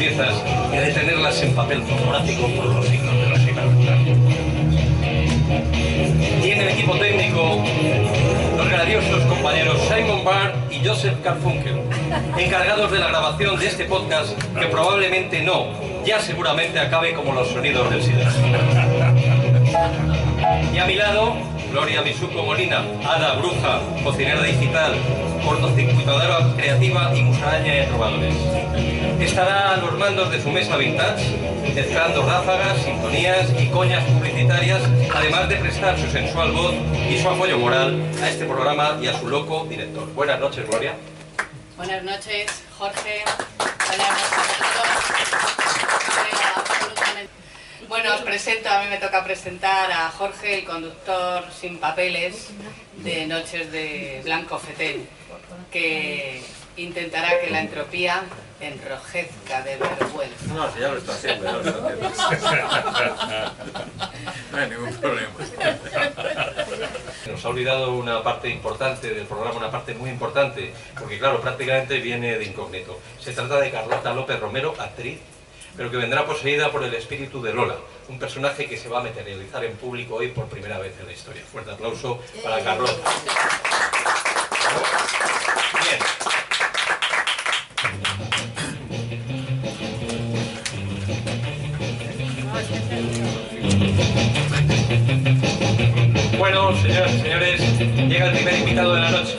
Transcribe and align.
piezas 0.00 0.32
y 0.72 0.76
detenerlas 0.78 1.42
en 1.42 1.54
papel 1.54 1.82
fotográfico 1.82 2.48
por 2.56 2.64
los 2.74 2.86
signos 2.86 3.14
de 3.14 3.28
la 3.28 3.36
sinalidad. 3.36 3.98
Y 6.42 6.50
en 6.50 6.60
el 6.62 6.68
equipo 6.70 6.94
técnico, 6.96 7.62
los 8.56 8.70
grandiosos 8.70 9.22
compañeros 9.24 9.78
Simon 9.82 10.24
Barr 10.24 10.54
y 10.70 10.82
Joseph 10.82 11.16
Carfunkel, 11.22 11.82
encargados 12.38 12.90
de 12.90 12.98
la 12.98 13.08
grabación 13.08 13.60
de 13.60 13.66
este 13.66 13.84
podcast 13.84 14.42
que 14.58 14.66
probablemente 14.68 15.42
no, 15.42 15.66
ya 16.06 16.18
seguramente 16.18 16.80
acabe 16.80 17.12
como 17.12 17.34
los 17.34 17.48
sonidos 17.48 17.90
del 17.90 18.02
silencio. 18.02 18.40
Y 20.72 20.78
a 20.78 20.86
mi 20.86 20.94
lado, 20.94 21.34
Gloria 21.72 22.00
Misuco 22.00 22.42
Molina, 22.42 22.84
hada, 23.06 23.34
bruja, 23.34 23.80
cocinera 24.02 24.42
digital, 24.42 24.94
cortocircuitadora 25.44 26.54
creativa 26.56 27.12
y 27.14 27.22
musaraña 27.22 27.74
de 27.74 27.82
trovadores. 27.84 28.34
Estará 29.20 29.74
a 29.74 29.76
los 29.76 29.98
mandos 29.98 30.30
de 30.30 30.40
su 30.42 30.50
mesa 30.50 30.78
vintage, 30.78 31.36
mezclando 31.74 32.22
ráfagas, 32.26 32.82
sintonías 32.82 33.50
y 33.60 33.68
coñas 33.68 34.02
publicitarias, 34.04 34.80
además 35.14 35.46
de 35.50 35.56
prestar 35.56 35.98
su 35.98 36.10
sensual 36.10 36.52
voz 36.52 36.74
y 37.10 37.18
su 37.20 37.28
apoyo 37.28 37.58
moral 37.58 38.02
a 38.22 38.30
este 38.30 38.46
programa 38.46 38.98
y 39.02 39.08
a 39.08 39.18
su 39.18 39.28
loco 39.28 39.66
director. 39.66 40.10
Buenas 40.14 40.40
noches, 40.40 40.66
Gloria. 40.66 40.94
Buenas 41.76 42.02
noches, 42.02 42.62
Jorge. 42.78 43.22
Buenas 43.58 44.08
noches 44.08 44.62
a 47.02 47.86
Bueno, 47.88 48.14
os 48.14 48.22
presento, 48.22 48.70
a 48.70 48.82
mí 48.82 48.88
me 48.88 48.96
toca 48.96 49.22
presentar 49.22 49.92
a 49.92 50.08
Jorge, 50.10 50.60
el 50.60 50.64
conductor 50.64 51.44
sin 51.52 51.78
papeles 51.78 52.48
de 52.96 53.26
Noches 53.26 53.70
de 53.70 54.22
Blanco 54.24 54.58
Fetén, 54.58 55.06
que 55.70 56.42
intentará 56.78 57.38
que 57.40 57.50
la 57.50 57.60
entropía 57.60 58.24
enrojezca 58.90 59.62
de 59.62 59.76
vergüenza. 59.76 60.54
No, 60.54 60.72
si 60.72 60.80
ya 60.80 60.88
lo 60.88 60.98
está 60.98 61.12
haciendo, 61.12 61.44
ya 61.44 61.52
lo 61.52 61.60
está 62.08 62.28
haciendo. 62.28 63.52
No 64.50 64.58
hay 64.58 64.70
ningún 64.70 64.94
problema. 64.94 65.30
Nos 67.26 67.44
ha 67.44 67.48
olvidado 67.48 67.92
una 67.92 68.22
parte 68.22 68.48
importante 68.48 69.14
del 69.14 69.26
programa, 69.26 69.56
una 69.58 69.70
parte 69.70 69.94
muy 69.94 70.10
importante, 70.10 70.74
porque 70.98 71.18
claro, 71.18 71.40
prácticamente 71.40 71.98
viene 71.98 72.36
de 72.36 72.44
incógnito. 72.44 72.98
Se 73.20 73.32
trata 73.32 73.60
de 73.60 73.70
Carlota 73.70 74.12
López 74.12 74.40
Romero, 74.40 74.74
actriz, 74.78 75.20
pero 75.76 75.90
que 75.90 75.96
vendrá 75.96 76.26
poseída 76.26 76.72
por 76.72 76.82
el 76.82 76.92
espíritu 76.94 77.40
de 77.40 77.54
Lola, 77.54 77.76
un 78.08 78.18
personaje 78.18 78.66
que 78.66 78.76
se 78.76 78.88
va 78.88 78.98
a 78.98 79.02
materializar 79.04 79.64
en 79.64 79.76
público 79.76 80.16
hoy 80.16 80.28
por 80.28 80.46
primera 80.46 80.78
vez 80.78 80.98
en 80.98 81.06
la 81.06 81.12
historia. 81.12 81.42
Fuerte 81.50 81.70
aplauso 81.70 82.20
para 82.42 82.60
Carlota. 82.64 83.69
Señoras 96.82 97.12
y 97.14 97.20
señores, 97.20 97.78
llega 98.08 98.26
el 98.26 98.32
primer 98.32 98.58
invitado 98.58 98.94
de 98.94 99.00
la 99.00 99.10
noche. 99.10 99.36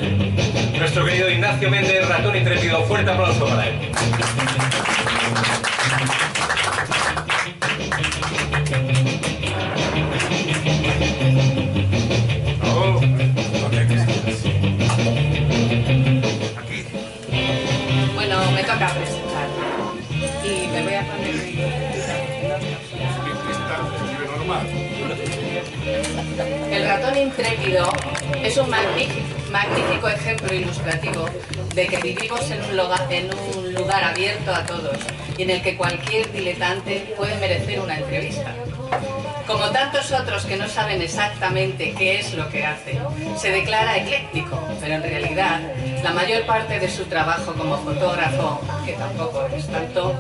Nuestro 0.78 1.06
querido 1.06 1.29
Ignacio 1.29 1.69
Méndez, 1.69 2.07
ratón 2.07 2.35
intrépido. 2.35 2.84
Fuerte 2.84 3.12
aplauso 3.12 3.46
para 3.46 3.68
él. 3.68 3.75
El 27.11 27.17
ratón 27.17 27.28
intrépido 27.28 27.91
es 28.41 28.58
un 28.58 28.69
magnífico 28.69 30.08
ejemplo 30.08 30.53
ilustrativo 30.53 31.25
de 31.75 31.87
que 31.87 31.97
vivimos 31.97 32.49
en 32.49 32.63
un, 32.63 32.78
lugar, 32.78 33.05
en 33.09 33.29
un 33.34 33.73
lugar 33.73 34.02
abierto 34.02 34.55
a 34.55 34.66
todos 34.66 34.96
y 35.37 35.43
en 35.43 35.49
el 35.49 35.61
que 35.61 35.75
cualquier 35.75 36.31
diletante 36.31 37.13
puede 37.17 37.35
merecer 37.35 37.81
una 37.81 37.97
entrevista. 37.97 38.55
Como 39.46 39.72
tantos 39.72 40.09
otros 40.13 40.46
que 40.46 40.55
no 40.55 40.69
saben 40.69 41.02
exactamente 41.02 41.93
qué 41.97 42.19
es 42.19 42.34
lo 42.34 42.49
que 42.49 42.66
hace, 42.66 42.97
se 43.35 43.52
declara 43.52 43.97
ecléctico, 43.97 44.58
pero 44.79 44.93
en 44.96 45.03
realidad 45.03 45.59
la 46.03 46.11
mayor 46.13 46.45
parte 46.45 46.79
de 46.79 46.89
su 46.89 47.05
trabajo 47.05 47.53
como 47.53 47.77
fotógrafo, 47.77 48.59
que 48.85 48.93
tampoco 48.93 49.45
es 49.55 49.67
tanto, 49.67 50.15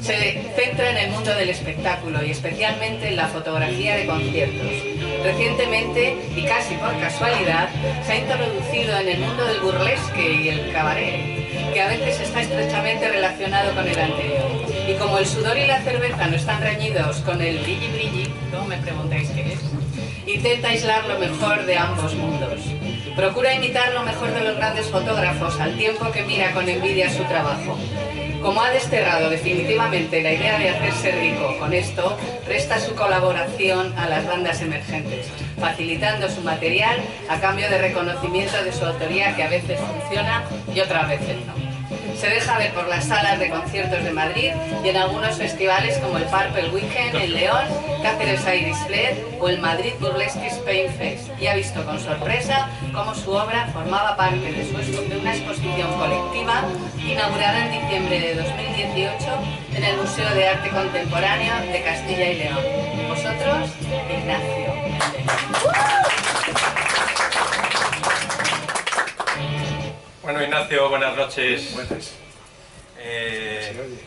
se 0.00 0.52
centra 0.54 0.90
en 0.90 0.96
el 0.98 1.10
mundo 1.10 1.34
del 1.34 1.50
espectáculo 1.50 2.24
y 2.24 2.30
especialmente 2.30 3.08
en 3.08 3.16
la 3.16 3.26
fotografía 3.26 3.96
de 3.96 4.06
conciertos. 4.06 4.70
Recientemente, 5.24 6.16
y 6.36 6.44
casi 6.44 6.74
por 6.76 6.96
casualidad, 7.00 7.68
se 8.04 8.12
ha 8.12 8.16
introducido 8.18 8.98
en 9.00 9.08
el 9.08 9.18
mundo 9.18 9.44
del 9.46 9.60
burlesque 9.60 10.32
y 10.32 10.48
el 10.48 10.72
cabaret, 10.72 11.72
que 11.72 11.82
a 11.82 11.88
veces 11.88 12.20
está 12.20 12.42
estrechamente 12.42 13.08
relacionado 13.08 13.74
con 13.74 13.88
el 13.88 13.98
anterior. 13.98 14.46
Y 14.88 14.94
como 14.94 15.18
el 15.18 15.26
sudor 15.26 15.56
y 15.58 15.66
la 15.66 15.80
cerveza 15.82 16.28
no 16.28 16.36
están 16.36 16.62
reñidos 16.62 17.16
con 17.18 17.42
el 17.42 17.58
brilli 17.58 17.88
brilli, 17.88 18.34
no 18.52 18.64
me 18.66 18.76
preguntéis 18.76 19.30
qué 19.30 19.54
es, 19.54 19.60
intenta 20.26 20.68
aislar 20.68 21.04
lo 21.06 21.18
mejor 21.18 21.66
de 21.66 21.76
ambos 21.76 22.14
mundos. 22.14 22.60
Procura 23.16 23.54
imitar 23.54 23.94
lo 23.94 24.02
mejor 24.02 24.30
de 24.34 24.44
los 24.44 24.56
grandes 24.58 24.90
fotógrafos 24.90 25.58
al 25.58 25.74
tiempo 25.78 26.12
que 26.12 26.22
mira 26.24 26.52
con 26.52 26.68
envidia 26.68 27.08
su 27.08 27.24
trabajo. 27.24 27.78
Como 28.42 28.60
ha 28.60 28.68
desterrado 28.68 29.30
definitivamente 29.30 30.22
la 30.22 30.34
idea 30.34 30.58
de 30.58 30.68
hacerse 30.68 31.12
rico 31.12 31.56
con 31.58 31.72
esto, 31.72 32.14
presta 32.44 32.78
su 32.78 32.94
colaboración 32.94 33.98
a 33.98 34.06
las 34.06 34.26
bandas 34.26 34.60
emergentes, 34.60 35.28
facilitando 35.58 36.28
su 36.28 36.42
material 36.42 37.00
a 37.30 37.40
cambio 37.40 37.70
de 37.70 37.78
reconocimiento 37.78 38.62
de 38.62 38.72
su 38.72 38.84
autoría 38.84 39.34
que 39.34 39.44
a 39.44 39.48
veces 39.48 39.80
funciona 39.80 40.44
y 40.74 40.80
otras 40.80 41.08
veces 41.08 41.36
no. 41.46 41.65
Se 42.18 42.28
deja 42.28 42.58
ver 42.58 42.72
por 42.72 42.88
las 42.88 43.04
salas 43.04 43.38
de 43.38 43.50
conciertos 43.50 44.02
de 44.02 44.10
Madrid 44.10 44.52
y 44.84 44.88
en 44.88 44.96
algunos 44.96 45.36
festivales 45.36 45.98
como 45.98 46.18
el 46.18 46.24
Purple 46.24 46.70
Weekend 46.70 47.14
en 47.14 47.34
León, 47.34 47.64
Cáceres 48.02 48.40
Iris 48.46 48.78
Fled 48.86 49.16
o 49.40 49.48
el 49.48 49.58
Madrid 49.60 49.92
Burlesque 50.00 50.46
Spain 50.46 50.90
Fest 50.94 51.28
y 51.40 51.46
ha 51.46 51.54
visto 51.54 51.84
con 51.84 52.00
sorpresa 52.00 52.68
cómo 52.92 53.14
su 53.14 53.32
obra 53.32 53.68
formaba 53.72 54.16
parte 54.16 54.52
de 54.52 55.18
una 55.20 55.34
exposición 55.34 55.92
colectiva 55.98 56.64
inaugurada 56.98 57.66
en 57.66 57.82
diciembre 57.82 58.20
de 58.20 58.34
2018 58.34 59.26
en 59.76 59.84
el 59.84 59.96
Museo 59.96 60.30
de 60.34 60.48
Arte 60.48 60.70
Contemporáneo 60.70 61.54
de 61.72 61.82
Castilla 61.82 62.30
y 62.30 62.36
León. 62.36 62.58
Vosotros, 63.08 63.70
Ignacio. 64.10 66.05
Bueno, 70.26 70.42
Ignacio, 70.42 70.88
buenas 70.88 71.16
noches. 71.16 71.72
Buenas. 71.72 72.14
Eh, 72.98 73.70
¿Se 73.72 73.80
oye? 73.80 74.00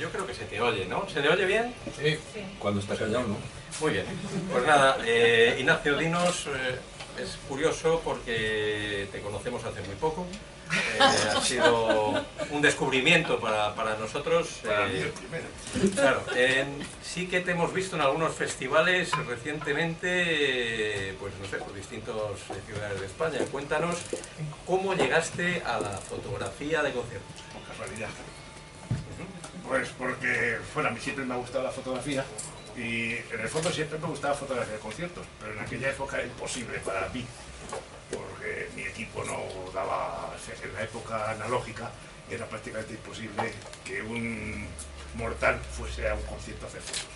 yo 0.00 0.10
creo 0.10 0.26
que 0.26 0.34
se 0.34 0.46
te 0.46 0.60
oye, 0.60 0.84
¿no? 0.86 1.08
¿Se 1.08 1.20
le 1.20 1.28
oye 1.28 1.46
bien? 1.46 1.72
Sí. 1.96 2.18
Cuando 2.58 2.80
está 2.80 2.96
callado, 2.96 3.20
¿no? 3.28 3.36
Muy 3.80 3.92
bien. 3.92 4.04
Pues 4.50 4.66
nada, 4.66 4.98
eh, 5.06 5.54
Ignacio, 5.60 5.96
dinos, 5.96 6.48
eh, 6.48 7.22
es 7.22 7.38
curioso 7.48 8.02
porque 8.04 9.06
te 9.12 9.20
conocemos 9.20 9.64
hace 9.64 9.80
muy 9.82 9.94
poco. 9.94 10.26
Eh, 10.72 10.98
ha 11.00 11.40
sido 11.40 12.24
un 12.50 12.62
descubrimiento 12.62 13.38
para, 13.38 13.74
para 13.74 13.96
nosotros. 13.96 14.60
Para 14.64 14.86
mí 14.86 14.94
eh, 14.94 15.02
el 15.02 15.10
primero. 15.10 15.44
Claro, 15.94 16.24
sí 17.02 17.26
que 17.26 17.40
te 17.40 17.52
hemos 17.52 17.72
visto 17.72 17.96
en 17.96 18.02
algunos 18.02 18.34
festivales 18.34 19.10
recientemente, 19.26 21.14
pues 21.20 21.32
no 21.40 21.46
sé, 21.48 21.58
por 21.58 21.74
distintas 21.74 22.14
eh, 22.14 22.60
ciudades 22.66 23.00
de 23.00 23.06
España. 23.06 23.38
Cuéntanos 23.50 23.96
cómo 24.66 24.94
llegaste 24.94 25.62
a 25.64 25.80
la 25.80 25.90
fotografía 25.98 26.82
de 26.82 26.92
conciertos. 26.92 27.42
Con 27.52 27.62
casualidad. 27.62 28.08
Pues 29.68 29.88
porque, 29.96 30.58
bueno, 30.74 30.90
a 30.90 30.92
mí 30.92 31.00
siempre 31.00 31.24
me 31.24 31.34
ha 31.34 31.38
gustado 31.38 31.64
la 31.64 31.70
fotografía 31.70 32.24
y 32.76 33.12
en 33.12 33.40
el 33.40 33.48
fondo 33.48 33.70
siempre 33.70 33.98
me 33.98 34.08
gustaba 34.08 34.34
fotografiar 34.34 34.78
conciertos, 34.78 35.24
pero 35.40 35.52
en 35.52 35.60
aquella 35.60 35.90
época 35.90 36.18
era 36.18 36.26
imposible 36.26 36.78
para 36.80 37.08
mí, 37.10 37.24
porque 38.16 38.68
mi 38.76 38.82
equipo 38.82 39.24
no 39.24 39.38
daba, 39.72 40.34
o 40.34 40.38
sea, 40.38 40.54
en 40.62 40.74
la 40.74 40.82
época 40.82 41.30
analógica 41.30 41.90
era 42.30 42.46
prácticamente 42.46 42.94
imposible 42.94 43.52
que 43.84 44.02
un 44.02 44.66
mortal 45.14 45.60
fuese 45.72 46.08
a 46.08 46.14
un 46.14 46.22
concierto 46.22 46.66
a 46.66 46.68
hacer 46.68 46.82
fotos. 46.82 47.06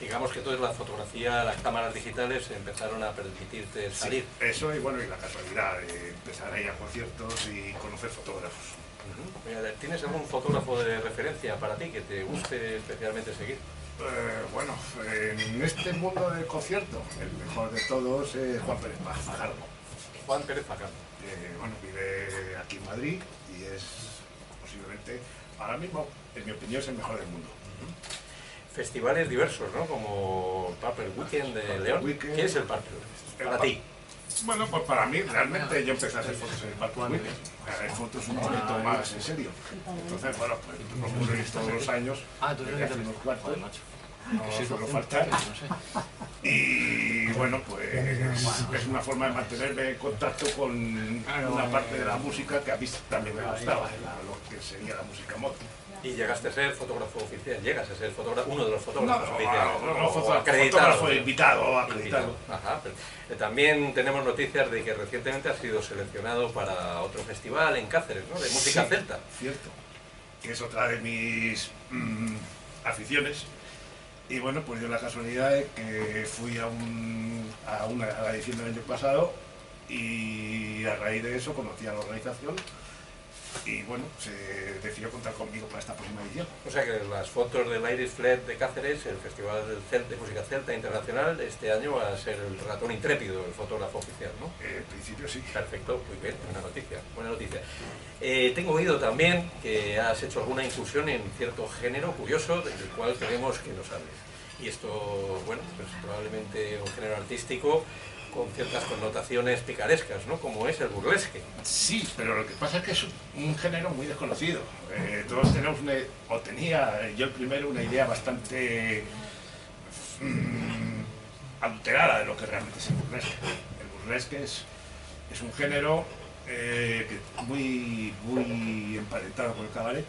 Digamos 0.00 0.32
que 0.32 0.38
entonces 0.38 0.60
la 0.60 0.72
fotografía, 0.72 1.44
las 1.44 1.56
cámaras 1.60 1.94
digitales 1.94 2.50
empezaron 2.50 3.02
a 3.02 3.10
permitirte 3.12 3.90
salir. 3.90 4.24
Sí, 4.38 4.46
eso 4.46 4.74
y 4.74 4.78
bueno, 4.78 5.02
y 5.02 5.06
la 5.06 5.16
casualidad 5.16 5.78
de 5.80 6.10
empezar 6.10 6.52
a 6.52 6.60
ir 6.60 6.68
a 6.68 6.74
conciertos 6.74 7.48
y 7.48 7.72
conocer 7.74 8.10
fotógrafos. 8.10 8.84
¿Tienes 9.80 10.02
algún 10.04 10.24
fotógrafo 10.26 10.82
de 10.82 11.00
referencia 11.00 11.56
para 11.56 11.76
ti 11.76 11.90
que 11.90 12.00
te 12.00 12.24
guste 12.24 12.76
especialmente 12.76 13.34
seguir? 13.34 13.58
Eh, 14.00 14.44
bueno, 14.52 14.74
en 15.12 15.62
este 15.62 15.92
mundo 15.92 16.30
del 16.30 16.46
concierto, 16.46 17.02
el 17.20 17.46
mejor 17.46 17.70
de 17.70 17.80
todos 17.82 18.34
es 18.34 18.60
Juan 18.62 18.78
Pérez 18.78 18.98
Paz, 19.04 19.18
Fajardo. 19.18 19.73
Juan 20.26 20.42
Pérez. 20.42 20.64
Eh, 20.64 21.56
bueno, 21.58 21.74
vive 21.82 22.56
aquí 22.56 22.76
en 22.76 22.84
Madrid 22.86 23.20
y 23.58 23.64
es 23.64 23.82
posiblemente, 24.60 25.20
ahora 25.58 25.76
mismo, 25.76 26.06
en 26.34 26.44
mi 26.46 26.52
opinión, 26.52 26.80
es 26.82 26.88
el 26.88 26.94
mejor 26.96 27.18
del 27.18 27.26
mundo. 27.28 27.48
Festivales 28.74 29.28
diversos, 29.28 29.68
¿no? 29.74 29.86
Como 29.86 30.74
Purple 30.80 31.08
Weekend 31.16 31.54
de 31.54 31.60
Purple 31.62 31.80
León. 31.84 32.04
Weekend. 32.04 32.36
¿Qué 32.36 32.44
es 32.44 32.56
el 32.56 32.64
Purple? 32.64 32.90
El 33.38 33.44
Para 33.46 33.58
pa- 33.58 33.62
ti. 33.64 33.80
Bueno, 34.42 34.66
pues 34.66 34.82
para 34.82 35.06
mí, 35.06 35.22
realmente 35.22 35.84
yo 35.84 35.92
empecé 35.92 36.16
a 36.16 36.20
hacer 36.20 36.34
fotos 36.34 36.60
en 36.62 36.68
el 36.68 36.74
Parque 36.74 37.00
Weekend. 37.00 37.36
Hacer 37.68 37.90
fotos 37.90 38.28
un 38.28 38.36
poquito 38.36 38.78
más 38.80 39.12
en 39.12 39.22
serio. 39.22 39.50
Entonces, 40.02 40.36
bueno, 40.38 40.56
pues 40.66 40.78
procuro 41.12 41.34
ir 41.38 41.44
todos 41.50 41.72
los 41.72 41.88
años, 41.88 42.18
Ah, 42.40 42.54
tú 42.56 42.64
eres 42.64 42.90
unos 42.96 43.14
cuantos, 43.22 43.56
Macho. 44.32 44.60
no 44.60 44.66
suelo 44.66 44.86
faltar. 44.86 45.28
No 45.28 45.38
sé. 45.38 46.48
Y 46.48 47.32
bueno, 47.32 47.60
pues 47.66 47.94
es 47.94 48.86
una 48.86 49.00
forma 49.00 49.28
de 49.28 49.32
mantenerme 49.32 49.90
en 49.90 49.96
contacto 49.96 50.46
con 50.56 50.70
una 50.72 51.70
parte 51.70 51.98
de 51.98 52.04
la 52.04 52.16
música 52.16 52.60
que 52.62 52.72
a 52.72 52.76
mí 52.76 52.86
también 53.08 53.36
me 53.36 53.42
gustaba, 53.42 53.88
lo 54.26 54.50
que 54.50 54.62
sería 54.62 54.94
la 54.96 55.02
música 55.02 55.36
moto. 55.38 55.56
Y 56.02 56.10
llegaste 56.12 56.48
a 56.48 56.52
ser 56.52 56.72
fotógrafo 56.74 57.18
oficial, 57.18 57.62
llegas 57.62 57.88
a 57.90 57.94
ser 57.94 58.10
fotógrafo, 58.10 58.50
uno 58.52 58.66
de 58.66 58.72
los 58.72 58.82
fotógrafos 58.82 59.26
no, 59.26 59.34
oficiales. 59.36 59.80
no, 59.80 59.94
no, 59.94 60.08
fotógrafo, 60.10 60.40
acreditado. 60.40 60.92
fotógrafo 60.92 61.12
invitado, 61.14 61.78
acreditado. 61.78 62.24
Invitado. 62.24 62.54
Ajá, 62.54 62.80
pero, 62.82 62.94
eh, 63.30 63.36
también 63.38 63.94
tenemos 63.94 64.22
noticias 64.22 64.70
de 64.70 64.84
que 64.84 64.92
recientemente 64.92 65.48
has 65.48 65.58
sido 65.58 65.80
seleccionado 65.82 66.52
para 66.52 67.00
otro 67.00 67.22
festival 67.22 67.76
en 67.78 67.86
Cáceres, 67.86 68.24
¿no? 68.28 68.38
De 68.38 68.50
música 68.50 68.82
Sí, 68.82 68.88
celta. 68.90 69.18
Cierto. 69.38 69.70
Que 70.42 70.52
es 70.52 70.60
otra 70.60 70.88
de 70.88 71.00
mis 71.00 71.70
mm, 71.90 72.36
aficiones. 72.84 73.46
Y 74.28 74.38
bueno, 74.38 74.62
pues 74.62 74.80
dio 74.80 74.88
la 74.88 74.98
casualidad 74.98 75.50
de 75.50 75.66
que 75.76 76.24
fui 76.24 76.56
a, 76.58 76.66
un, 76.66 77.44
a, 77.66 77.84
una, 77.86 78.08
edición 78.30 78.56
del 78.58 78.68
año 78.68 78.80
pasado 78.82 79.32
y 79.88 80.84
a 80.86 80.96
raíz 80.96 81.22
de 81.22 81.36
eso 81.36 81.52
conocí 81.52 81.86
a 81.86 81.92
la 81.92 81.98
organización 81.98 82.56
y 83.66 83.82
bueno, 83.82 84.04
se 84.18 84.30
decidió 84.80 85.10
contar 85.10 85.32
conmigo 85.34 85.66
para 85.66 85.80
esta 85.80 85.94
próxima 85.94 86.22
edición. 86.22 86.46
O 86.66 86.70
sea 86.70 86.84
que 86.84 87.02
las 87.10 87.28
fotos 87.30 87.68
del 87.68 87.82
Iris 87.92 88.12
Flat 88.12 88.46
de 88.46 88.56
Cáceres, 88.56 89.06
el 89.06 89.16
Festival 89.16 89.62
de 89.66 90.16
Música 90.16 90.42
Celta 90.42 90.74
Internacional, 90.74 91.40
este 91.40 91.72
año 91.72 91.96
va 91.96 92.08
a 92.08 92.18
ser 92.18 92.36
el 92.36 92.58
ratón 92.60 92.92
intrépido, 92.92 93.44
el 93.44 93.52
fotógrafo 93.52 93.98
oficial, 93.98 94.32
¿no? 94.40 94.46
Eh, 94.64 94.78
en 94.78 94.84
principio 94.84 95.28
sí. 95.28 95.42
Perfecto, 95.52 96.02
muy 96.08 96.16
bien, 96.22 96.34
buena 96.44 96.60
noticia, 96.60 96.98
buena 97.14 97.30
noticia. 97.30 97.60
Eh, 98.20 98.52
tengo 98.54 98.72
oído 98.72 98.98
también 98.98 99.50
que 99.62 99.98
has 99.98 100.22
hecho 100.22 100.40
alguna 100.40 100.64
incursión 100.64 101.08
en 101.08 101.22
cierto 101.36 101.68
género 101.68 102.12
curioso 102.12 102.60
del 102.62 102.88
cual 102.96 103.14
queremos 103.14 103.58
que 103.58 103.72
nos 103.72 103.90
hables. 103.90 104.14
Y 104.60 104.68
esto, 104.68 105.42
bueno, 105.46 105.62
pues 105.76 105.88
probablemente 106.02 106.78
un 106.80 106.92
género 106.92 107.16
artístico 107.16 107.84
con 108.34 108.50
ciertas 108.50 108.84
connotaciones 108.84 109.60
picarescas, 109.60 110.26
¿no? 110.26 110.38
Como 110.38 110.66
es 110.66 110.80
el 110.80 110.88
burlesque. 110.88 111.40
Sí, 111.62 112.06
pero 112.16 112.34
lo 112.34 112.46
que 112.46 112.54
pasa 112.54 112.78
es 112.78 112.84
que 112.84 112.90
es 112.90 113.06
un 113.36 113.56
género 113.56 113.90
muy 113.90 114.06
desconocido. 114.06 114.60
Eh, 114.92 115.24
todos 115.28 115.52
tenemos 115.54 115.80
una, 115.80 115.94
o 116.28 116.40
tenía 116.40 117.10
yo 117.16 117.30
primero 117.32 117.68
una 117.68 117.82
idea 117.82 118.06
bastante 118.06 119.04
mm, 120.20 121.64
adulterada 121.64 122.18
de 122.18 122.24
lo 122.24 122.36
que 122.36 122.46
realmente 122.46 122.78
es 122.78 122.88
el 122.88 122.96
burlesque. 122.96 123.34
El 123.80 124.00
burlesque 124.02 124.42
es, 124.42 124.64
es 125.32 125.40
un 125.40 125.52
género 125.52 126.04
eh, 126.48 127.06
muy, 127.46 128.12
muy 128.24 128.98
emparentado 128.98 129.54
con 129.54 129.64
el 129.64 129.72
cabaret, 129.72 130.06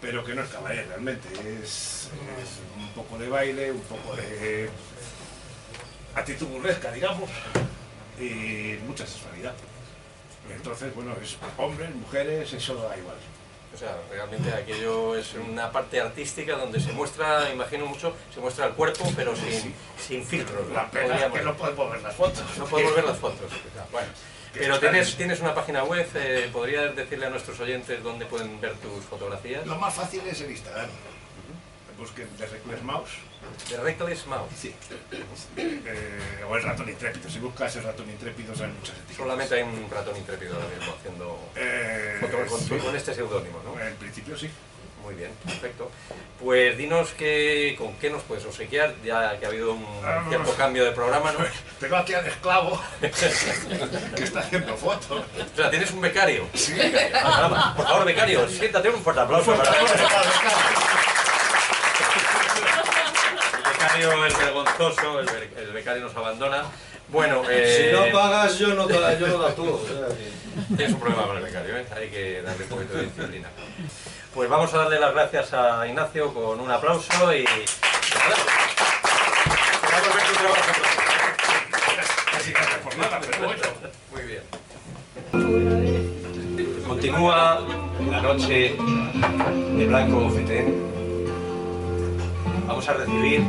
pero 0.00 0.24
que 0.24 0.34
no 0.34 0.42
es 0.42 0.50
cabaret 0.50 0.86
realmente, 0.86 1.28
es 1.62 2.10
un 2.76 2.88
poco 2.90 3.18
de 3.18 3.28
baile, 3.28 3.72
un 3.72 3.82
poco 3.82 4.16
de 4.16 4.68
actitud 6.14 6.46
burlesca, 6.46 6.90
digamos, 6.90 7.30
y 8.18 8.78
mucha 8.86 9.06
sexualidad. 9.06 9.54
Entonces, 10.50 10.94
bueno, 10.94 11.14
es 11.22 11.36
hombres, 11.56 11.94
mujeres, 11.94 12.52
eso 12.52 12.74
da 12.74 12.96
igual. 12.96 13.16
O 13.74 13.78
sea, 13.78 13.96
realmente 14.10 14.52
aquello 14.52 15.16
es 15.16 15.32
una 15.34 15.72
parte 15.72 15.98
artística 15.98 16.56
donde 16.56 16.78
se 16.78 16.92
muestra, 16.92 17.50
imagino 17.50 17.86
mucho, 17.86 18.14
se 18.32 18.40
muestra 18.40 18.66
el 18.66 18.72
cuerpo, 18.74 19.10
pero 19.16 19.34
sin, 19.34 19.74
sin 19.98 20.24
filtros. 20.24 20.68
La 20.70 20.90
pena 20.90 21.16
es 21.16 21.32
que 21.32 21.40
no 21.40 21.56
podemos 21.56 21.90
ver 21.90 22.02
las 22.02 22.14
fotos. 22.14 22.44
No 22.58 22.66
podemos 22.66 22.94
ver 22.94 23.04
las 23.04 23.18
fotos. 23.18 23.50
Bueno, 23.90 24.08
pero 24.52 24.78
tienes, 24.78 25.16
tienes 25.16 25.40
una 25.40 25.54
página 25.54 25.84
web, 25.84 26.06
eh, 26.14 26.50
¿podrías 26.52 26.94
decirle 26.94 27.26
a 27.26 27.30
nuestros 27.30 27.58
oyentes 27.60 28.02
dónde 28.02 28.26
pueden 28.26 28.60
ver 28.60 28.74
tus 28.74 29.04
fotografías? 29.04 29.66
Lo 29.66 29.76
más 29.76 29.94
fácil 29.94 30.20
es 30.26 30.42
el 30.42 30.50
Instagram. 30.50 30.90
Busquen 31.96 32.28
The 32.36 32.46
Reckless 32.46 32.82
Mouse 32.82 33.12
De 33.70 33.76
Reckless 33.78 34.26
Mouse. 34.26 34.50
sí. 34.60 34.74
Eh, 35.56 36.44
o 36.48 36.56
el 36.56 36.62
ratón 36.62 36.88
intrépido. 36.88 37.30
Si 37.30 37.38
buscas 37.38 37.74
el 37.76 37.84
ratón 37.84 38.08
intrépido 38.10 38.54
salen 38.54 38.74
muchas 38.76 38.96
etiquetas. 38.96 39.16
Solamente 39.16 39.54
hay 39.54 39.62
un 39.62 39.88
ratón 39.90 40.16
intrépido 40.16 40.54
ahora 40.54 40.66
mismo 40.76 40.94
haciendo 40.98 41.38
Eh, 41.56 42.18
fotos 42.20 42.48
con, 42.50 42.60
sí. 42.60 42.76
con 42.84 42.96
este 42.96 43.14
seudónimo, 43.14 43.60
¿no? 43.64 43.80
En 43.80 43.94
principio 43.96 44.36
sí. 44.36 44.50
Muy 45.02 45.16
bien, 45.16 45.32
perfecto. 45.44 45.90
Pues 46.38 46.78
dinos 46.78 47.08
que, 47.18 47.74
con 47.76 47.92
qué 47.96 48.08
nos 48.08 48.22
puedes 48.22 48.44
obsequiar, 48.44 48.94
ya 49.04 49.36
que 49.40 49.46
ha 49.46 49.48
habido 49.48 49.72
un 49.72 49.84
Ah, 50.04 50.24
cierto 50.28 50.54
cambio 50.54 50.84
de 50.84 50.92
programa, 50.92 51.32
¿no? 51.32 51.40
Tengo 51.80 51.96
aquí 51.96 52.14
al 52.14 52.24
esclavo 52.24 52.80
que 53.00 54.22
está 54.22 54.40
haciendo 54.40 54.76
fotos. 54.76 55.24
O 55.52 55.56
sea, 55.56 55.70
tienes 55.70 55.90
un 55.90 56.02
becario. 56.02 56.46
Sí. 56.54 56.74
Caramba, 57.12 57.74
Por 57.76 57.84
favor, 57.84 58.04
becario, 58.04 58.48
siéntate 58.48 58.90
un 58.90 59.02
fuerte 59.02 59.22
aplauso 59.22 59.56
para 59.56 59.70
El 59.76 59.86
becario 59.86 60.00
es 64.26 64.38
vergonzoso, 64.38 65.20
el, 65.20 65.26
be- 65.26 65.50
el 65.62 65.72
becario 65.72 66.02
nos 66.02 66.14
abandona. 66.16 66.64
Bueno, 67.08 67.42
eh, 67.48 67.90
Si 67.90 67.96
no 67.96 68.10
pagas, 68.18 68.58
yo 68.58 68.68
no, 68.74 68.86
da- 68.86 69.18
yo 69.18 69.26
no 69.28 69.38
la 69.42 69.48
actúo. 69.48 69.74
o 69.82 69.86
sea 69.86 70.08
que- 70.16 70.32
Tienes 70.76 70.94
un 70.94 71.00
problema 71.00 71.26
con 71.26 71.36
el 71.38 71.42
becario, 71.44 71.76
¿eh? 71.76 71.86
hay 71.96 72.08
que 72.10 72.42
darle 72.42 72.64
un 72.64 72.70
poquito 72.70 72.94
de 72.94 73.04
disciplina. 73.04 73.48
Pues 74.34 74.48
vamos 74.50 74.72
a 74.74 74.78
darle 74.78 74.98
las 75.00 75.12
gracias 75.14 75.52
a 75.54 75.86
Ignacio 75.86 76.32
con 76.34 76.58
un 76.60 76.70
aplauso 76.70 77.34
y... 77.34 77.44
nada. 77.44 78.36
Vamos 79.92 80.08
a 80.08 80.14
ver 80.14 80.24
tu 80.26 80.32
trabajo. 80.34 80.72
Casi 82.32 82.52
casi 82.52 82.74
por 82.82 82.96
nada, 82.98 83.20
pero 83.20 83.46
bueno. 83.46 83.62
Muy 84.10 84.22
bien. 84.22 84.42
Continúa 86.86 87.60
la 88.10 88.20
noche 88.22 88.76
de 89.76 89.86
Blanco 89.86 90.30
Fetén. 90.30 90.92
Vamos 92.66 92.88
a 92.88 92.92
recibir 92.94 93.42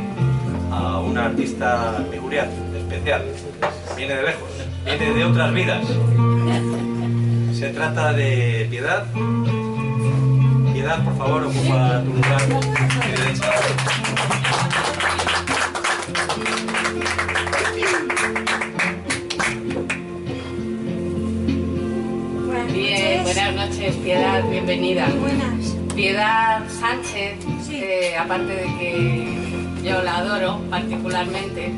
a 0.75 0.99
una 0.99 1.25
artista 1.25 2.03
peculiar, 2.09 2.49
especial. 2.77 3.23
Viene 3.95 4.15
de 4.15 4.23
lejos, 4.23 4.49
viene 4.85 5.13
de 5.13 5.25
otras 5.25 5.53
vidas. 5.53 5.85
Se 7.57 7.69
trata 7.69 8.13
de 8.13 8.67
Piedad. 8.69 9.05
Piedad, 10.73 11.03
por 11.03 11.17
favor, 11.17 11.43
ocupa 11.43 12.01
tu 12.03 12.13
lugar 12.13 12.41
derecha. 13.15 13.51
Buenas 22.45 22.73
Bien, 22.73 23.17
noches. 23.17 23.23
buenas 23.23 23.55
noches, 23.69 23.95
Piedad, 23.97 24.43
bienvenida. 24.49 25.07
Buenas. 25.19 25.75
Piedad 25.95 26.63
Sánchez, 26.69 27.37
Sí. 27.65 27.75
eh, 27.83 28.17
aparte 28.17 28.53
de 28.55 28.63
que 28.79 29.42
yo 29.83 30.01
la 30.01 30.17
adoro 30.17 30.59
particularmente, 30.69 31.73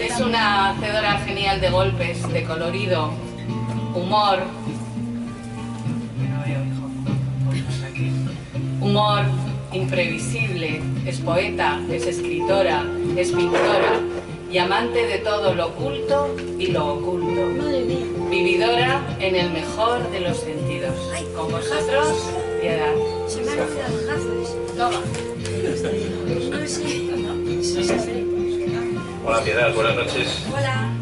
es 0.00 0.20
una 0.20 0.70
hacedora 0.70 1.18
genial 1.18 1.60
de 1.60 1.70
golpes, 1.70 2.26
de 2.32 2.42
colorido, 2.44 3.10
humor. 3.94 4.38
Humor 8.80 9.24
imprevisible, 9.72 10.80
es 11.06 11.18
poeta, 11.18 11.80
es 11.90 12.06
escritora, 12.06 12.84
es 13.16 13.30
pintora 13.32 14.00
y 14.50 14.58
amante 14.58 15.06
de 15.06 15.18
todo 15.18 15.54
lo 15.54 15.68
oculto 15.68 16.36
y 16.58 16.68
lo 16.68 16.94
oculto. 16.94 17.46
Madre 17.58 17.84
mía. 17.84 18.06
Vividora 18.30 19.02
en 19.20 19.36
el 19.36 19.50
mejor 19.50 20.10
de 20.10 20.20
los 20.20 20.38
sentidos. 20.38 20.94
Con 21.36 21.50
vosotros, 21.50 22.30
Piedad. 22.60 22.94
Se 23.28 23.42
me 23.42 23.52
han. 23.52 23.58
No, 24.76 24.90
Hola 29.26 29.42
Piedad, 29.42 29.74
buenas 29.74 29.96
noches. 29.96 30.44
Hola. 30.52 30.92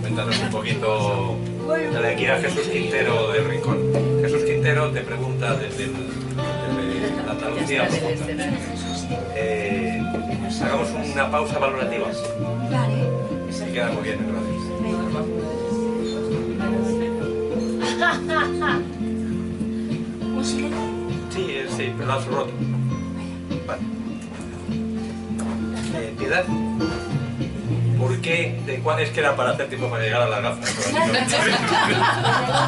Cuéntanos 0.00 0.38
un 0.40 0.48
poquito 0.50 1.36
de 1.68 2.08
aquí 2.08 2.24
a 2.24 2.38
Jesús 2.38 2.68
Quintero 2.68 3.32
del 3.32 3.44
Rincón. 3.44 3.76
Jesús 4.22 4.42
Quintero 4.44 4.90
te 4.92 5.02
pregunta 5.02 5.54
desde, 5.56 5.84
el- 5.84 5.92
desde 5.92 7.30
Andalucía. 7.30 7.86
Eh, 9.36 10.00
hagamos 10.62 10.88
una 11.12 11.30
pausa 11.30 11.58
valorativa. 11.58 12.06
vale. 12.70 13.52
Se 13.52 13.70
queda 13.70 13.92
muy 13.92 14.04
bien, 14.04 14.18
gracias. 14.26 14.46
Música. 20.32 20.76
Sí, 21.28 21.46
eh, 21.50 21.66
sí, 21.76 21.92
pero 21.94 22.06
lo 22.06 22.12
has 22.14 22.24
roto. 22.26 22.52
Vale. 23.66 23.82
Piedad, 26.18 26.44
¿por 27.98 28.20
qué? 28.20 28.60
¿De 28.66 28.78
cuál 28.80 29.00
es 29.00 29.10
que 29.10 29.20
era 29.20 29.36
para 29.36 29.50
hacer 29.52 29.68
tiempo 29.68 29.88
para 29.90 30.02
llegar 30.04 30.22
a? 30.22 30.26
Desde 30.26 30.92
luego 30.92 31.14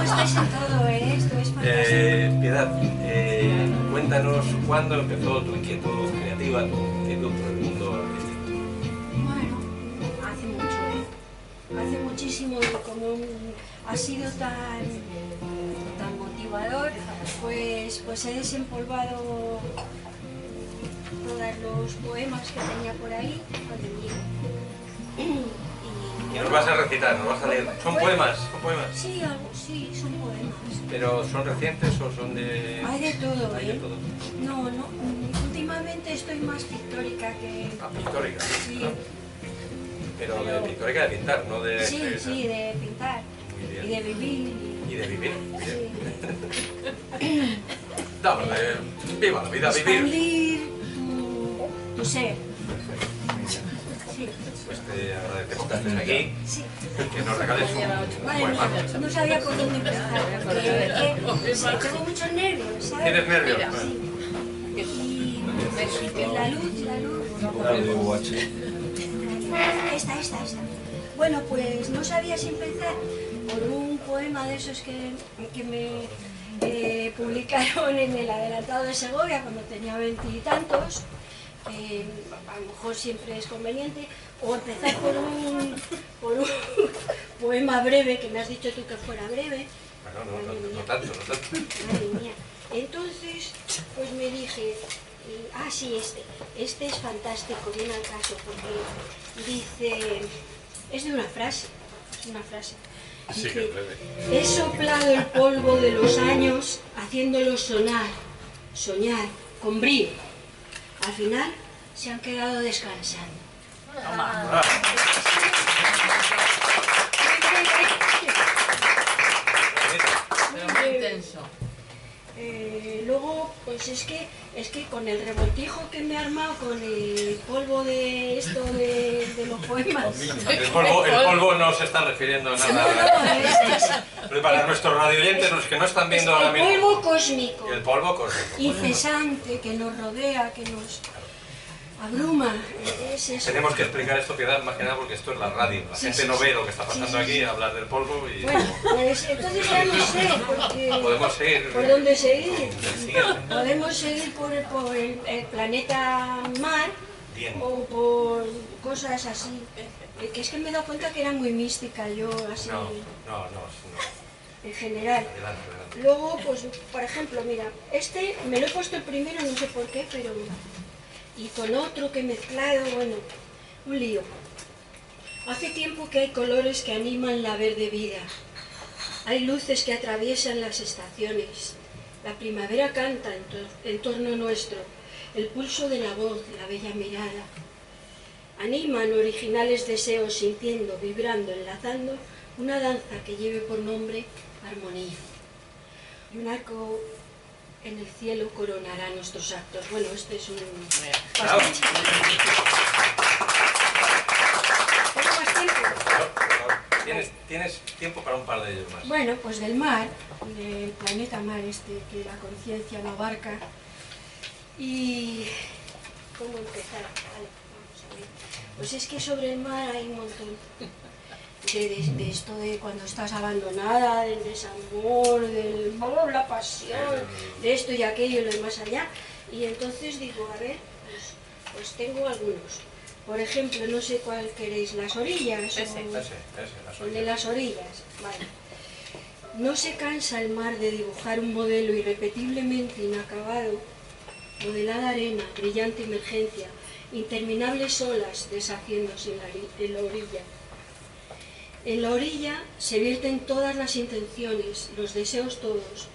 estáis 0.05 0.37
en 0.37 0.47
todo, 0.49 0.89
¿eh? 0.89 1.15
Esto 1.17 1.39
es 1.39 1.49
fantástico. 1.49 1.61
Eh, 1.65 2.39
Piedad, 2.41 2.81
eh, 3.03 3.69
cuéntanos 3.91 4.45
cuándo 4.67 4.95
empezó 5.01 5.43
tu 5.43 5.55
inquietud 5.57 6.11
creativa, 6.23 6.61
tu 6.63 6.77
inquietud 7.03 7.31
por 7.33 7.51
el 7.51 7.57
mundo 7.57 7.95
artístico. 7.95 8.39
Bueno, 9.25 9.57
hace 10.29 10.47
mucho, 10.47 10.81
¿eh? 10.95 11.81
Hace 11.89 11.99
muchísimo 12.03 12.59
y 12.63 12.67
como 12.89 13.07
un- 13.15 13.55
ha 13.87 13.97
sido 13.97 14.31
tan, 14.33 14.81
tan 15.99 16.19
motivador, 16.19 16.91
pues, 17.43 18.03
pues 18.05 18.25
he 18.27 18.35
desempolvado 18.35 19.61
todos 21.11 21.83
los 21.83 21.93
poemas 21.95 22.43
que 22.51 22.61
tenía 22.61 22.93
por 22.95 23.13
ahí. 23.13 23.41
Y, 25.19 26.37
Y 26.37 26.39
nos 26.41 26.51
vas 26.51 26.67
a 26.69 26.77
recitar, 26.77 27.19
nos 27.19 27.29
vas 27.29 27.43
a 27.43 27.47
leer. 27.49 27.67
¿Son 27.83 27.97
poemas? 27.97 28.37
¿Son 28.51 28.61
poemas? 28.61 28.87
Sí, 28.95 29.21
algo, 29.23 29.51
sí, 29.55 29.91
son 29.95 30.13
poemas. 30.13 30.55
¿Pero 30.91 31.27
son 31.29 31.45
recientes 31.45 32.01
o 32.01 32.13
son 32.13 32.35
de...? 32.35 32.83
Hay 32.87 33.01
de 33.01 33.13
todo, 33.15 33.55
Hay 33.57 33.67
de 33.67 33.73
¿eh? 33.75 33.79
todo. 33.81 33.97
No, 34.43 34.71
no, 34.71 34.87
últimamente 35.45 36.13
estoy 36.13 36.37
más 36.41 36.65
pictórica 36.65 37.33
que... 37.35 37.71
Ah, 37.81 37.89
pictórica. 37.97 38.41
Sí, 38.41 38.79
¿no? 38.83 38.91
Pero 40.19 40.43
de 40.45 40.61
pictórica 40.69 41.03
de 41.09 41.17
pintar, 41.17 41.45
no 41.49 41.61
de... 41.63 41.85
sí, 41.87 41.99
de- 41.99 42.19
sí, 42.19 42.47
de 42.49 42.75
pintar 42.81 43.23
y 43.85 43.89
de 43.89 44.03
vivir. 44.03 44.53
y- 44.91 44.95
de 44.95 45.07
vivir. 45.07 45.33
sí. 45.65 45.89
Eh, 48.21 48.77
viva 49.21 49.43
la 49.45 49.49
vida, 49.49 49.71
vivir. 49.73 50.69
Ser. 52.05 52.35
Sí, 54.15 54.29
Pues 54.67 54.79
te 54.81 55.15
agradecemos 55.15 55.73
estés 55.73 55.97
aquí 55.97 56.33
sí. 56.47 56.65
que 57.15 57.23
nos 57.23 57.39
regales 57.39 57.71
un 57.71 58.25
Madre 58.27 58.47
mía, 58.47 58.99
no 59.01 59.11
sabía 59.11 59.41
por 59.41 59.57
dónde 59.57 59.77
empezar. 59.77 60.21
Porque 60.45 60.61
que- 60.61 61.79
tengo 61.89 62.05
muchos 62.05 62.33
nervios, 62.33 62.67
¿sabes? 62.85 63.05
¿Tienes 63.05 63.29
nervios? 63.29 63.59
Sí. 63.83 63.89
Y, 64.81 65.43
la 66.35 66.49
luz, 66.49 66.81
la 66.81 67.01
luz. 67.01 67.25
Esta, 69.95 70.21
esta, 70.21 70.43
esta. 70.45 70.59
Bueno, 71.17 71.43
pues 71.49 71.89
no 71.91 72.03
sabía 72.05 72.37
si 72.39 72.49
empezar 72.49 72.95
por 73.53 73.63
un 73.71 73.99
poema 73.99 74.47
de 74.47 74.57
esos 74.57 74.81
que, 74.81 75.13
que 75.55 75.65
me 75.65 75.89
eh, 76.61 77.13
publicaron 77.17 77.97
en 77.99 78.17
el 78.17 78.31
adelantado 78.31 78.85
de 78.85 78.95
Segovia 78.95 79.43
cuando 79.43 79.61
tenía 79.63 79.97
veintitantos, 79.97 81.03
que 81.69 82.05
a 82.49 82.61
lo 82.61 82.67
mejor 82.67 82.95
siempre 82.95 83.39
es 83.39 83.47
conveniente, 83.47 84.07
o 84.43 84.55
empezar 84.55 84.97
por 84.97 85.17
un, 85.17 85.75
por 86.21 86.33
un 86.33 86.47
poema 87.41 87.83
breve, 87.83 88.19
que 88.19 88.29
me 88.31 88.41
has 88.41 88.49
dicho 88.49 88.71
tú 88.73 88.87
que 88.87 88.97
fuera 88.97 89.27
breve. 89.27 89.67
Bueno, 90.03 90.43
no, 90.47 90.53
no, 90.53 90.69
no 90.75 90.81
tanto, 90.81 91.07
no 91.07 91.13
tanto. 91.13 91.49
Madre 91.93 92.07
mía. 92.21 92.33
Entonces, 92.73 93.53
pues 93.97 94.11
me 94.13 94.27
dije, 94.31 94.71
eh, 94.71 95.51
ah, 95.55 95.69
sí, 95.71 95.97
este, 95.97 96.23
este 96.59 96.87
es 96.87 96.97
fantástico, 96.99 97.71
viene 97.75 97.95
al 97.95 98.03
caso, 98.03 98.37
porque 98.45 99.51
dice, 99.51 100.23
es 100.93 101.05
de 101.05 101.13
una 101.13 101.25
frase, 101.25 101.67
es 102.21 102.27
una 102.27 102.43
frase. 102.43 102.75
Dice, 103.35 103.53
que 103.53 103.67
breve. 103.67 103.97
He 104.33 104.45
soplado 104.45 105.11
el 105.11 105.25
polvo 105.27 105.77
de 105.77 105.93
los 105.93 106.17
años 106.19 106.81
haciéndolo 106.97 107.57
sonar, 107.57 108.07
soñar, 108.75 109.27
con 109.63 109.81
brío. 109.81 110.09
Al 111.07 111.13
final 111.13 111.55
se 111.95 112.11
han 112.11 112.21
quedado 112.21 112.61
descansando. 112.61 113.33
Ah, 113.97 114.63
Pero 120.53 120.67
muy 120.75 120.97
intenso. 120.97 121.41
Eh, 122.41 123.03
luego, 123.05 123.53
pues 123.65 123.89
es 123.89 124.05
que 124.05 124.29
es 124.55 124.69
que 124.69 124.85
con 124.85 125.09
el 125.09 125.25
revoltijo 125.25 125.83
que 125.91 126.01
me 126.01 126.15
he 126.15 126.19
armado 126.19 126.55
con 126.55 126.81
el 126.81 127.41
polvo 127.49 127.83
de 127.83 128.39
esto 128.39 128.63
de, 128.65 129.27
de 129.37 129.47
los 129.47 129.59
poemas. 129.67 130.21
El 130.49 130.71
polvo, 130.71 131.05
el 131.05 131.25
polvo 131.25 131.55
no 131.55 131.73
se 131.75 131.85
está 131.85 132.05
refiriendo 132.05 132.51
a 132.51 132.57
nada. 132.57 134.05
Pero 134.29 134.43
para 134.43 134.67
nuestros 134.67 134.97
radioyentes, 134.97 135.51
los 135.51 135.65
que 135.65 135.79
no 135.79 135.85
están 135.85 136.05
es 136.05 136.11
viendo 136.11 136.35
ahora 136.35 136.49
el 136.49 136.53
mismo, 136.55 136.87
polvo 136.87 137.03
cósmico, 137.03 137.73
el 137.73 137.83
polvo 137.83 138.15
cósmico. 138.15 138.63
incesante, 138.63 139.61
que 139.61 139.75
nos 139.75 139.97
rodea, 139.99 140.53
que 140.53 140.63
nos 140.63 141.01
abruma. 142.03 142.55
Es 143.15 143.29
eso. 143.31 143.47
Tenemos 143.51 143.75
que 143.75 143.83
explicar 143.83 144.19
esto, 144.19 144.37
Piedad, 144.37 144.63
más 144.63 144.77
que 144.77 144.85
nada 144.85 144.97
porque 144.97 145.15
esto 145.15 145.33
es 145.33 145.39
la 145.39 145.51
radio. 145.51 145.83
La 145.91 145.97
Sí, 145.97 146.07
gente 146.07 146.23
sí, 146.23 146.29
no 146.29 146.37
sí. 146.37 146.45
ve 146.45 146.55
lo 146.55 146.65
que 146.65 146.71
está 146.71 146.85
pasando 146.87 147.19
aquí, 147.19 147.43
hablar 147.43 147.75
del 147.75 147.87
polvo 147.87 148.29
y 148.29 148.43
Bueno, 148.43 148.65
pues 148.83 149.25
entonces 149.29 149.69
ya 149.71 149.85
no 149.85 149.95
sé 150.07 150.29
porque 150.47 150.89
podemos 151.03 151.33
seguir. 151.35 151.73
por 151.73 151.87
dónde 151.89 152.17
seguir. 152.17 152.71
Podemos 153.49 153.97
seguir 153.97 154.35
por, 154.35 154.53
el- 154.53 154.65
por 154.67 154.95
el, 154.97 155.21
el 155.27 155.45
planeta 155.47 156.41
Mar 156.61 156.91
Bien. 157.35 157.55
o 157.61 157.85
por 157.87 158.47
cosas 158.83 159.27
así. 159.27 159.63
Que 160.33 160.41
es 160.41 160.51
que 160.51 160.59
me 160.59 160.71
he 160.71 160.73
dado 160.73 160.85
cuenta 160.85 161.13
que 161.13 161.21
era 161.21 161.31
muy 161.33 161.53
mística 161.53 162.09
yo, 162.09 162.29
así, 162.53 162.69
No, 162.71 162.83
no, 163.27 163.39
no, 163.39 163.45
no. 163.51 164.65
en 164.65 164.75
general. 164.75 165.25
Adelante, 165.25 165.61
adelante. 165.71 165.99
Luego, 166.03 166.39
pues, 166.45 166.67
por 166.91 167.03
ejemplo, 167.05 167.41
mira, 167.47 167.65
este 167.93 168.37
me 168.49 168.59
lo 168.61 168.67
he 168.67 168.71
puesto 168.71 168.97
el 168.97 169.03
primero, 169.03 169.41
no 169.41 169.57
sé 169.57 169.67
por 169.69 169.87
qué, 169.87 170.07
pero... 170.11 170.31
Y 171.39 171.47
con 171.49 171.73
otro 171.77 172.11
que 172.11 172.23
mezclado, 172.25 172.85
bueno, 172.97 173.15
un 173.87 173.99
lío. 173.99 174.23
Hace 175.47 175.71
tiempo 175.71 176.11
que 176.11 176.19
hay 176.19 176.29
colores 176.31 176.83
que 176.83 176.93
animan 176.93 177.43
la 177.43 177.57
verde 177.57 177.91
vida. 177.91 178.19
Hay 179.25 179.41
luces 179.41 179.85
que 179.85 179.93
atraviesan 179.93 180.61
las 180.61 180.81
estaciones. 180.81 181.75
La 182.25 182.35
primavera 182.35 182.93
canta 182.93 183.31
en 183.85 183.99
torno 184.01 184.35
nuestro, 184.37 184.79
el 185.37 185.47
pulso 185.47 185.89
de 185.89 186.01
la 186.01 186.15
voz, 186.15 186.43
la 186.61 186.67
bella 186.67 186.93
mirada. 186.95 187.47
Animan 188.59 189.13
originales 189.13 189.87
deseos 189.87 190.35
sintiendo, 190.35 190.99
vibrando, 191.01 191.53
enlazando 191.53 192.17
una 192.59 192.81
danza 192.81 193.23
que 193.25 193.37
lleve 193.37 193.61
por 193.61 193.79
nombre 193.79 194.25
armonía. 194.67 195.15
Y 196.35 196.39
un 196.39 196.49
arco 196.49 197.01
en 197.89 197.99
el 197.99 198.07
cielo 198.07 198.49
coronará 198.51 199.11
nuestros 199.11 199.53
actos. 199.53 199.91
Bueno, 199.91 200.09
este 200.15 200.37
es 200.37 200.49
un... 200.51 200.57
Bravo. 201.43 201.61
¿Tengo 205.15 205.29
más 205.29 205.55
tiempo? 205.55 205.75
Tienes, 207.05 207.31
tienes 207.49 207.81
tiempo 207.99 208.23
para 208.23 208.37
un 208.37 208.45
par 208.45 208.63
de 208.63 208.73
ellos 208.73 208.93
más. 208.93 209.09
Bueno, 209.09 209.37
pues 209.43 209.61
del 209.61 209.75
mar, 209.75 210.09
del 210.57 210.91
planeta 210.91 211.41
mar 211.41 211.61
este 211.61 212.03
que 212.13 212.25
la 212.25 212.37
conciencia 212.37 213.01
no 213.01 213.11
abarca. 213.11 213.59
Y... 214.79 215.47
¿Cómo 216.39 216.57
empezar? 216.59 217.03
Vale, 217.03 217.49
vamos 217.73 218.05
a 218.05 218.15
ver. 218.15 218.25
Pues 218.77 218.93
es 218.93 219.07
que 219.09 219.19
sobre 219.19 219.55
el 219.55 219.59
mar 219.59 219.89
hay 219.89 220.07
un 220.09 220.17
montón 220.19 220.57
de, 221.73 221.89
de- 221.89 222.13
de 222.25 222.31
esto 222.31 222.57
de 222.59 222.79
cuando 222.79 223.05
estás 223.05 223.33
abandonada, 223.33 224.23
del 224.25 224.43
desamor, 224.45 225.41
del 225.47 225.93
amor, 226.01 226.33
la 226.33 226.47
pasión, 226.47 227.23
de 227.63 227.73
esto 227.73 227.93
y 227.93 228.03
aquello 228.03 228.41
y 228.41 228.45
lo 228.45 228.51
de 228.51 228.61
más 228.61 228.79
allá. 228.79 229.07
Y 229.53 229.65
entonces 229.65 230.19
digo, 230.21 230.49
a 230.55 230.57
ver, 230.59 230.77
pues, 231.11 231.33
pues 231.75 231.91
tengo 231.93 232.27
algunos. 232.27 232.81
Por 233.27 233.39
ejemplo, 233.41 233.87
no 233.89 234.01
sé 234.01 234.19
cuál 234.19 234.49
queréis, 234.57 234.95
las 234.95 235.15
orillas. 235.17 235.77
Ese. 235.77 235.83
o- 235.83 235.85
Ese, 235.85 236.19
ese, 236.19 237.01
las 237.03 237.13
de 237.13 237.23
las 237.23 237.45
orillas, 237.47 238.03
vale. 238.23 238.47
No 239.59 239.75
se 239.77 239.97
cansa 239.97 240.41
el 240.41 240.51
mar 240.51 240.79
de 240.79 240.91
dibujar 240.93 241.41
un 241.41 241.53
modelo 241.53 241.93
irrepetiblemente 241.93 243.03
inacabado, 243.03 243.81
modelada 244.65 245.11
arena, 245.11 245.45
brillante 245.57 246.05
emergencia, 246.05 246.69
interminables 247.13 248.01
olas 248.01 248.49
deshaciéndose 248.51 249.33
en 249.33 249.39
la, 249.39 249.45
en 249.85 249.95
la 249.95 250.01
orilla. 250.01 250.41
En 251.85 252.03
la 252.03 252.11
orilla 252.11 252.63
se 252.79 252.99
vierten 252.99 253.41
todas 253.41 253.77
las 253.77 253.97
intenciones, 253.97 254.91
los 254.97 255.15
deseos 255.15 255.61
todos. 255.61 256.09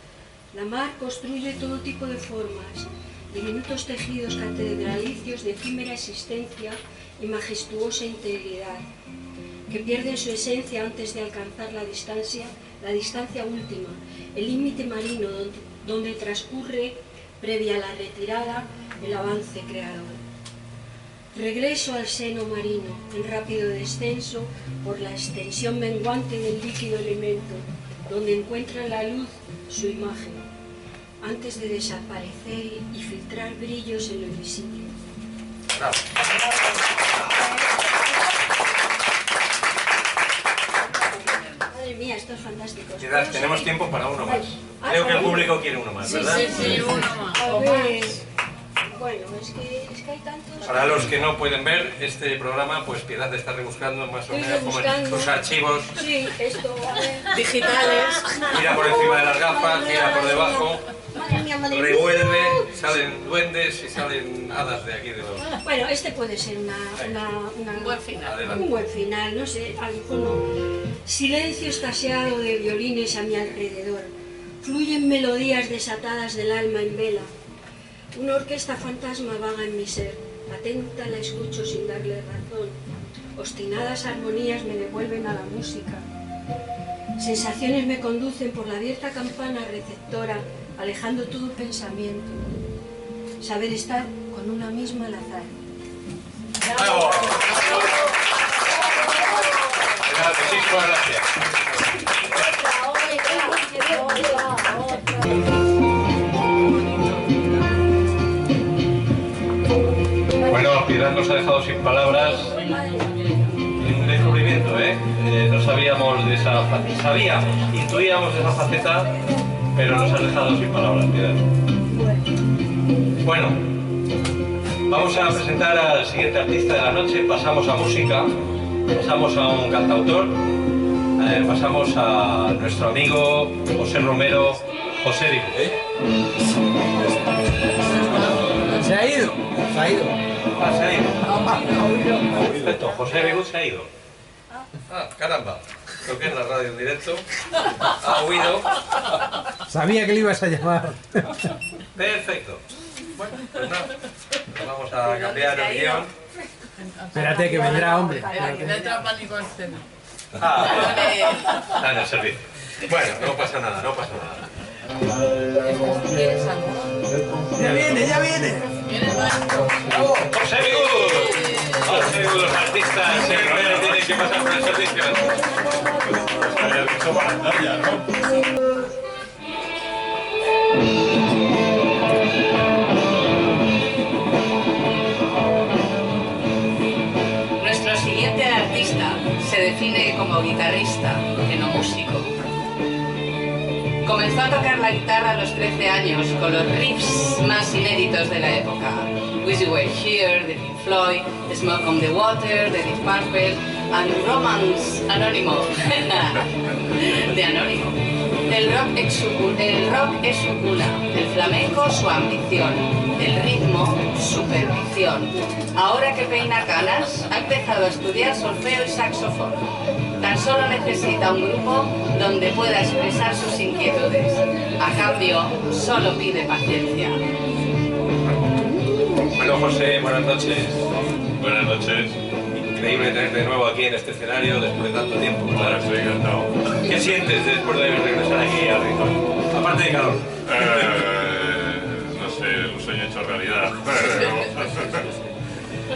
La 0.53 0.65
mar 0.65 0.91
construye 0.99 1.53
todo 1.53 1.79
tipo 1.79 2.05
de 2.05 2.17
formas, 2.17 2.87
diminutos 3.33 3.87
tejidos 3.87 4.35
catedralicios 4.35 5.43
de 5.43 5.51
efímera 5.51 5.93
existencia 5.93 6.73
y 7.21 7.25
majestuosa 7.25 8.05
integridad 8.05 8.79
que 9.71 9.79
pierden 9.79 10.17
su 10.17 10.29
esencia 10.29 10.85
antes 10.85 11.15
de 11.15 11.21
alcanzar 11.21 11.73
la 11.73 11.83
distancia, 11.83 12.45
la 12.83 12.91
distancia 12.91 13.43
última, 13.43 13.89
el 14.35 14.45
límite 14.45 14.83
marino 14.83 15.29
donde, 15.29 15.57
donde 15.87 16.13
transcurre, 16.13 16.93
previa 17.41 17.77
a 17.77 17.79
la 17.79 17.95
retirada, 17.95 18.65
el 19.03 19.13
avance 19.13 19.61
creador. 19.61 20.22
Regreso 21.35 21.93
al 21.95 22.05
seno 22.05 22.45
marino, 22.45 22.95
en 23.15 23.29
rápido 23.31 23.67
descenso 23.69 24.45
por 24.85 24.99
la 24.99 25.09
extensión 25.09 25.79
menguante 25.79 26.37
del 26.37 26.61
líquido 26.61 26.99
elemento, 26.99 27.55
donde 28.09 28.37
encuentra 28.37 28.87
la 28.87 29.01
luz 29.03 29.27
su 29.67 29.87
imagen, 29.87 30.33
antes 31.23 31.59
de 31.59 31.69
desaparecer 31.69 32.73
y 32.93 33.01
filtrar 33.01 33.55
brillos 33.55 34.09
en 34.11 34.21
lo 34.21 34.27
invisible. 34.27 34.83
Bravo. 35.79 35.93
Madre 41.75 41.95
mía, 41.95 42.15
esto 42.15 42.33
es 42.33 42.39
fantástico. 42.39 42.93
Piedad, 42.95 43.19
¿Puedo 43.21 43.31
tenemos 43.31 43.63
tiempo 43.63 43.89
para 43.89 44.07
uno 44.07 44.25
más. 44.25 44.41
Ah, 44.81 44.89
Creo 44.91 45.07
que 45.07 45.13
el 45.13 45.19
¿sí? 45.19 45.25
público 45.25 45.61
quiere 45.61 45.77
uno 45.77 45.91
más, 45.93 46.11
¿verdad? 46.11 46.37
Sí, 46.37 46.81
uno 46.81 46.95
más. 46.97 47.39
A 47.41 47.57
ver. 47.59 48.32
Bueno, 49.03 49.27
es 49.41 49.49
que, 49.49 49.83
es 49.93 50.01
que 50.01 50.11
hay 50.11 50.19
tantos. 50.19 50.65
Para 50.65 50.85
los 50.85 51.03
que 51.07 51.19
no 51.19 51.37
pueden 51.37 51.65
ver 51.65 51.93
este 51.99 52.37
programa, 52.37 52.85
pues 52.85 53.01
Piedad 53.01 53.33
está 53.35 53.51
rebuscando 53.51 54.07
más 54.07 54.29
o 54.29 54.33
menos 54.33 54.59
como 54.63 54.79
en 54.79 55.09
sus 55.09 55.27
archivos. 55.27 55.83
Sí, 55.99 56.25
esto. 56.39 56.73
Digitales. 57.35 58.23
Mira 58.57 58.73
por 58.75 58.87
encima 58.87 59.17
de 59.19 59.25
las 59.25 59.39
gafas, 59.39 59.83
mira 59.85 60.13
por 60.13 60.25
debajo, 60.29 60.79
Madre 61.17 61.43
mía, 61.43 61.57
madre 61.57 61.75
mía. 61.75 61.83
revuelve, 61.85 62.39
salen 62.79 63.25
duendes 63.25 63.83
y 63.83 63.89
salen 63.89 64.49
hadas 64.51 64.85
de 64.85 64.93
aquí 64.93 65.09
de 65.09 65.17
los... 65.17 65.63
Bueno, 65.65 65.87
este 65.89 66.11
puede 66.13 66.37
ser 66.37 66.57
una, 66.59 66.77
una, 67.05 67.29
una- 67.57 67.71
Un 67.73 67.83
buen 67.83 67.99
final. 67.99 68.33
Adelante. 68.33 68.63
un 68.63 68.69
buen 68.69 68.87
final, 68.87 69.37
no 69.37 69.45
sé, 69.45 69.75
a 69.81 69.91
lo 69.91 69.97
mejor 69.97 70.17
no. 70.17 70.33
Silencio 71.05 71.69
estasiado 71.69 72.37
de 72.39 72.57
violines 72.59 73.17
a 73.17 73.23
mi 73.23 73.35
alrededor. 73.35 74.01
Fluyen 74.63 75.09
melodías 75.09 75.69
desatadas 75.69 76.35
del 76.35 76.51
alma 76.53 76.79
en 76.81 76.95
vela. 76.95 77.21
Una 78.15 78.35
orquesta 78.35 78.75
fantasma 78.75 79.33
vaga 79.39 79.63
en 79.63 79.75
mi 79.75 79.87
ser. 79.87 80.15
Atenta 80.53 81.07
la 81.07 81.17
escucho 81.17 81.65
sin 81.65 81.87
darle 81.87 82.21
razón. 82.21 82.69
Obstinadas 83.39 84.05
armonías 84.05 84.63
me 84.63 84.75
devuelven 84.75 85.25
a 85.25 85.33
la 85.33 85.41
música. 85.55 85.93
Sensaciones 87.19 87.87
me 87.87 87.99
conducen 87.99 88.51
por 88.51 88.67
la 88.67 88.75
abierta 88.75 89.09
campana 89.09 89.61
receptora, 89.71 90.37
alejando 90.77 91.23
todo 91.23 91.51
pensamiento. 91.53 92.31
Saber 93.41 93.73
estar 93.73 94.05
con 94.35 94.51
una 94.51 94.69
misma 94.69 95.07
al 95.07 95.15
azar. 95.15 95.41
¡Bravo! 96.77 97.09
Piedad, 100.09 100.33
muchísimas 100.51 100.87
gracias. 105.27 105.62
Nos 111.11 111.29
ha 111.29 111.35
dejado 111.35 111.61
sin 111.61 111.75
palabras. 111.77 112.33
Un 112.57 114.07
descubrimiento, 114.07 114.79
¿eh? 114.79 114.95
Eh, 115.25 115.49
No 115.51 115.61
sabíamos 115.61 116.25
de 116.25 116.33
esa 116.33 116.63
faceta. 116.63 117.01
Sabíamos, 117.03 117.45
intuíamos 117.73 118.33
de 118.33 118.39
esa 118.39 118.51
faceta, 118.51 119.05
pero 119.75 119.97
nos 119.97 120.11
has 120.11 120.21
dejado 120.21 120.57
sin 120.57 120.69
palabras, 120.69 121.05
Piedad. 121.07 121.35
Bueno, 123.25 123.47
vamos 124.89 125.17
a 125.17 125.27
presentar 125.29 125.77
al 125.77 126.05
siguiente 126.05 126.39
artista 126.39 126.73
de 126.73 126.81
la 126.81 126.91
noche. 126.93 127.25
Pasamos 127.27 127.67
a 127.67 127.75
música, 127.75 128.23
pasamos 128.97 129.37
a 129.37 129.47
un 129.49 129.71
cantautor, 129.71 130.25
eh, 130.25 131.43
pasamos 131.47 131.95
a 131.95 132.53
nuestro 132.59 132.89
amigo 132.89 133.51
José 133.77 133.99
Romero, 133.99 134.53
José 135.03 135.25
Dibu. 135.31 135.43
Se 138.81 138.95
ha 138.95 139.05
ido. 139.05 139.52
Se 139.73 139.79
ha 139.79 139.89
ido. 139.89 140.03
Ah, 140.61 140.71
se 140.77 140.83
ha 140.83 140.93
ido. 140.93 142.51
Perfecto, 142.51 142.93
José 142.95 143.21
Begut 143.23 143.45
se 143.45 143.57
ha 143.57 143.65
ido. 143.65 143.83
Ah, 144.91 145.09
caramba. 145.17 145.59
Creo 146.05 146.19
que 146.19 146.27
es 146.27 146.35
la 146.35 146.43
radio 146.43 146.69
en 146.69 146.77
directo. 146.77 147.15
Ha 147.51 148.23
huido. 148.25 148.61
Sabía 149.67 150.05
que 150.05 150.13
le 150.13 150.19
ibas 150.19 150.43
a 150.43 150.47
llamar. 150.47 150.93
Perfecto. 151.97 152.59
Bueno, 153.17 153.33
pues 153.51 153.69
nada. 153.69 153.85
Vamos 154.67 154.93
a 154.93 155.19
cambiar 155.19 155.59
el 155.59 155.79
guion. 155.79 156.05
Espérate 157.07 157.49
que 157.49 157.57
vendrá, 157.57 157.97
hombre. 157.97 158.23
Letra 158.67 159.01
pánico 159.03 159.39
escena. 159.39 159.77
Ah, 160.39 160.93
está 161.75 161.91
en 161.91 161.97
el 161.97 162.05
servicio. 162.05 162.39
Bueno, 162.89 163.13
no 163.25 163.35
pasa 163.35 163.59
nada, 163.59 163.81
no 163.81 163.95
pasa 163.95 164.11
nada. 164.13 164.49
Ya 167.61 167.71
viene, 167.73 168.07
ya 168.07 168.19
viene. 168.19 168.53
¿Quieres 168.89 169.17
algo? 169.17 169.67
José 170.33 170.57
Begut. 170.61 171.85
José 171.87 172.19
Begut, 172.19 172.41
los 172.41 172.53
artistas 172.53 173.29
en 173.29 173.49
Romero 173.49 173.79
tienen 173.79 174.05
que 174.05 174.13
pasar 174.15 174.43
por 174.43 174.53
el 174.53 174.63
servicio. 174.63 175.03
Pues 176.09 176.63
había 176.63 176.83
dicho 176.83 177.11
¿no? 177.11 178.03
Nuestro 187.61 187.95
siguiente 187.97 188.45
artista 188.45 189.17
se 189.49 189.61
define 189.61 190.15
como 190.17 190.41
guitarrista. 190.41 191.15
Comenzó 194.13 194.41
a 194.41 194.49
tocar 194.51 194.77
la 194.77 194.91
guitarra 194.91 195.31
a 195.31 195.37
los 195.41 195.55
13 195.55 195.89
años 195.89 196.27
con 196.39 196.53
los 196.53 196.63
riffs 196.77 197.39
más 197.47 197.73
inéditos 197.73 198.29
de 198.29 198.39
la 198.39 198.57
época. 198.57 198.91
Wish 199.43 199.61
You 199.61 199.71
Were 199.71 199.89
Here, 199.89 200.45
de 200.45 200.53
Pink 200.53 200.77
Floyd, 200.83 201.21
Smoke 201.51 201.87
on 201.87 201.99
the 201.99 202.11
Water, 202.11 202.71
de 202.71 202.83
Deep 202.83 202.97
Purple, 202.97 203.55
Anuromans 203.91 205.01
Anónimo. 205.09 205.55
de 207.35 207.43
Anónimo. 207.43 207.91
El 208.51 208.71
rock, 208.71 208.97
es 208.97 209.13
su, 209.15 209.25
el 209.57 209.89
rock 209.89 210.15
es 210.21 210.37
su 210.37 210.59
cuna, 210.61 210.85
el 211.15 211.25
flamenco 211.29 211.89
su 211.89 212.07
ambición, 212.07 212.71
el 213.19 213.41
ritmo 213.41 213.97
su 214.19 214.43
perdición. 214.43 215.27
Ahora 215.75 216.13
que 216.13 216.25
peina 216.25 216.63
canas, 216.67 217.27
ha 217.31 217.39
empezado 217.39 217.85
a 217.85 217.89
estudiar 217.89 218.35
solfeo 218.35 218.85
y 218.85 218.89
saxofón. 218.89 219.53
Solo 220.43 220.67
necesita 220.67 221.31
un 221.31 221.49
grupo 221.49 221.85
donde 222.19 222.49
pueda 222.49 222.81
expresar 222.81 223.33
sus 223.33 223.57
inquietudes. 223.57 224.33
A 224.81 224.91
cambio, 224.97 225.41
solo 225.71 226.17
pide 226.17 226.43
paciencia. 226.43 227.09
Bueno, 229.37 229.57
José, 229.57 229.99
buenas 230.01 230.23
noches. 230.23 230.67
Buenas 231.39 231.63
noches. 231.63 232.11
Increíble 232.57 233.11
tenerte 233.11 233.37
de 233.37 233.45
nuevo 233.45 233.67
aquí 233.67 233.85
en 233.85 233.93
este 233.93 234.11
escenario 234.11 234.59
después 234.59 234.83
de 234.83 234.99
tanto 234.99 235.15
tiempo. 235.15 235.45
Bueno, 235.45 235.77
estoy 235.77 235.99
encantado. 235.99 236.45
¿Qué 236.89 236.99
sientes 236.99 237.45
después 237.45 237.77
de 237.77 237.95
regresar 237.95 238.39
aquí 238.39 238.67
al 238.67 238.83
rincón? 238.83 239.09
Aparte 239.57 239.83
de 239.83 239.91
calor. 239.91 240.15
Eh, 240.51 241.79
no 242.21 242.29
sé, 242.29 242.73
un 242.75 242.81
sueño 242.81 243.03
hecho 243.05 243.23
realidad. 243.23 243.71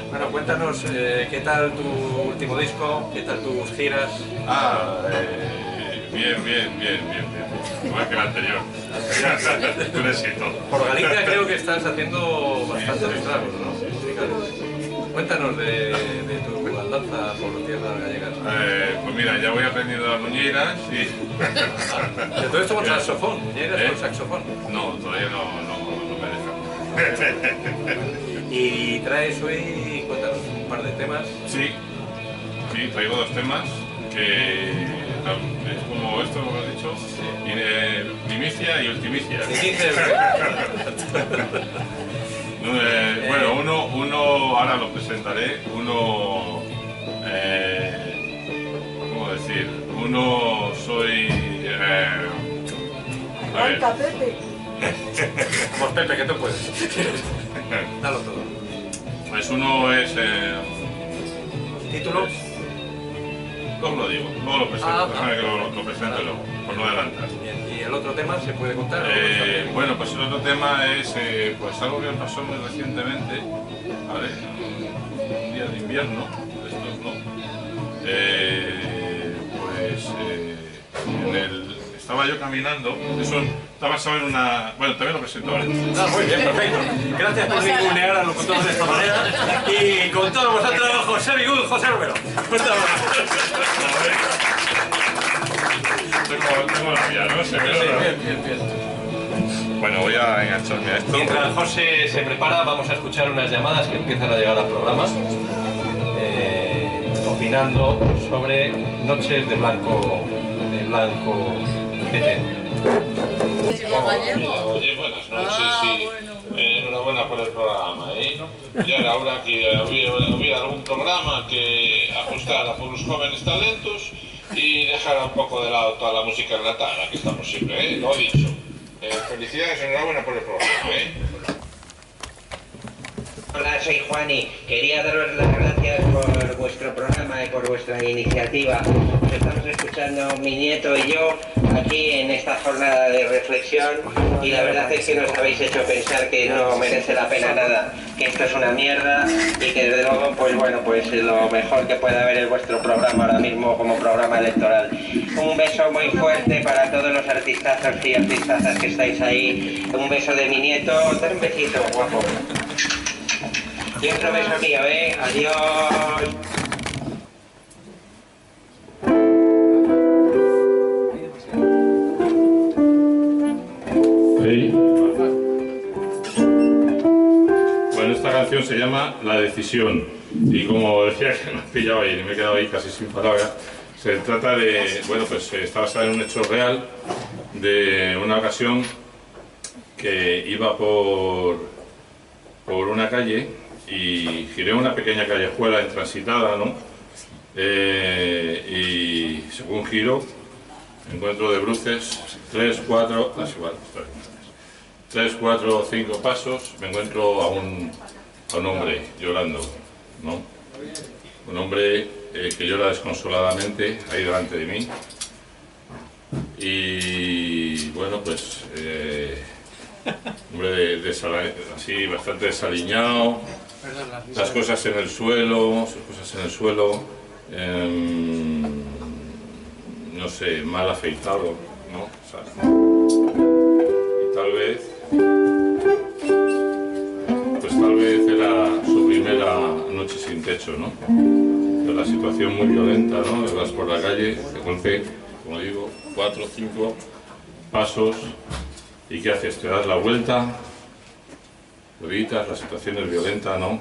Bueno, 0.10 0.28
cuéntanos 0.32 0.84
eh, 0.90 1.28
qué 1.30 1.42
tal 1.42 1.72
tu 1.74 1.84
último 2.30 2.58
disco, 2.58 3.10
qué 3.14 3.22
tal 3.24 3.40
tus 3.40 3.72
giras. 3.76 4.10
ah, 4.48 5.00
eh, 5.12 6.08
bien, 6.14 6.44
bien, 6.44 6.80
bien, 6.80 7.00
bien, 7.10 7.26
bien. 7.32 7.46
Igual 7.86 8.08
que 8.08 8.14
el 8.14 8.20
anterior. 8.20 8.60
un 10.00 10.08
éxito. 10.08 10.46
Por 10.70 10.88
Galicia 10.88 11.26
creo 11.26 11.46
que 11.46 11.56
estás 11.56 11.86
haciendo 11.86 12.68
bastantes 12.70 13.10
estragos, 13.10 13.54
¿no? 13.60 15.08
Cuéntanos 15.14 15.58
de, 15.58 15.66
de 15.66 16.40
tu 16.46 16.80
andanza 16.80 17.34
por 17.34 17.66
tierras 17.66 18.00
gallegas. 18.02 18.34
Eh, 18.62 19.00
pues 19.04 19.16
mira, 19.16 19.38
ya 19.40 19.52
voy 19.52 19.64
aprendiendo 19.64 20.08
las 20.08 20.22
muñeiras 20.22 20.78
y... 20.92 22.42
De 22.42 22.48
todo 22.48 22.62
esto 22.62 22.76
con 22.76 22.86
saxofón, 22.86 23.40
¿Eh? 23.56 23.88
con 23.90 24.00
saxofón. 24.00 24.42
No, 24.72 24.92
todavía 24.94 25.30
no, 25.30 25.62
no, 25.64 25.78
no 26.08 26.18
me 26.18 26.28
dejan. 27.88 28.28
Y 28.50 29.00
traes 29.00 29.42
hoy, 29.44 29.56
un 30.68 30.70
par 30.70 30.84
de 30.84 30.92
temas. 30.92 31.26
Sí, 31.48 31.70
sí, 32.74 32.90
traigo 32.92 33.16
dos 33.16 33.32
temas 33.32 33.64
que 34.12 34.72
es 34.72 35.84
como 35.90 36.22
esto, 36.22 36.44
como 36.44 36.58
he 36.58 36.72
dicho, 36.76 36.94
y, 37.46 37.52
eh, 37.56 38.12
primicia 38.28 38.84
y 38.84 38.88
ultimicia. 38.90 39.42
Eh, 42.70 43.26
bueno, 43.30 43.54
uno, 43.62 43.86
uno, 43.86 44.18
ahora 44.58 44.76
lo 44.76 44.92
presentaré, 44.92 45.62
uno, 45.74 46.62
eh, 47.26 48.44
¿cómo 49.00 49.32
decir? 49.32 49.70
Uno 49.96 50.74
soy... 50.86 51.28
Eh, 51.64 52.28
a 53.56 53.64
ver, 53.64 53.80
Canta, 53.80 54.04
Pepe. 54.04 54.36
Vamos, 55.80 55.94
Pepe, 55.94 56.18
que 56.18 56.26
tú 56.26 56.36
puedes. 56.36 56.92
Dalo 58.02 58.20
todo. 58.20 58.57
Pues 59.30 59.50
uno 59.50 59.94
es... 59.94 60.14
Eh, 60.18 60.56
¿Título? 61.92 62.28
¿Cómo 63.82 63.96
lo 63.96 64.10
digo? 64.10 64.26
¿Cómo 64.44 64.58
lo 64.58 64.70
presento? 64.70 64.94
Ah, 64.94 65.08
Déjame 65.08 65.32
ah. 65.32 65.36
que 65.36 65.42
lo, 65.42 65.70
lo 65.70 65.84
presente 65.84 66.24
luego, 66.24 66.40
por 66.66 66.76
no 66.78 66.84
adelantar. 66.86 67.30
Bien, 67.42 67.78
¿Y 67.78 67.82
el 67.82 67.94
otro 67.94 68.12
tema 68.14 68.40
se 68.40 68.54
puede 68.54 68.74
contar? 68.74 69.06
Eh, 69.08 69.70
bueno, 69.74 69.96
pues 69.98 70.14
el 70.14 70.22
otro 70.22 70.40
tema 70.40 70.86
es 70.96 71.14
eh, 71.18 71.56
pues 71.60 71.80
algo 71.82 72.02
que 72.02 72.08
pasó 72.08 72.44
muy 72.44 72.58
recientemente, 72.58 73.42
¿vale? 74.08 74.30
Un 75.48 75.54
día 75.54 75.66
de 75.66 75.78
invierno, 75.78 76.28
estos 76.66 77.00
no. 77.04 77.12
Eh, 78.06 79.36
pues 79.60 80.10
en 81.28 81.36
el, 81.36 81.67
estaba 82.08 82.26
yo 82.26 82.40
caminando, 82.40 82.98
eso 83.20 83.36
está 83.74 83.90
basado 83.90 84.16
en 84.16 84.24
una... 84.24 84.72
Bueno, 84.78 84.96
también 84.96 85.16
lo 85.16 85.20
presento 85.20 85.52
ahora. 85.52 85.66
Ah, 85.66 86.08
muy 86.10 86.24
bien, 86.24 86.42
perfecto. 86.42 86.78
Gracias 87.20 87.48
por 87.48 87.62
ningunear 87.62 88.16
al 88.16 88.28
locutor 88.28 88.64
de 88.64 88.72
esta 88.72 88.86
manera. 88.86 89.26
Y 89.68 90.10
con 90.12 90.32
todos 90.32 90.54
vosotros, 90.54 90.90
José 91.06 91.36
Vigul, 91.36 91.68
José 91.68 91.88
Romero. 91.88 92.14
Tengo, 96.30 96.74
tengo 96.74 96.92
la 96.94 97.08
mía, 97.10 97.26
¿no? 97.26 97.44
Se 97.44 97.58
me 97.60 97.74
Sí, 97.74 97.80
bien, 98.00 98.20
bien, 98.24 98.44
bien. 98.46 99.80
Bueno, 99.82 100.00
voy 100.00 100.16
a 100.16 100.46
engancharme 100.46 100.92
a 100.92 100.98
esto. 101.00 101.12
Mientras 101.12 101.54
José 101.56 102.08
se 102.08 102.22
prepara, 102.22 102.64
vamos 102.64 102.90
a 102.90 102.94
escuchar 102.94 103.30
unas 103.30 103.52
llamadas 103.52 103.86
que 103.86 103.98
empiezan 103.98 104.32
a 104.32 104.38
llegar 104.38 104.58
al 104.58 104.68
programa, 104.68 105.08
eh, 106.22 107.14
opinando 107.30 108.00
sobre 108.30 108.72
Noches 109.04 109.50
de 109.50 109.56
Blanco, 109.58 110.22
de 110.72 110.86
Blanco. 110.86 111.87
Enhorabuena 116.56 117.28
por 117.28 117.40
el 117.40 117.50
programa. 117.50 118.14
¿eh? 118.16 118.40
Ya 118.86 118.96
era 118.98 119.16
hora 119.16 119.44
que 119.44 119.72
hubiera, 120.36 120.58
algún 120.58 120.84
programa 120.84 121.46
que 121.48 122.14
ajustara 122.18 122.76
por 122.76 122.92
los 122.92 123.04
jóvenes 123.04 123.44
talentos 123.44 124.12
y 124.56 124.86
dejara 124.86 125.26
un 125.26 125.32
poco 125.32 125.64
de 125.64 125.72
lado 125.72 125.94
toda 125.94 126.14
la 126.14 126.24
música 126.24 126.56
enlatada 126.56 127.10
que 127.10 127.18
estamos 127.18 127.48
siempre, 127.48 127.94
¿eh? 127.94 127.98
lo 127.98 128.16
dicho. 128.16 128.48
Eh, 129.02 129.12
felicidades, 129.30 129.82
enhorabuena 129.82 130.24
por 130.24 130.34
el 130.36 130.44
programa. 130.44 130.90
¿eh? 130.92 131.57
Hola, 133.60 133.82
soy 133.82 134.00
Juani. 134.08 134.52
Quería 134.68 135.02
daros 135.02 135.36
las 135.36 135.52
gracias 135.52 136.02
por 136.12 136.58
vuestro 136.58 136.94
programa 136.94 137.44
y 137.44 137.48
por 137.48 137.68
vuestra 137.68 138.04
iniciativa. 138.04 138.82
Os 139.26 139.34
estamos 139.34 139.66
escuchando 139.66 140.28
mi 140.44 140.56
nieto 140.56 140.96
y 140.96 141.14
yo 141.14 141.40
aquí 141.76 142.12
en 142.12 142.30
esta 142.30 142.56
jornada 142.58 143.10
de 143.10 143.28
reflexión 143.28 143.96
y 144.44 144.52
la 144.52 144.62
verdad 144.62 144.92
es 144.92 145.08
que 145.08 145.16
nos 145.16 145.36
habéis 145.36 145.60
hecho 145.60 145.82
pensar 145.86 146.30
que 146.30 146.50
no 146.50 146.78
merece 146.78 147.16
la 147.16 147.28
pena 147.28 147.56
nada, 147.56 147.94
que 148.16 148.26
esto 148.26 148.44
es 148.44 148.54
una 148.54 148.72
mierda 148.74 149.26
y 149.60 149.72
que 149.72 149.90
desde 149.90 150.04
luego, 150.04 150.36
pues 150.38 150.56
bueno, 150.56 150.82
pues 150.86 151.12
lo 151.12 151.50
mejor 151.50 151.88
que 151.88 151.96
puede 151.96 152.20
haber 152.20 152.38
es 152.38 152.50
vuestro 152.50 152.80
programa 152.84 153.26
ahora 153.26 153.40
mismo 153.40 153.76
como 153.76 153.98
programa 153.98 154.38
electoral. 154.38 154.92
Un 155.36 155.58
beso 155.58 155.92
muy 155.92 156.10
fuerte 156.10 156.62
para 156.62 156.92
todos 156.92 157.12
los 157.12 157.28
artistazos 157.28 158.06
y 158.06 158.14
artistazas 158.14 158.78
que 158.78 158.88
estáis 158.88 159.20
ahí. 159.20 159.84
Un 159.92 160.10
beso 160.10 160.36
de 160.36 160.48
mi 160.48 160.58
nieto. 160.58 160.94
Dale 161.20 161.34
un 161.34 161.42
besito, 161.42 161.80
guapo. 161.94 162.20
Otro 163.98 164.32
beso 164.32 164.60
mío, 164.62 164.80
¿eh? 164.86 165.18
Adiós. 165.20 165.54
Bueno, 177.96 178.14
esta 178.14 178.32
canción 178.32 178.64
se 178.64 178.76
llama 178.78 179.16
La 179.24 179.42
Decisión 179.42 180.06
y 180.46 180.68
como 180.68 181.06
decía 181.06 181.34
que 181.34 181.52
me 181.52 181.60
he 181.60 181.64
pillado 181.74 182.02
ahí 182.02 182.20
y 182.20 182.24
me 182.24 182.34
he 182.34 182.36
quedado 182.36 182.56
ahí 182.56 182.68
casi 182.68 182.92
sin 182.92 183.08
palabras, 183.08 183.52
se 184.00 184.18
trata 184.18 184.56
de, 184.56 185.02
bueno, 185.08 185.26
pues 185.26 185.52
está 185.54 185.82
basada 185.82 186.06
en 186.06 186.12
un 186.12 186.22
hecho 186.22 186.44
real 186.44 186.88
de 187.56 188.16
una 188.24 188.38
ocasión 188.38 188.84
que 189.98 190.46
iba 190.48 190.78
por, 190.78 191.58
por 192.64 192.90
una 192.90 193.10
calle 193.10 193.67
y 193.88 194.48
giré 194.56 194.74
una 194.74 194.94
pequeña 194.94 195.26
callejuela 195.26 195.82
intransitada, 195.82 196.58
¿no? 196.58 196.76
Eh, 197.56 199.42
y 199.48 199.52
según 199.52 199.86
giro, 199.86 200.24
encuentro 201.14 201.52
de 201.52 201.60
bruces, 201.60 202.20
tres, 202.52 202.82
cuatro, 202.88 203.34
las 203.38 203.52
igual, 203.56 203.74
estoy 203.88 204.04
tres, 205.12 205.38
cuatro, 205.40 205.88
cinco 205.90 206.22
pasos, 206.22 206.74
me 206.82 206.90
encuentro 206.90 207.42
a 207.42 207.48
un, 207.48 207.92
a 208.54 208.58
un 208.58 208.66
hombre 208.66 209.02
llorando, 209.20 209.60
¿no? 210.22 210.42
Un 211.50 211.58
hombre 211.58 212.08
eh, 212.34 212.50
que 212.58 212.66
llora 212.68 212.90
desconsoladamente 212.90 214.00
ahí 214.12 214.24
delante 214.26 214.58
de 214.58 214.66
mí. 214.66 214.88
Y 216.60 217.90
bueno, 217.92 218.22
pues, 218.24 218.60
eh, 218.76 219.42
hombre 220.54 220.70
de- 220.72 221.02
desala- 221.02 221.54
así 221.76 222.06
bastante 222.08 222.48
desaliñado, 222.48 223.42
las 224.36 224.52
cosas 224.52 224.86
en 224.86 224.98
el 224.98 225.10
suelo, 225.10 225.86
sus 225.86 226.02
cosas 226.04 226.36
en 226.36 226.42
el 226.42 226.52
suelo, 226.52 227.02
em, 227.52 228.62
no 230.14 230.28
sé, 230.30 230.62
mal 230.64 230.90
afeitado, 230.90 231.54
¿no? 231.92 232.04
O 232.04 232.30
sea, 232.30 232.42
y 234.22 234.36
tal 234.36 234.52
vez, 234.52 234.82
pues 237.62 237.74
tal 237.80 237.96
vez 237.96 238.28
era 238.28 238.86
su 238.86 239.08
primera 239.08 239.60
noche 239.92 240.18
sin 240.18 240.42
techo, 240.42 240.74
¿no? 240.78 240.92
Pero 241.08 241.94
la 241.94 242.06
situación 242.06 242.56
muy 242.56 242.68
violenta, 242.68 243.18
¿no? 243.18 243.54
Vas 243.56 243.72
por 243.72 243.88
la 243.88 244.02
calle, 244.02 244.36
te 244.36 244.60
golpe, 244.60 245.04
como 245.46 245.60
digo, 245.60 245.90
cuatro 246.16 246.46
o 246.46 246.48
cinco 246.48 246.96
pasos, 247.72 248.16
¿y 249.10 249.22
qué 249.22 249.32
haces? 249.32 249.58
Te 249.58 249.68
das 249.68 249.86
la 249.86 249.96
vuelta, 249.96 250.58
bebidas, 252.00 252.48
las 252.48 252.60
situaciones 252.60 253.10
violentas, 253.10 253.60
¿no? 253.60 253.80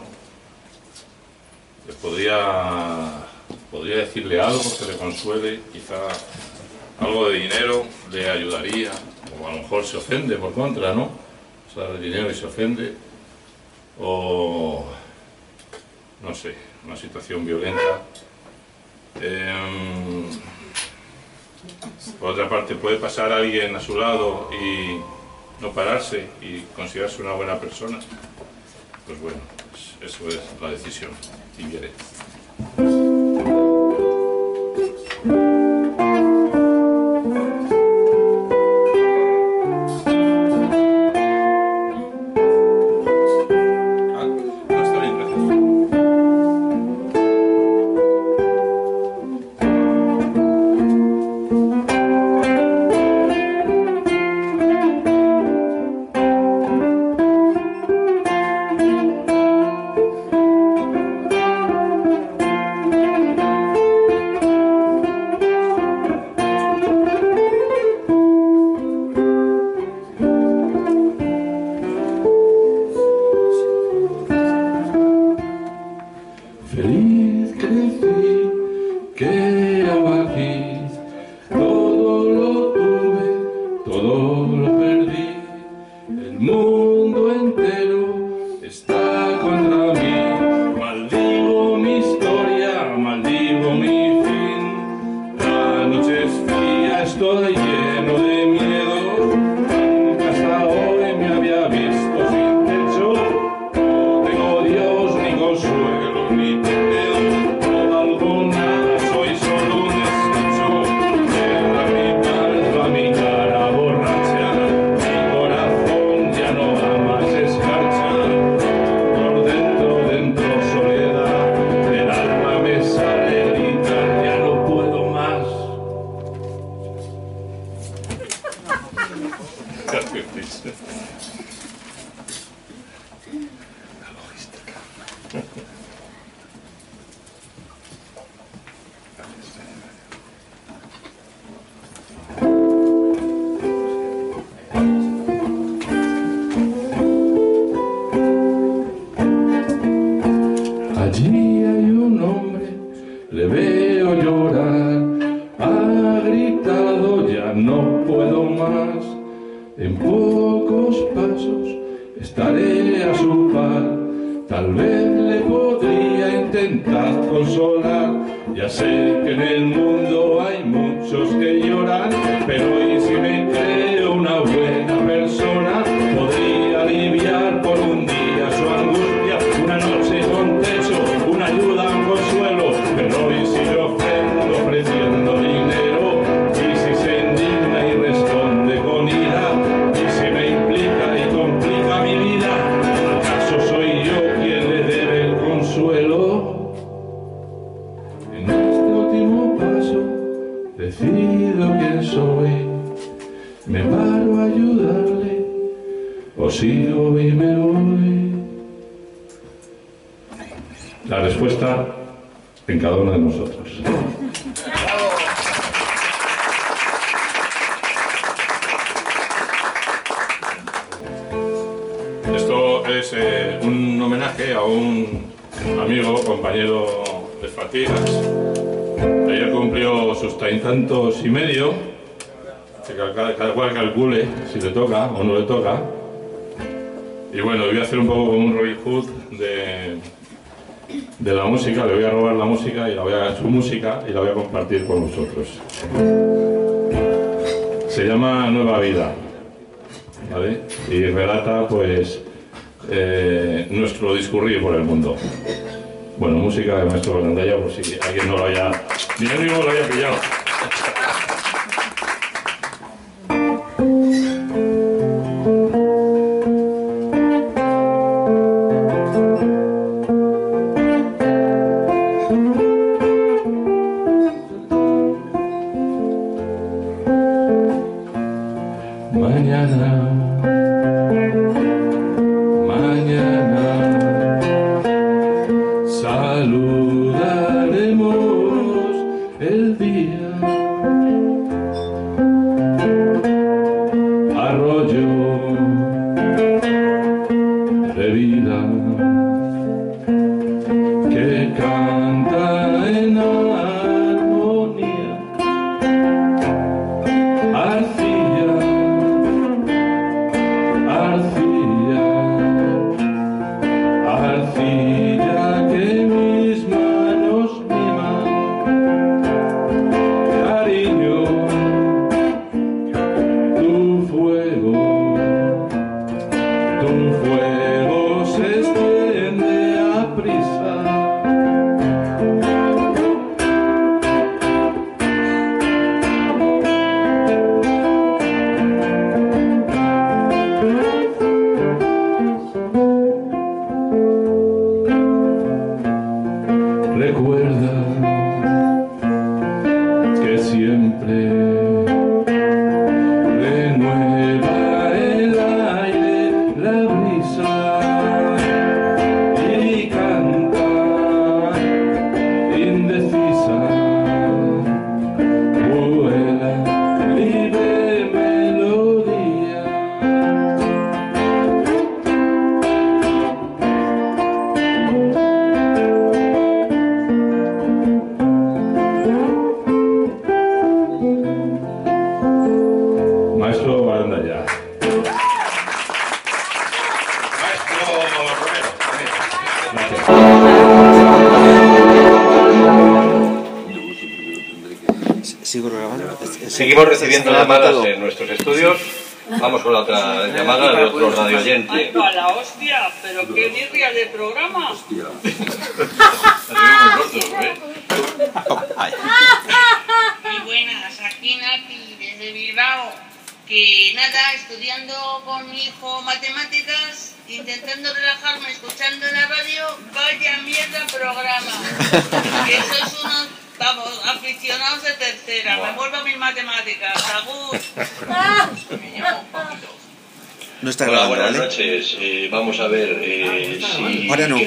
Les 1.86 1.96
podría, 1.96 3.26
podría 3.70 3.98
decirle 3.98 4.40
algo 4.40 4.62
que 4.78 4.92
le 4.92 4.96
consuele, 4.98 5.60
quizá 5.72 5.96
algo 7.00 7.28
de 7.28 7.38
dinero 7.40 7.84
le 8.10 8.30
ayudaría, 8.30 8.90
o 9.40 9.46
a 9.46 9.52
lo 9.52 9.58
mejor 9.62 9.84
se 9.84 9.98
ofende 9.98 10.36
por 10.36 10.52
contra, 10.52 10.94
¿no? 10.94 11.04
O 11.04 11.74
sea, 11.74 11.88
el 11.90 12.02
dinero 12.02 12.30
y 12.30 12.34
se 12.34 12.46
ofende, 12.46 12.94
o 14.00 14.86
no 16.22 16.34
sé, 16.34 16.54
una 16.84 16.96
situación 16.96 17.44
violenta. 17.44 18.02
Em, 19.20 20.26
por 22.18 22.30
otra 22.30 22.48
parte, 22.48 22.74
puede 22.74 22.96
pasar 22.96 23.32
alguien 23.32 23.74
a 23.76 23.80
su 23.80 23.96
lado 23.96 24.50
y 24.52 25.00
no 25.60 25.72
pararse 25.72 26.28
y 26.40 26.60
considerarse 26.74 27.22
una 27.22 27.32
buena 27.32 27.58
persona, 27.58 27.98
pues 29.06 29.20
bueno, 29.20 29.38
eso 30.00 30.28
es 30.28 30.40
la 30.60 30.70
decisión. 30.70 31.10
Tibieré. 31.56 31.90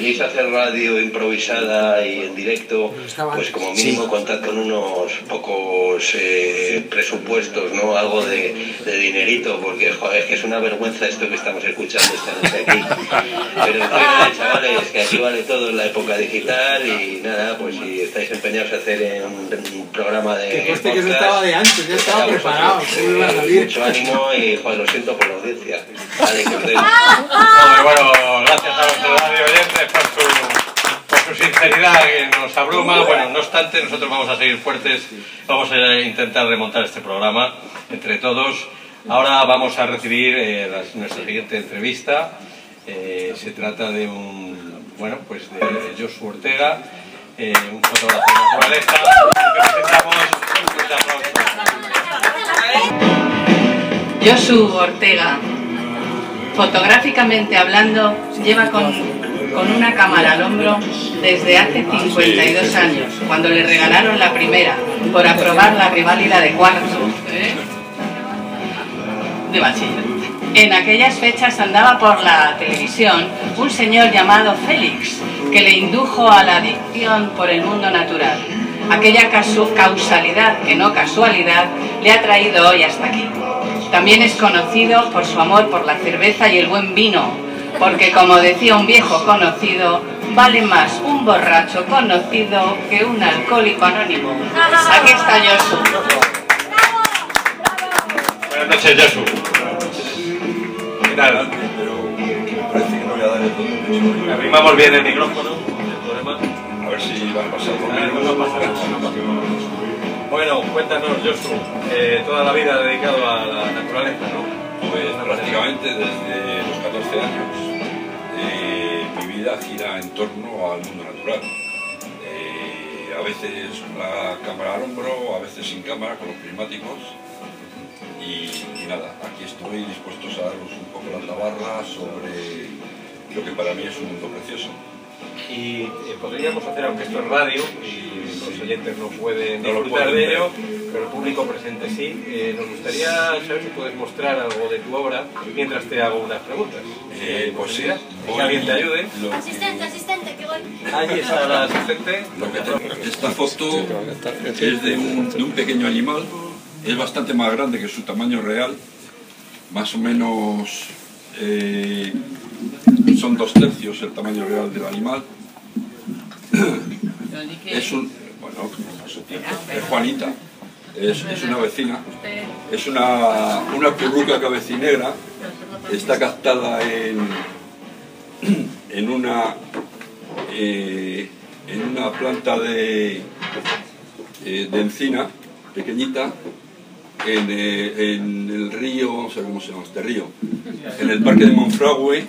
Queréis 0.00 0.20
hacer 0.20 0.50
radio 0.50 0.98
improvisada 1.00 2.04
y 2.06 2.22
en 2.22 2.34
directo, 2.34 2.94
pues 3.34 3.50
como 3.50 3.72
mínimo 3.74 4.04
Sí. 4.04 4.08
contad 4.08 4.40
con 4.40 4.56
unos 4.58 5.12
pocos 5.28 6.14
eh, 6.14 6.82
presupuestos, 6.88 7.72
¿no? 7.72 7.96
Algo 7.96 8.24
de, 8.24 8.74
de 8.84 8.96
dinerito, 8.98 9.60
porque 9.60 9.92
joder, 9.92 10.20
es 10.22 10.24
que 10.26 10.34
es 10.34 10.44
una 10.44 10.58
vergüenza 10.58 11.06
esto 11.06 11.28
que 11.28 11.34
estamos 11.34 11.62
escuchando 11.64 12.08
esta 12.14 12.32
noche 12.42 12.64
aquí. 12.66 12.80
Pero 13.64 13.84
en 13.84 14.36
chavales, 14.38 14.88
que 14.92 15.02
aquí 15.02 15.16
vale 15.18 15.42
todo 15.42 15.68
en 15.70 15.76
la 15.76 15.86
época 15.86 16.16
digital 16.16 16.86
y 16.86 17.20
nada, 17.22 17.58
pues 17.58 17.74
si 17.76 18.00
estáis 18.00 18.30
empeñados 18.30 18.72
a 18.72 18.76
hacer 18.76 19.02
en 19.02 19.22
un, 19.24 19.48
un 19.74 19.86
programa 19.92 20.36
de 20.38 20.48
Que 20.50 20.66
conste 20.68 20.92
que 20.92 20.98
eso 21.00 21.08
podcast, 21.08 21.22
estaba 21.22 21.42
de 21.42 21.54
antes, 21.54 21.88
ya 21.88 21.94
estaba 21.94 22.24
pues, 22.24 22.34
preparado. 22.36 22.78
pues, 22.78 22.90
¿Cómo 22.96 23.10
iba 23.16 23.26
a 23.26 23.30
eh? 23.44 23.60
Mucho 23.64 23.84
ánimo 23.84 24.28
y 24.34 24.56
joder, 24.62 24.78
lo 24.78 24.86
siento 24.86 25.16
por 25.16 25.28
la 25.28 25.34
audiencia. 25.34 25.84
Vale, 26.20 26.42
que 26.44 26.56
os 26.56 26.66
den. 26.66 26.76
Hombre, 26.78 27.82
bueno, 27.82 28.12
gracias 28.46 28.72
a 28.78 28.82
nuestros 28.86 29.20
radio 29.20 29.44
oyentes 29.44 29.92
por 29.92 30.02
su, 30.02 30.28
por 31.08 31.18
su 31.36 31.42
sinceridad 31.42 32.02
que 32.04 32.28
Bueno, 33.06 33.30
no 33.30 33.38
obstante, 33.38 33.82
nosotros 33.82 34.10
vamos 34.10 34.28
a 34.28 34.36
seguir 34.36 34.58
fuertes, 34.58 35.06
vamos 35.46 35.70
a 35.72 36.00
intentar 36.00 36.46
remontar 36.46 36.84
este 36.84 37.00
programa 37.00 37.54
entre 37.90 38.18
todos. 38.18 38.66
Ahora 39.08 39.42
vamos 39.44 39.78
a 39.78 39.86
recibir 39.86 40.36
eh, 40.36 40.68
las- 40.70 40.94
nuestra 40.94 41.24
siguiente 41.24 41.56
entrevista. 41.56 42.32
Eh, 42.86 43.32
se 43.36 43.52
trata 43.52 43.90
de 43.90 44.06
un, 44.08 44.84
bueno, 44.98 45.18
pues 45.28 45.48
de 45.52 45.94
Josu 46.02 46.26
Ortega, 46.28 46.78
eh, 47.38 47.52
un 47.72 47.82
fotógrafo 47.82 48.24
de 48.26 48.58
naturaleza. 48.68 48.92
Josu 54.22 54.74
Ortega, 54.76 55.38
fotográficamente 56.54 57.56
hablando, 57.56 58.14
lleva 58.44 58.70
con, 58.70 58.92
con 59.54 59.70
una 59.70 59.94
cámara 59.94 60.32
al 60.32 60.42
hombro 60.42 60.78
desde 61.20 61.58
hace 61.58 61.84
52 61.84 62.74
años, 62.76 63.14
cuando 63.26 63.48
le 63.48 63.64
regalaron 63.64 64.18
la 64.18 64.32
primera, 64.32 64.74
por 65.12 65.26
aprobar 65.26 65.74
la 65.74 65.90
riválida 65.90 66.40
de 66.40 66.52
cuarto 66.52 66.98
de 69.52 69.60
bachiller. 69.60 70.04
En 70.54 70.72
aquellas 70.72 71.14
fechas 71.18 71.58
andaba 71.60 71.98
por 71.98 72.22
la 72.22 72.56
televisión 72.58 73.28
un 73.56 73.70
señor 73.70 74.10
llamado 74.10 74.54
Félix, 74.66 75.20
que 75.52 75.60
le 75.60 75.70
indujo 75.70 76.30
a 76.30 76.42
la 76.42 76.56
adicción 76.56 77.30
por 77.36 77.50
el 77.50 77.62
mundo 77.62 77.90
natural. 77.90 78.38
Aquella 78.90 79.30
causalidad, 79.30 80.60
que 80.62 80.74
no 80.74 80.92
casualidad, 80.92 81.66
le 82.02 82.12
ha 82.12 82.22
traído 82.22 82.68
hoy 82.68 82.82
hasta 82.82 83.06
aquí. 83.06 83.26
También 83.90 84.22
es 84.22 84.34
conocido 84.34 85.10
por 85.10 85.24
su 85.24 85.40
amor 85.40 85.68
por 85.70 85.84
la 85.84 85.96
cerveza 85.96 86.52
y 86.52 86.58
el 86.58 86.66
buen 86.66 86.94
vino, 86.94 87.30
porque 87.78 88.12
como 88.12 88.36
decía 88.36 88.76
un 88.76 88.86
viejo 88.86 89.24
conocido, 89.24 90.02
vale 90.34 90.62
más 90.62 91.00
un 91.04 91.24
borracho 91.24 91.84
conocido 91.86 92.76
que 92.88 93.04
un 93.04 93.22
alcohólico 93.22 93.84
anónimo. 93.84 94.30
Aquí 94.92 95.12
está 95.12 95.40
Josu. 95.40 95.76
Buenas 98.48 98.68
noches, 98.68 99.02
Josu. 99.02 99.24
¿Qué 101.02 101.16
tal? 101.16 101.50
Parece 102.72 102.98
que 102.98 103.04
no 103.04 103.14
voy 103.14 103.22
a 103.22 103.26
dar 103.26 103.42
el 103.42 103.50
todo. 103.50 104.32
Arrimamos 104.34 104.76
bien 104.76 104.94
el 104.94 105.02
micrófono. 105.02 105.50
A 106.86 106.88
ver 106.90 107.00
si 107.00 107.32
va 107.32 107.42
a 107.42 107.50
pasar 107.50 107.74
nada. 107.88 108.10
Bueno, 110.30 110.62
cuéntanos, 110.72 111.10
Josu, 111.24 111.54
eh, 111.90 112.22
toda 112.24 112.44
la 112.44 112.52
vida 112.52 112.80
dedicado 112.82 113.28
a 113.28 113.46
la 113.46 113.70
naturaleza, 113.72 114.26
¿no? 114.32 114.69
Pues 114.80 115.14
prácticamente 115.24 115.88
desde 115.88 116.62
los 116.68 116.78
14 116.78 117.20
años 117.20 117.56
eh, 118.38 119.04
mi 119.18 119.32
vida 119.34 119.58
gira 119.58 119.98
en 119.98 120.10
torno 120.10 120.72
al 120.72 120.80
mundo 120.80 121.04
natural. 121.04 121.40
Eh, 122.24 123.14
a 123.18 123.22
veces 123.22 123.80
con 123.80 123.98
la 123.98 124.38
cámara 124.44 124.76
al 124.76 124.82
hombro, 124.82 125.36
a 125.36 125.40
veces 125.40 125.66
sin 125.66 125.82
cámara, 125.82 126.16
con 126.16 126.28
los 126.28 126.36
prismáticos. 126.36 126.98
Y, 128.20 128.86
nada, 128.86 129.14
aquí 129.22 129.44
estoy 129.44 129.84
dispuestos 129.84 130.38
a 130.38 130.42
daros 130.42 130.72
un 130.72 130.86
poco 130.92 131.06
la 131.12 131.26
tabarra 131.26 131.84
sobre 131.84 132.68
lo 133.34 133.44
que 133.44 133.52
para 133.52 133.74
mí 133.74 133.82
es 133.82 133.96
un 133.98 134.06
mundo 134.06 134.28
precioso. 134.28 134.70
Y 135.50 135.82
eh, 135.82 135.90
podríamos 136.20 136.64
hacer, 136.64 136.84
aunque 136.84 137.04
esto 137.04 137.18
es 137.20 137.28
radio 137.28 137.62
y 137.84 138.50
los 138.50 138.60
oyentes 138.60 138.96
no 138.98 139.08
pueden 139.08 139.62
No 139.62 139.72
lo 139.72 139.82
disfrutar 139.82 140.08
pueden 140.08 140.14
de 140.14 140.26
ver. 140.26 140.36
ello, 140.36 140.50
pero 140.92 141.04
el 141.04 141.10
público 141.10 141.44
presente 141.46 141.88
sí, 141.90 142.22
eh, 142.26 142.54
nos 142.58 142.68
gustaría 142.68 143.10
saber 143.46 143.62
si 143.62 143.68
puedes 143.70 143.94
mostrar 143.96 144.38
algo 144.40 144.68
de 144.68 144.78
tu 144.78 144.94
obra 144.96 145.24
mientras 145.54 145.84
te 145.84 146.00
hago 146.02 146.20
unas 146.20 146.40
preguntas. 146.42 146.80
Eh, 147.20 147.52
pues 147.56 147.72
sí, 147.72 147.82
Que 147.82 148.40
alguien 148.40 148.64
te 148.64 148.72
ayude. 148.72 149.06
que- 149.20 149.32
Asistente, 149.34 149.84
asistente, 149.84 150.36
que 150.36 150.46
voy. 150.46 150.92
Allí 150.94 151.20
está 151.20 151.46
la 151.48 151.64
asistente. 151.64 152.24
Lo 152.38 152.52
que 152.52 152.60
te- 152.60 153.08
esta 153.08 153.30
foto 153.30 153.86
es 154.60 154.82
de 154.82 154.96
un, 154.98 155.30
de 155.30 155.42
un 155.42 155.50
pequeño 155.52 155.86
animal, 155.86 156.24
es 156.86 156.96
bastante 156.96 157.34
más 157.34 157.52
grande 157.52 157.78
que 157.78 157.88
su 157.88 158.02
tamaño 158.02 158.40
real, 158.40 158.74
más 159.72 159.94
o 159.94 159.98
menos 159.98 160.86
eh, 161.40 162.12
son 163.18 163.36
dos 163.36 163.52
tercios 163.52 164.00
el 164.02 164.12
tamaño 164.12 164.44
real 164.46 164.72
del 164.72 164.86
animal. 164.86 165.22
Es 167.66 167.92
un, 167.92 168.10
bueno, 168.40 168.70
es 169.72 169.84
Juanita, 169.84 170.32
es, 170.96 171.24
es 171.24 171.44
una 171.44 171.58
vecina, 171.58 172.00
es 172.70 172.86
una, 172.86 173.60
una 173.76 173.90
curruca 173.92 174.40
cabecinegra, 174.40 175.14
está 175.90 176.18
captada 176.18 176.82
en, 176.82 177.18
en 178.90 179.08
una 179.08 179.54
eh, 180.52 181.28
en 181.66 181.82
una 181.82 182.10
planta 182.12 182.58
de, 182.58 183.22
eh, 184.44 184.68
de 184.70 184.80
encina 184.80 185.28
pequeñita 185.74 186.32
en, 187.26 187.46
eh, 187.50 188.14
en 188.14 188.50
el 188.50 188.72
río, 188.72 189.22
a 189.22 189.34
ver 189.34 189.44
cómo 189.44 189.60
se 189.60 189.68
llama 189.68 189.84
este 189.84 190.02
río, 190.02 190.26
en 190.98 191.10
el 191.10 191.22
parque 191.22 191.46
de 191.46 191.52
Monfragüe, 191.52 192.26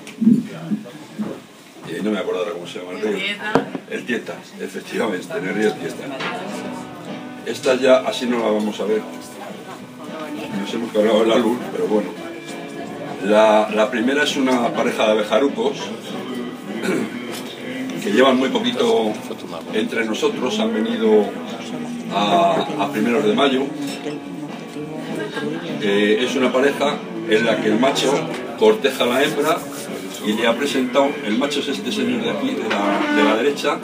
eh, 1.90 2.00
no 2.04 2.12
me 2.12 2.20
acuerdo 2.20 2.42
ahora 2.42 2.54
cómo 2.54 2.68
se 2.68 2.80
llama 2.80 2.92
el 2.94 3.02
río, 3.02 3.36
el 3.90 4.06
Tieta, 4.06 4.36
efectivamente, 4.60 5.28
en 5.38 5.48
el 5.48 5.56
río 5.56 5.74
Tieta. 5.74 6.06
Esta 7.46 7.76
ya 7.76 7.98
así 8.00 8.26
no 8.26 8.40
la 8.40 8.46
vamos 8.46 8.80
a 8.80 8.86
ver, 8.86 9.02
nos 10.60 10.74
hemos 10.74 10.92
cargado 10.92 11.26
la 11.26 11.38
luz, 11.38 11.58
pero 11.72 11.88
bueno. 11.88 12.10
La, 13.26 13.70
la 13.74 13.92
primera 13.92 14.24
es 14.24 14.36
una 14.36 14.74
pareja 14.74 15.06
de 15.06 15.12
abejarucos 15.12 15.78
que 18.04 18.12
llevan 18.12 18.38
muy 18.38 18.50
poquito 18.50 19.14
entre 19.74 20.06
nosotros, 20.06 20.60
han 20.60 20.74
venido 20.74 21.26
a, 22.14 22.66
a 22.80 22.92
primeros 22.92 23.24
de 23.26 23.34
mayo. 23.34 23.64
Eh, 25.82 26.26
es 26.28 26.36
una 26.36 26.52
pareja 26.52 26.96
en 27.30 27.46
la 27.46 27.58
que 27.62 27.68
el 27.68 27.80
macho 27.80 28.12
corteja 28.58 29.04
a 29.04 29.08
la 29.08 29.24
hembra 29.24 29.58
y 30.26 30.34
le 30.34 30.48
ha 30.48 30.56
presentado, 30.56 31.10
el 31.26 31.38
macho 31.38 31.60
es 31.60 31.70
este 31.70 31.92
señor 31.92 32.24
de 32.24 32.30
aquí, 32.30 32.50
de 32.50 32.70
la, 32.70 33.16
de 33.16 33.24
la 33.24 33.36
derecha, 33.38 33.80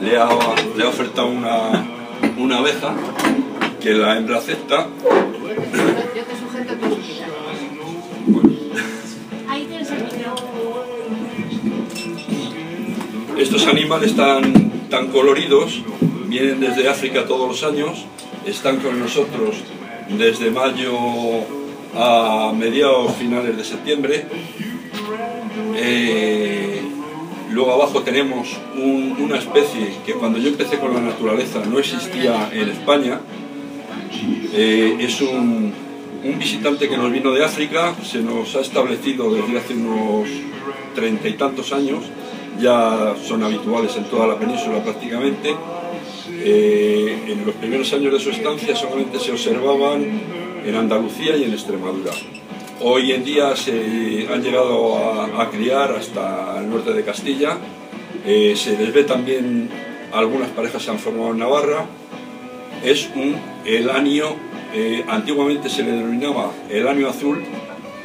le 0.00 0.16
ha, 0.16 0.28
le 0.76 0.84
ha 0.84 0.88
ofertado 0.88 1.28
una, 1.28 1.84
una 2.38 2.58
abeja 2.58 2.94
que 3.80 3.92
la 3.92 4.16
hembra 4.16 4.38
acepta. 4.38 4.88
Estos 13.36 13.66
animales 13.66 14.16
tan, 14.16 14.70
tan 14.88 15.08
coloridos 15.08 15.82
vienen 16.26 16.60
desde 16.60 16.88
África 16.88 17.26
todos 17.26 17.48
los 17.48 17.62
años, 17.62 18.06
están 18.46 18.78
con 18.78 18.98
nosotros 18.98 19.56
desde 20.08 20.50
mayo 20.50 20.92
a 21.94 22.52
mediados 22.56 23.14
finales 23.16 23.56
de 23.56 23.64
septiembre. 23.64 24.26
Eh, 25.76 26.80
luego 27.50 27.72
abajo 27.72 28.02
tenemos 28.02 28.56
un- 28.76 29.16
una 29.20 29.38
especie 29.38 29.94
que 30.06 30.12
cuando 30.14 30.38
yo 30.38 30.48
empecé 30.48 30.78
con 30.78 30.94
la 30.94 31.00
naturaleza 31.00 31.62
no 31.70 31.78
existía 31.78 32.50
en 32.52 32.68
España, 32.70 33.20
Eh, 34.56 34.96
es 35.00 35.20
un, 35.20 35.72
un 36.22 36.38
visitante 36.38 36.88
que 36.88 36.96
nos 36.96 37.10
vino 37.10 37.32
de 37.32 37.44
África, 37.44 37.92
se 38.04 38.20
nos 38.22 38.54
ha 38.54 38.60
establecido 38.60 39.34
desde 39.34 39.58
hace 39.58 39.74
unos 39.74 40.28
treinta 40.94 41.28
y 41.28 41.32
tantos 41.32 41.72
años, 41.72 42.04
ya 42.60 43.14
son 43.28 43.42
habituales 43.42 43.96
en 43.96 44.04
toda 44.04 44.28
la 44.28 44.38
península 44.38 44.82
prácticamente. 44.82 45.54
Eh, 46.30 47.18
en 47.32 47.44
los 47.44 47.54
primeros 47.56 47.92
años 47.92 48.12
de 48.12 48.20
su 48.20 48.30
estancia 48.30 48.76
solamente 48.76 49.18
se 49.18 49.32
observaban 49.32 50.00
en 50.64 50.74
Andalucía 50.76 51.36
y 51.36 51.42
en 51.44 51.52
Extremadura. 51.52 52.12
Hoy 52.86 53.12
en 53.12 53.24
día 53.24 53.56
se 53.56 54.28
han 54.30 54.42
llegado 54.42 54.98
a, 55.38 55.50
criar 55.50 55.92
hasta 55.92 56.60
el 56.60 56.68
norte 56.68 56.92
de 56.92 57.02
Castilla. 57.02 57.56
Eh, 58.26 58.52
se 58.56 58.76
les 58.76 58.92
ve 58.92 59.04
también, 59.04 59.70
algunas 60.12 60.50
parejas 60.50 60.82
se 60.82 60.90
han 60.90 60.98
formado 60.98 61.30
en 61.30 61.38
Navarra. 61.38 61.86
Es 62.84 63.08
un 63.14 63.36
elanio, 63.64 64.36
eh, 64.74 65.02
antiguamente 65.08 65.70
se 65.70 65.82
le 65.82 65.92
denominaba 65.92 66.52
elanio 66.68 67.08
azul, 67.08 67.42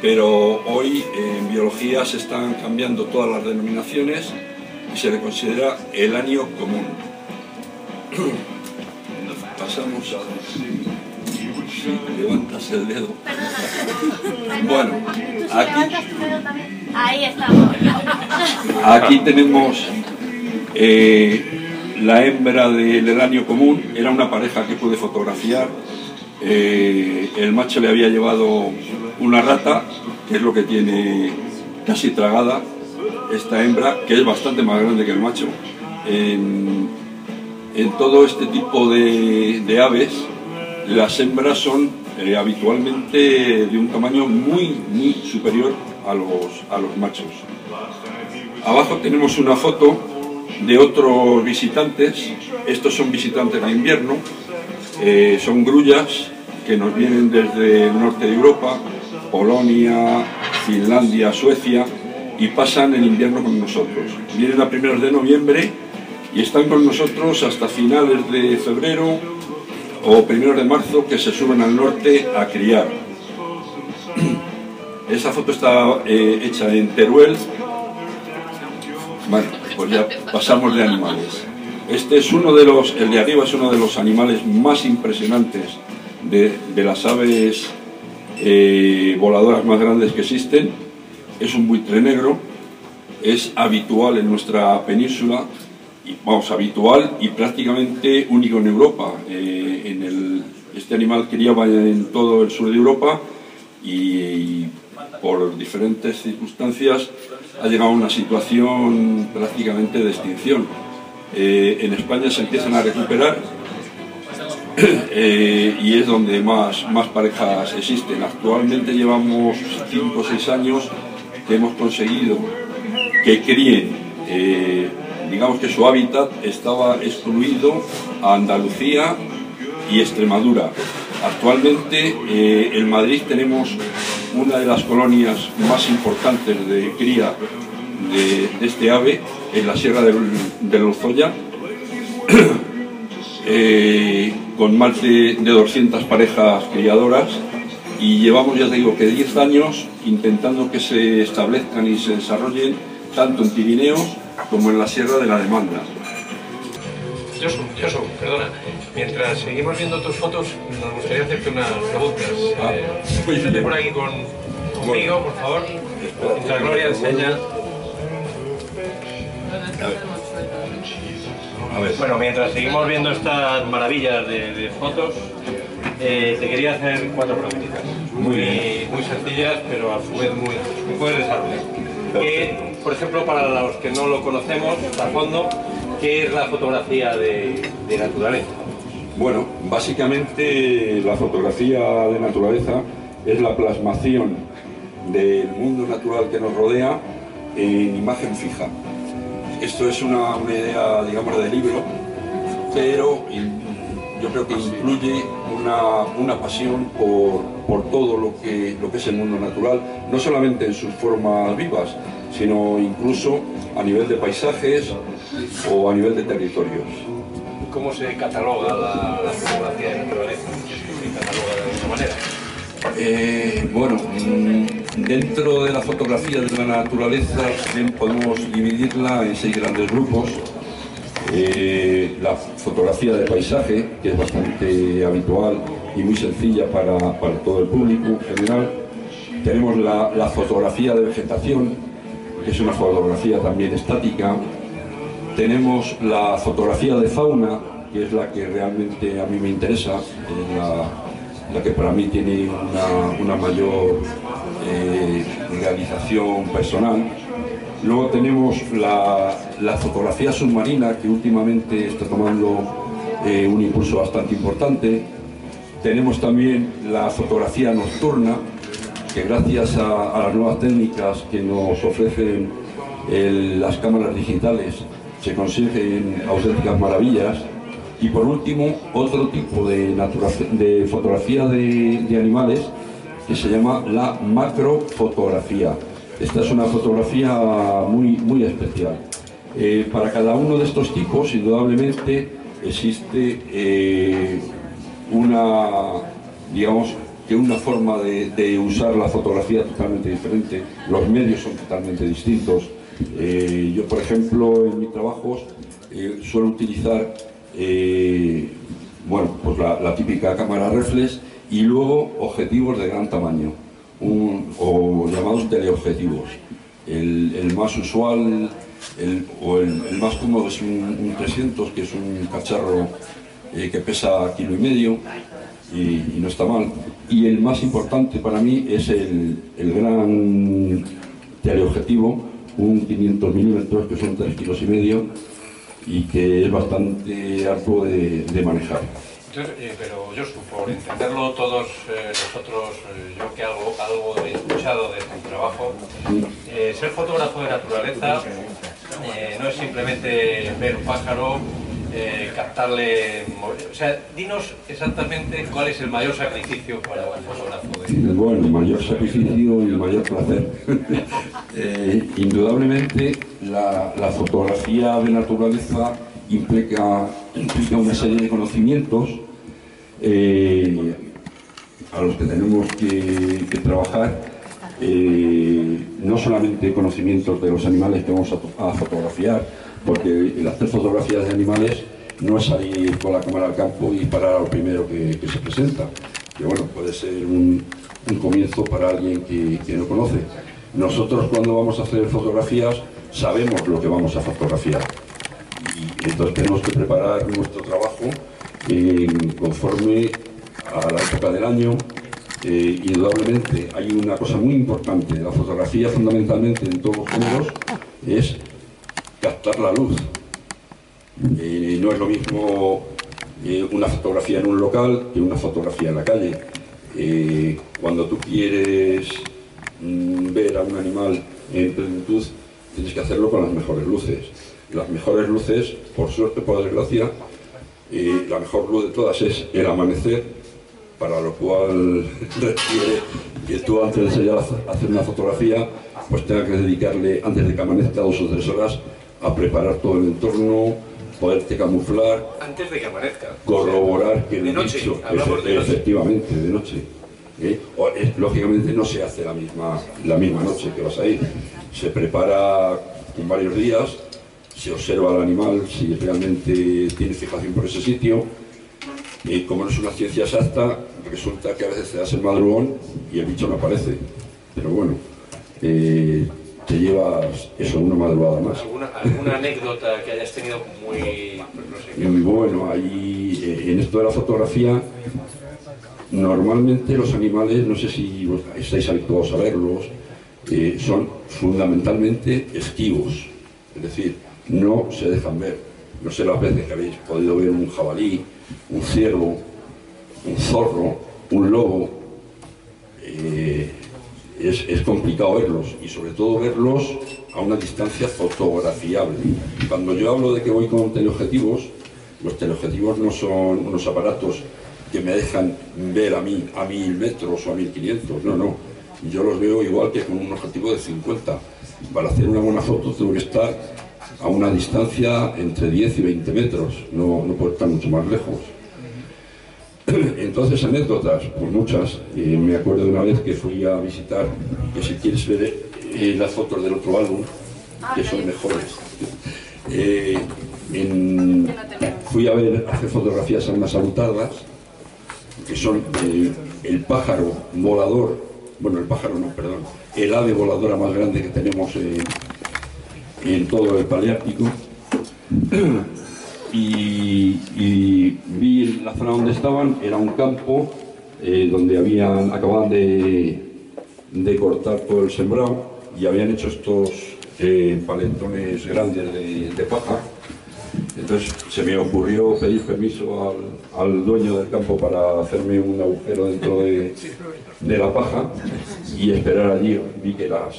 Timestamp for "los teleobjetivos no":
502.24-503.10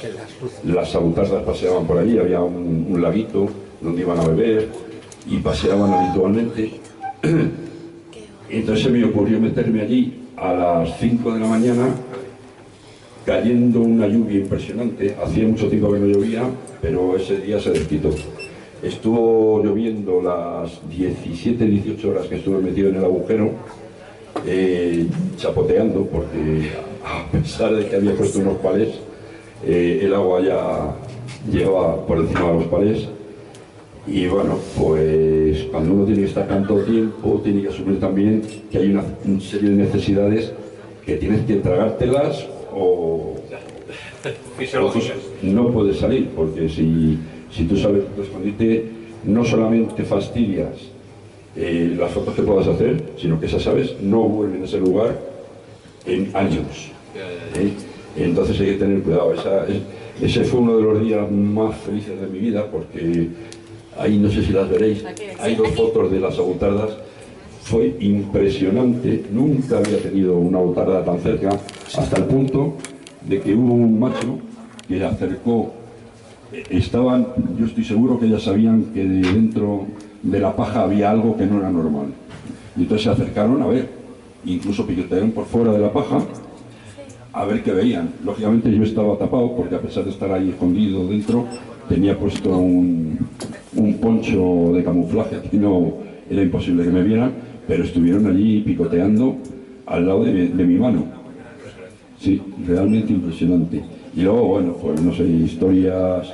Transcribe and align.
las 0.64 0.96
paseaban 1.44 1.86
por 1.86 1.98
allí, 1.98 2.18
había 2.18 2.40
un, 2.40 2.88
un 2.90 3.02
laguito 3.02 3.48
donde 3.80 4.02
iban 4.02 4.18
a 4.18 4.26
beber 4.26 4.68
y 5.26 5.38
paseaban 5.38 5.92
habitualmente. 5.92 6.80
Entonces 8.50 8.84
se 8.84 8.90
me 8.90 9.04
ocurrió 9.04 9.40
meterme 9.40 9.82
allí 9.82 10.22
a 10.36 10.52
las 10.52 10.98
5 10.98 11.34
de 11.34 11.40
la 11.40 11.46
mañana, 11.46 11.88
cayendo 13.24 13.80
una 13.80 14.08
lluvia 14.08 14.40
impresionante. 14.40 15.16
Hacía 15.24 15.46
mucho 15.46 15.68
tiempo 15.68 15.92
que 15.92 16.00
no 16.00 16.06
llovía, 16.06 16.42
pero 16.80 17.16
ese 17.16 17.38
día 17.38 17.60
se 17.60 17.70
desquitó. 17.70 18.10
Estuvo 18.82 19.62
lloviendo 19.62 20.20
las 20.20 20.80
17, 20.90 21.64
18 21.64 22.10
horas 22.10 22.26
que 22.26 22.36
estuve 22.36 22.60
metido 22.60 22.88
en 22.88 22.96
el 22.96 23.04
agujero, 23.04 23.50
eh, 24.44 25.06
chapoteando, 25.36 26.04
porque 26.06 26.70
a 27.04 27.30
pesar 27.30 27.74
de 27.76 27.86
que 27.86 27.96
había 27.96 28.14
puesto 28.14 28.40
unos 28.40 28.56
palés, 28.56 28.88
eh, 29.64 30.00
el 30.02 30.12
agua 30.14 30.40
ya 30.40 30.94
llegaba 31.52 32.04
por 32.06 32.18
encima 32.18 32.48
de 32.48 32.54
los 32.54 32.64
palés. 32.64 33.08
Y 34.04 34.26
bueno, 34.26 34.58
pues 34.76 35.62
cuando 35.70 35.94
uno 35.94 36.04
tiene 36.04 36.22
que 36.22 36.28
estar 36.28 36.48
tanto 36.48 36.78
tiempo, 36.78 37.40
tiene 37.44 37.62
que 37.62 37.68
asumir 37.68 38.00
también 38.00 38.42
que 38.68 38.78
hay 38.78 38.90
una, 38.90 39.04
una 39.24 39.40
serie 39.40 39.70
de 39.70 39.76
necesidades 39.76 40.52
que 41.06 41.16
tienes 41.18 41.46
que 41.46 41.56
tragártelas 41.56 42.46
o, 42.74 43.36
Fisiológicas. 44.58 45.16
no 45.42 45.70
puedes 45.70 45.98
salir, 45.98 46.28
porque 46.34 46.68
si, 46.68 47.18
si 47.52 47.64
tú 47.64 47.76
sabes 47.76 48.02
escondite, 48.20 48.86
no 49.24 49.44
solamente 49.44 50.02
fastidias 50.04 50.70
eh, 51.54 51.94
las 51.98 52.10
fotos 52.10 52.34
que 52.34 52.42
puedas 52.42 52.66
hacer, 52.66 53.12
sino 53.18 53.38
que 53.38 53.46
esas 53.46 53.66
aves 53.66 53.94
no 54.00 54.22
vuelven 54.22 54.62
a 54.62 54.64
ese 54.64 54.78
lugar 54.78 55.18
en 56.06 56.30
años. 56.34 56.90
¿eh? 57.60 57.72
Entonces 58.16 58.58
hay 58.60 58.66
que 58.66 58.72
tener 58.74 59.02
cuidado. 59.02 59.32
Esa- 59.34 59.66
es- 59.66 59.82
ese 60.30 60.44
fue 60.44 60.60
uno 60.60 60.76
de 60.78 60.82
los 60.82 61.04
días 61.04 61.30
más 61.30 61.76
felices 61.76 62.20
de 62.20 62.26
mi 62.26 62.38
vida, 62.38 62.66
porque 62.70 63.28
ahí 63.98 64.16
no 64.18 64.30
sé 64.30 64.42
si 64.44 64.52
las 64.52 64.68
veréis, 64.70 65.04
hay 65.40 65.54
dos 65.54 65.68
fotos 65.70 66.10
de 66.10 66.20
las 66.20 66.38
agutardas. 66.38 66.90
Fue 67.64 67.94
impresionante, 68.00 69.24
nunca 69.32 69.78
había 69.78 69.98
tenido 69.98 70.36
una 70.36 70.58
agutarda 70.58 71.04
tan 71.04 71.20
cerca, 71.20 71.50
hasta 71.96 72.16
el 72.16 72.24
punto 72.24 72.74
de 73.28 73.40
que 73.40 73.54
hubo 73.54 73.74
un 73.74 74.00
macho 74.00 74.38
que 74.88 75.04
acercó 75.04 75.72
estaban, 76.70 77.26
yo 77.58 77.66
estoy 77.66 77.84
seguro 77.84 78.18
que 78.18 78.26
ellas 78.26 78.42
sabían 78.42 78.86
que 78.94 79.04
de 79.04 79.20
dentro 79.32 79.86
de 80.22 80.40
la 80.40 80.54
paja 80.54 80.82
había 80.82 81.10
algo 81.10 81.36
que 81.36 81.46
no 81.46 81.58
era 81.58 81.70
normal. 81.70 82.06
Y 82.76 82.82
entonces 82.82 83.04
se 83.04 83.10
acercaron 83.10 83.62
a 83.62 83.66
ver, 83.66 83.88
incluso 84.44 84.86
picotearon 84.86 85.30
por 85.32 85.46
fuera 85.46 85.72
de 85.72 85.78
la 85.78 85.92
paja 85.92 86.20
a 87.32 87.44
ver 87.44 87.62
qué 87.62 87.72
veían. 87.72 88.10
Lógicamente 88.24 88.70
yo 88.74 88.82
estaba 88.82 89.16
tapado 89.16 89.56
porque 89.56 89.74
a 89.74 89.80
pesar 89.80 90.04
de 90.04 90.10
estar 90.10 90.30
ahí 90.32 90.50
escondido 90.50 91.06
dentro, 91.06 91.46
tenía 91.88 92.18
puesto 92.18 92.56
un, 92.56 93.18
un 93.76 93.94
poncho 93.98 94.72
de 94.74 94.84
camuflaje, 94.84 95.36
aquí 95.36 95.56
no 95.56 95.94
era 96.30 96.42
imposible 96.42 96.84
que 96.84 96.90
me 96.90 97.02
vieran, 97.02 97.32
pero 97.66 97.84
estuvieron 97.84 98.26
allí 98.26 98.60
picoteando 98.60 99.36
al 99.86 100.06
lado 100.06 100.24
de 100.24 100.64
mi 100.64 100.78
mano. 100.78 101.04
Sí, 102.18 102.40
realmente 102.66 103.12
impresionante. 103.12 103.82
Y 104.14 104.20
luego, 104.20 104.46
bueno, 104.46 104.74
pues 104.74 105.00
no 105.00 105.12
sé, 105.12 105.24
historias, 105.24 106.32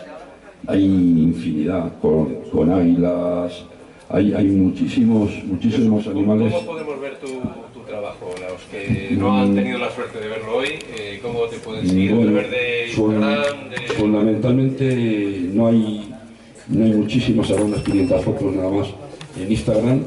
hay 0.67 0.85
infinidad 0.85 1.93
con, 2.01 2.35
con 2.53 2.71
águilas, 2.71 3.65
hay, 4.11 4.33
hay 4.33 4.47
muchísimos, 4.47 5.31
muchísimos 5.45 6.07
animales. 6.07 6.53
¿Cómo 6.53 6.67
podemos 6.67 7.01
ver 7.01 7.17
tu, 7.19 7.27
tu 7.79 7.87
trabajo? 7.87 8.31
Los 8.41 8.63
que 8.71 9.11
no 9.17 9.39
han 9.41 9.55
tenido 9.55 9.79
la 9.79 9.91
suerte 9.91 10.19
de 10.21 10.29
verlo 10.29 10.57
hoy, 10.57 10.69
eh, 10.97 11.19
¿cómo 11.23 11.41
te 11.45 11.59
pueden 11.59 11.87
seguir? 11.87 12.15
Bueno, 12.15 12.31
¿A 12.39 12.43
través 12.43 12.51
de 12.51 12.87
Instagram? 12.89 13.71
De... 13.71 13.77
fundamentalmente 13.95 15.41
no 15.53 15.67
hay, 15.69 16.11
no 16.69 16.85
hay 16.85 16.93
muchísimas, 16.93 17.51
ahora 17.51 17.65
unas 17.65 17.83
500 17.83 18.25
fotos 18.25 18.55
nada 18.55 18.71
más 18.71 18.89
en 19.39 19.51
Instagram, 19.53 20.01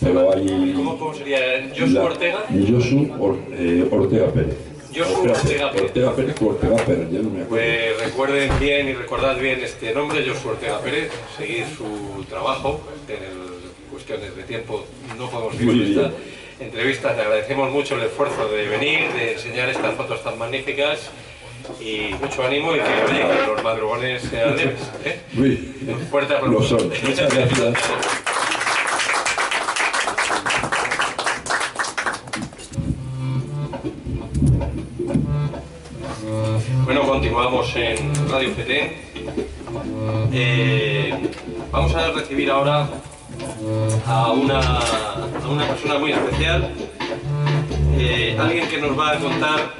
pero 0.00 0.32
hay... 0.32 0.72
¿Cómo, 0.76 0.98
cómo 0.98 1.14
sería? 1.14 1.38
¿Josu 1.78 1.98
Ortega? 2.00 2.38
Josu 2.68 3.08
Or- 3.20 3.38
eh, 3.52 3.86
Ortega 3.90 4.26
Pérez. 4.28 4.56
Josu 4.94 5.22
Ortega 5.30 5.70
Pérez. 5.72 5.84
Ortega 5.90 6.12
Pérez 6.16 6.34
o 6.42 6.46
Ortega 6.46 6.76
Pérez, 6.76 7.10
ya 7.10 7.18
no 7.20 7.30
me 7.30 7.42
acuerdo. 7.42 7.48
Pues 7.48 8.00
recuerden 8.04 8.58
bien 8.60 8.88
y 8.88 8.92
recordad 8.94 9.36
bien 9.38 9.60
este 9.62 9.92
nombre, 9.94 10.24
Josu 10.26 10.50
Ortega 10.50 10.80
Pérez, 10.80 11.10
seguir 11.36 11.64
su 11.76 12.24
trabajo 12.28 12.80
en 13.08 13.16
el- 13.16 13.54
cuestiones 13.90 14.34
de 14.36 14.42
tiempo, 14.42 14.84
no 15.16 15.30
podemos 15.30 15.54
Muy 15.54 15.74
vivir 15.74 15.88
esta 15.96 16.08
bien. 16.08 16.14
entrevista, 16.60 17.14
te 17.14 17.20
agradecemos 17.22 17.70
mucho 17.70 17.94
el 17.94 18.02
esfuerzo 18.02 18.48
de 18.48 18.66
venir, 18.68 19.08
de 19.12 19.32
enseñar 19.34 19.68
estas 19.68 19.94
fotos 19.94 20.22
tan 20.24 20.36
magníficas 20.36 21.10
y 21.80 22.12
mucho 22.20 22.42
ánimo 22.42 22.74
y 22.74 22.78
que, 22.80 22.82
oye, 22.82 23.20
que 23.40 23.46
los 23.52 23.62
madrugones 23.62 24.20
sean 24.22 24.56
leves. 24.56 24.80
¿eh? 25.04 25.20
Uy, 25.38 25.74
Un 25.86 26.00
fuerte 26.08 26.34
aplauso. 26.34 26.76
Muchas 26.76 27.32
gracias. 27.34 27.74
en 37.54 38.28
Radio 38.28 38.50
FT. 38.50 38.72
Eh, 40.32 41.30
vamos 41.70 41.94
a 41.94 42.10
recibir 42.10 42.50
ahora 42.50 42.88
a 44.06 44.32
una, 44.32 44.60
una 45.48 45.64
persona 45.68 45.98
muy 46.00 46.12
especial, 46.12 46.72
eh, 47.96 48.36
alguien 48.40 48.66
que 48.66 48.78
nos 48.78 48.98
va 48.98 49.12
a 49.12 49.18
contar 49.18 49.72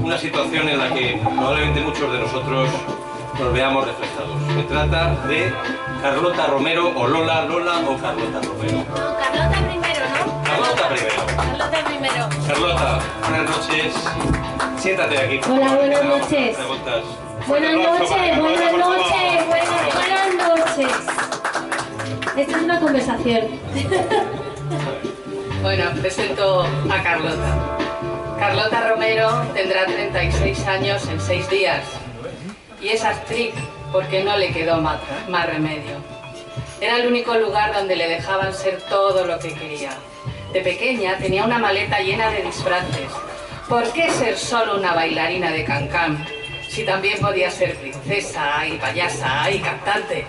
una 0.00 0.16
situación 0.16 0.68
en 0.68 0.78
la 0.78 0.94
que 0.94 1.20
probablemente 1.20 1.80
muchos 1.80 2.12
de 2.12 2.20
nosotros 2.20 2.70
nos 3.36 3.52
veamos 3.52 3.84
reflejados. 3.84 4.36
Se 4.54 4.62
trata 4.62 5.26
de 5.26 5.52
Carlota 6.00 6.46
Romero 6.46 6.92
o 6.94 7.08
Lola, 7.08 7.44
Lola 7.46 7.80
o 7.88 7.96
Carlota 7.98 8.40
Romero. 8.46 9.87
Carlota 10.68 10.88
primero. 10.88 11.26
Carlota 11.26 11.84
primero. 11.84 12.28
Carlota, 12.46 13.00
buenas 13.26 13.50
noches. 13.50 13.94
Siéntate 14.78 15.18
aquí. 15.18 15.40
Hola, 15.50 15.74
buenas 15.76 16.04
noches. 16.04 16.56
Buenas 17.46 17.72
noches, 17.72 18.38
buenas 18.38 18.72
noches, 18.72 19.46
buenas, 19.46 19.94
buenas 19.94 20.58
noches. 20.58 20.92
Esta 22.36 22.56
es 22.56 22.62
una 22.62 22.80
conversación. 22.80 23.48
Bueno, 25.60 25.90
presento 26.00 26.62
a 26.62 27.02
Carlota. 27.02 27.76
Carlota 28.38 28.90
Romero 28.90 29.28
tendrá 29.54 29.86
36 29.86 30.66
años 30.68 31.04
en 31.08 31.20
6 31.20 31.50
días 31.50 31.82
y 32.80 32.90
es 32.90 33.04
actriz 33.04 33.54
porque 33.90 34.22
no 34.22 34.36
le 34.36 34.52
quedó 34.52 34.80
más, 34.80 35.00
más 35.28 35.46
remedio. 35.46 35.96
Era 36.80 36.98
el 36.98 37.08
único 37.08 37.34
lugar 37.34 37.74
donde 37.74 37.96
le 37.96 38.08
dejaban 38.08 38.54
ser 38.54 38.80
todo 38.82 39.26
lo 39.26 39.40
que 39.40 39.52
quería. 39.52 39.90
De 40.52 40.62
pequeña 40.62 41.18
tenía 41.18 41.44
una 41.44 41.58
maleta 41.58 42.00
llena 42.00 42.30
de 42.30 42.42
disfraces. 42.42 43.12
¿Por 43.68 43.92
qué 43.92 44.10
ser 44.10 44.38
solo 44.38 44.78
una 44.78 44.94
bailarina 44.94 45.50
de 45.50 45.62
cancán 45.62 46.24
si 46.70 46.84
también 46.84 47.18
podía 47.20 47.50
ser 47.50 47.76
princesa 47.76 48.66
y 48.66 48.78
payasa 48.78 49.50
y 49.50 49.58
cantante? 49.58 50.24